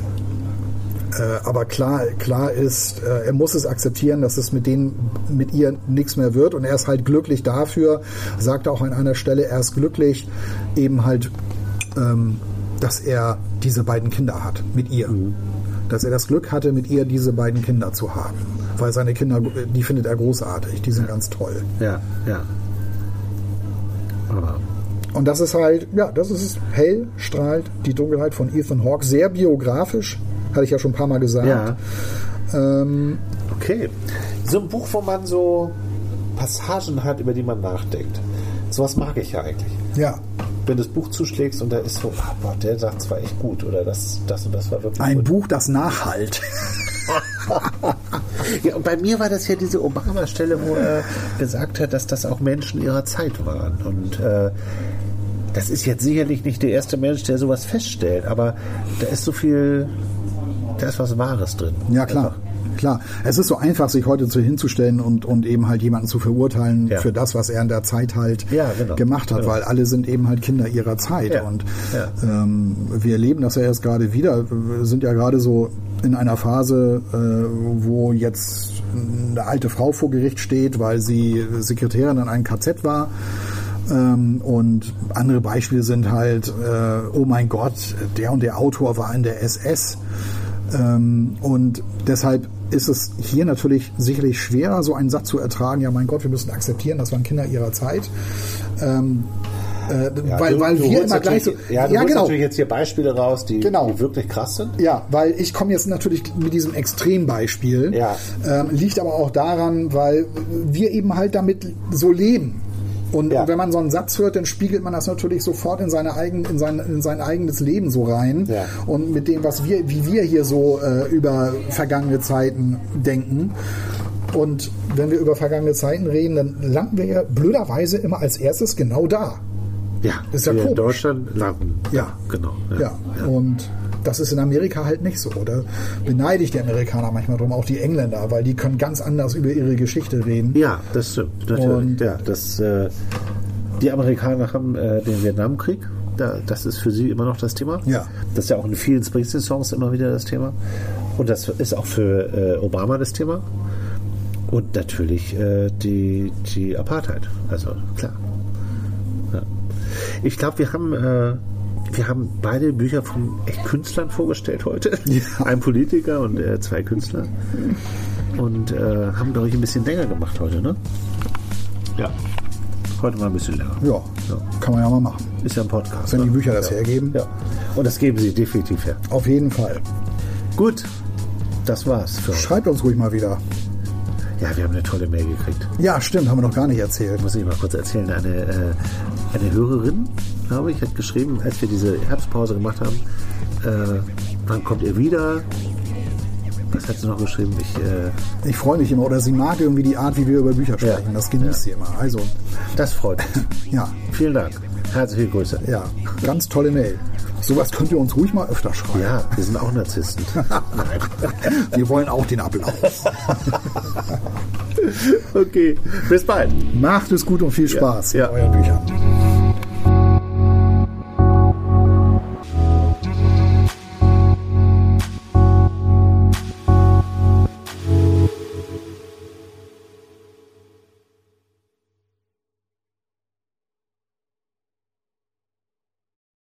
[1.18, 5.52] Äh, aber klar, klar ist, äh, er muss es akzeptieren, dass es mit denen, mit
[5.52, 8.02] ihr nichts mehr wird und er ist halt glücklich dafür,
[8.38, 10.28] sagt auch an einer Stelle, er ist glücklich
[10.76, 11.30] eben halt,
[11.96, 12.36] ähm,
[12.80, 15.08] dass er diese beiden Kinder hat mit ihr.
[15.88, 18.36] Dass er das Glück hatte, mit ihr diese beiden Kinder zu haben.
[18.78, 21.62] Weil seine Kinder, die findet er großartig, die sind ganz toll.
[21.80, 22.42] Ja, ja.
[24.28, 24.60] Aber
[25.12, 29.04] Und das ist halt, ja, das ist hell, strahlt die Dunkelheit von Ethan Hawke.
[29.04, 30.18] Sehr biografisch,
[30.52, 31.46] hatte ich ja schon ein paar Mal gesagt.
[31.46, 31.76] Ja.
[32.54, 33.18] Ähm,
[33.56, 33.90] Okay.
[34.46, 35.70] So ein Buch, wo man so
[36.36, 38.18] Passagen hat, über die man nachdenkt.
[38.70, 39.72] Sowas mag ich ja eigentlich.
[39.96, 40.18] ja.
[40.66, 43.36] Wenn du das Buch zuschlägst und da ist so, ah, boah, der sagt zwar echt
[43.40, 45.24] gut oder das, das und das war wirklich Ein gut.
[45.24, 46.40] Buch, das nachhalt.
[48.62, 51.02] Ja, und bei mir war das ja diese Obama-Stelle, wo er
[51.38, 53.74] gesagt hat, dass das auch Menschen ihrer Zeit waren.
[53.84, 54.50] Und äh,
[55.54, 58.54] das ist jetzt sicherlich nicht der erste Mensch, der sowas feststellt, aber
[59.00, 59.88] da ist so viel,
[60.80, 61.74] da ist was Wahres drin.
[61.90, 62.26] Ja, klar.
[62.26, 62.38] Einfach.
[62.76, 66.18] Klar, es ist so einfach, sich heute zu hinzustellen und, und eben halt jemanden zu
[66.18, 67.00] verurteilen Ja.
[67.00, 68.94] für das, was er in der Zeit halt Ja, genau.
[68.94, 69.50] gemacht hat, Genau.
[69.52, 71.34] weil alle sind eben halt Kinder ihrer Zeit.
[71.34, 71.42] Ja.
[71.42, 71.64] Und
[72.22, 75.70] ähm, wir erleben das ja erst gerade wieder, wir sind ja gerade so
[76.02, 82.16] in einer Phase, äh, wo jetzt eine alte Frau vor Gericht steht, weil sie Sekretärin
[82.18, 83.08] in einem KZ war.
[83.90, 89.14] Ähm, und andere Beispiele sind halt, äh, oh mein Gott, der und der Autor war
[89.14, 89.98] in der SS.
[90.74, 95.80] Ähm, und deshalb ist es hier natürlich sicherlich schwerer, so einen Satz zu ertragen.
[95.80, 98.08] Ja, mein Gott, wir müssen akzeptieren, das waren Kinder ihrer Zeit.
[98.80, 99.24] Ähm,
[99.90, 101.52] äh, Ja, weil, du- weil du wir immer gleich so.
[101.68, 102.20] Ja, du holst genau.
[102.22, 103.90] natürlich jetzt hier Beispiele raus, die, Genau.
[103.90, 104.80] die wirklich krass sind.
[104.80, 107.92] Ja, weil ich komme jetzt natürlich mit diesem Extrembeispiel.
[107.94, 108.14] Ja.
[108.46, 110.26] Ähm, liegt aber auch daran, weil
[110.66, 112.60] wir eben halt damit so leben.
[113.12, 113.46] Und Ja.
[113.48, 116.44] wenn man so einen Satz hört, dann spiegelt man das natürlich sofort in seine eigen,
[116.44, 118.46] in sein, in sein eigenes Leben so rein.
[118.48, 118.64] Ja.
[118.86, 123.50] Und mit dem, was wir, wie wir hier so äh, über vergangene Zeiten denken.
[124.34, 128.76] Und wenn wir über vergangene Zeiten reden, dann landen wir ja blöderweise immer als erstes
[128.76, 129.34] genau da.
[130.02, 130.76] Ja, Ist ja wir in komisch.
[130.76, 131.80] Deutschland landen.
[131.92, 132.12] Ja.
[132.30, 132.52] genau.
[132.78, 132.96] Ja,
[133.26, 133.68] und
[134.04, 135.30] das ist in Amerika halt nicht so.
[135.44, 135.62] Da
[136.04, 139.50] beneide ich die Amerikaner manchmal drum, auch die Engländer, weil die können ganz anders über
[139.50, 140.52] ihre Geschichte reden.
[140.56, 141.48] Ja, das stimmt.
[141.48, 141.66] Natürlich.
[141.66, 142.88] Und- ja, das, äh,
[143.82, 145.78] die Amerikaner haben äh, den Vietnamkrieg.
[146.16, 147.80] Da, das ist für sie immer noch das Thema.
[147.86, 148.06] Ja.
[148.34, 150.52] Das ist ja auch in vielen Springsteen-Songs immer wieder das Thema.
[151.16, 153.40] Und das ist auch für äh, Obama das Thema.
[154.50, 157.22] Und natürlich äh, die, die Apartheid.
[157.50, 158.12] Also klar.
[159.32, 159.42] Ja.
[160.22, 161.34] Ich glaube, wir haben äh,
[161.92, 164.98] wir haben beide Bücher von echt Künstlern vorgestellt heute.
[165.44, 167.26] Ein Politiker und äh, zwei Künstler.
[168.36, 170.76] Und äh, haben, glaube ich, ein bisschen länger gemacht heute, ne?
[171.96, 172.10] Ja.
[173.02, 173.76] Heute mal ein bisschen länger.
[173.82, 174.02] Ja,
[174.60, 175.24] kann man ja mal machen.
[175.42, 176.12] Ist ja ein Podcast.
[176.12, 176.32] Wenn die ne?
[176.32, 176.76] Bücher das ja.
[176.76, 177.12] hergeben.
[177.14, 177.26] Ja.
[177.74, 178.96] Und das geben sie definitiv her.
[179.10, 179.80] Auf jeden Fall.
[180.56, 180.84] Gut.
[181.66, 182.20] Das war's.
[182.34, 183.38] Schreibt uns ruhig mal wieder.
[184.40, 185.68] Ja, wir haben eine tolle Mail gekriegt.
[185.78, 187.20] Ja, stimmt, haben wir noch gar nicht erzählt.
[187.22, 188.10] Muss ich mal kurz erzählen.
[188.10, 190.08] Eine, äh, eine Hörerin,
[190.50, 192.96] glaube ich, hat geschrieben, als wir diese Herbstpause gemacht haben,
[193.64, 194.00] äh,
[194.46, 195.42] wann kommt ihr wieder?
[196.72, 197.52] Was hat sie noch geschrieben?
[197.60, 198.10] Ich, äh,
[198.48, 200.94] Ich freue mich immer, oder sie mag irgendwie die Art, wie wir über Bücher Ja.
[200.94, 201.14] sprechen.
[201.14, 201.86] Das genießt sie immer.
[201.98, 202.18] Also,
[202.76, 203.44] das freut mich.
[203.72, 204.52] ja, Vielen Dank.
[204.92, 205.60] Herzliche Grüße.
[205.68, 205.84] ja,
[206.24, 206.98] ganz tolle Mail.
[207.42, 209.00] Sowas könnt ihr uns ruhig mal öfter schreiben.
[209.02, 210.24] Ja, wir sind auch Narzissten.
[211.74, 212.72] Wir wollen auch den Applaus.
[215.34, 215.76] Okay,
[216.08, 216.50] bis bald.
[216.80, 218.26] Macht es gut und viel Spaß Ja.
[218.32, 218.78] mit euren Büchern.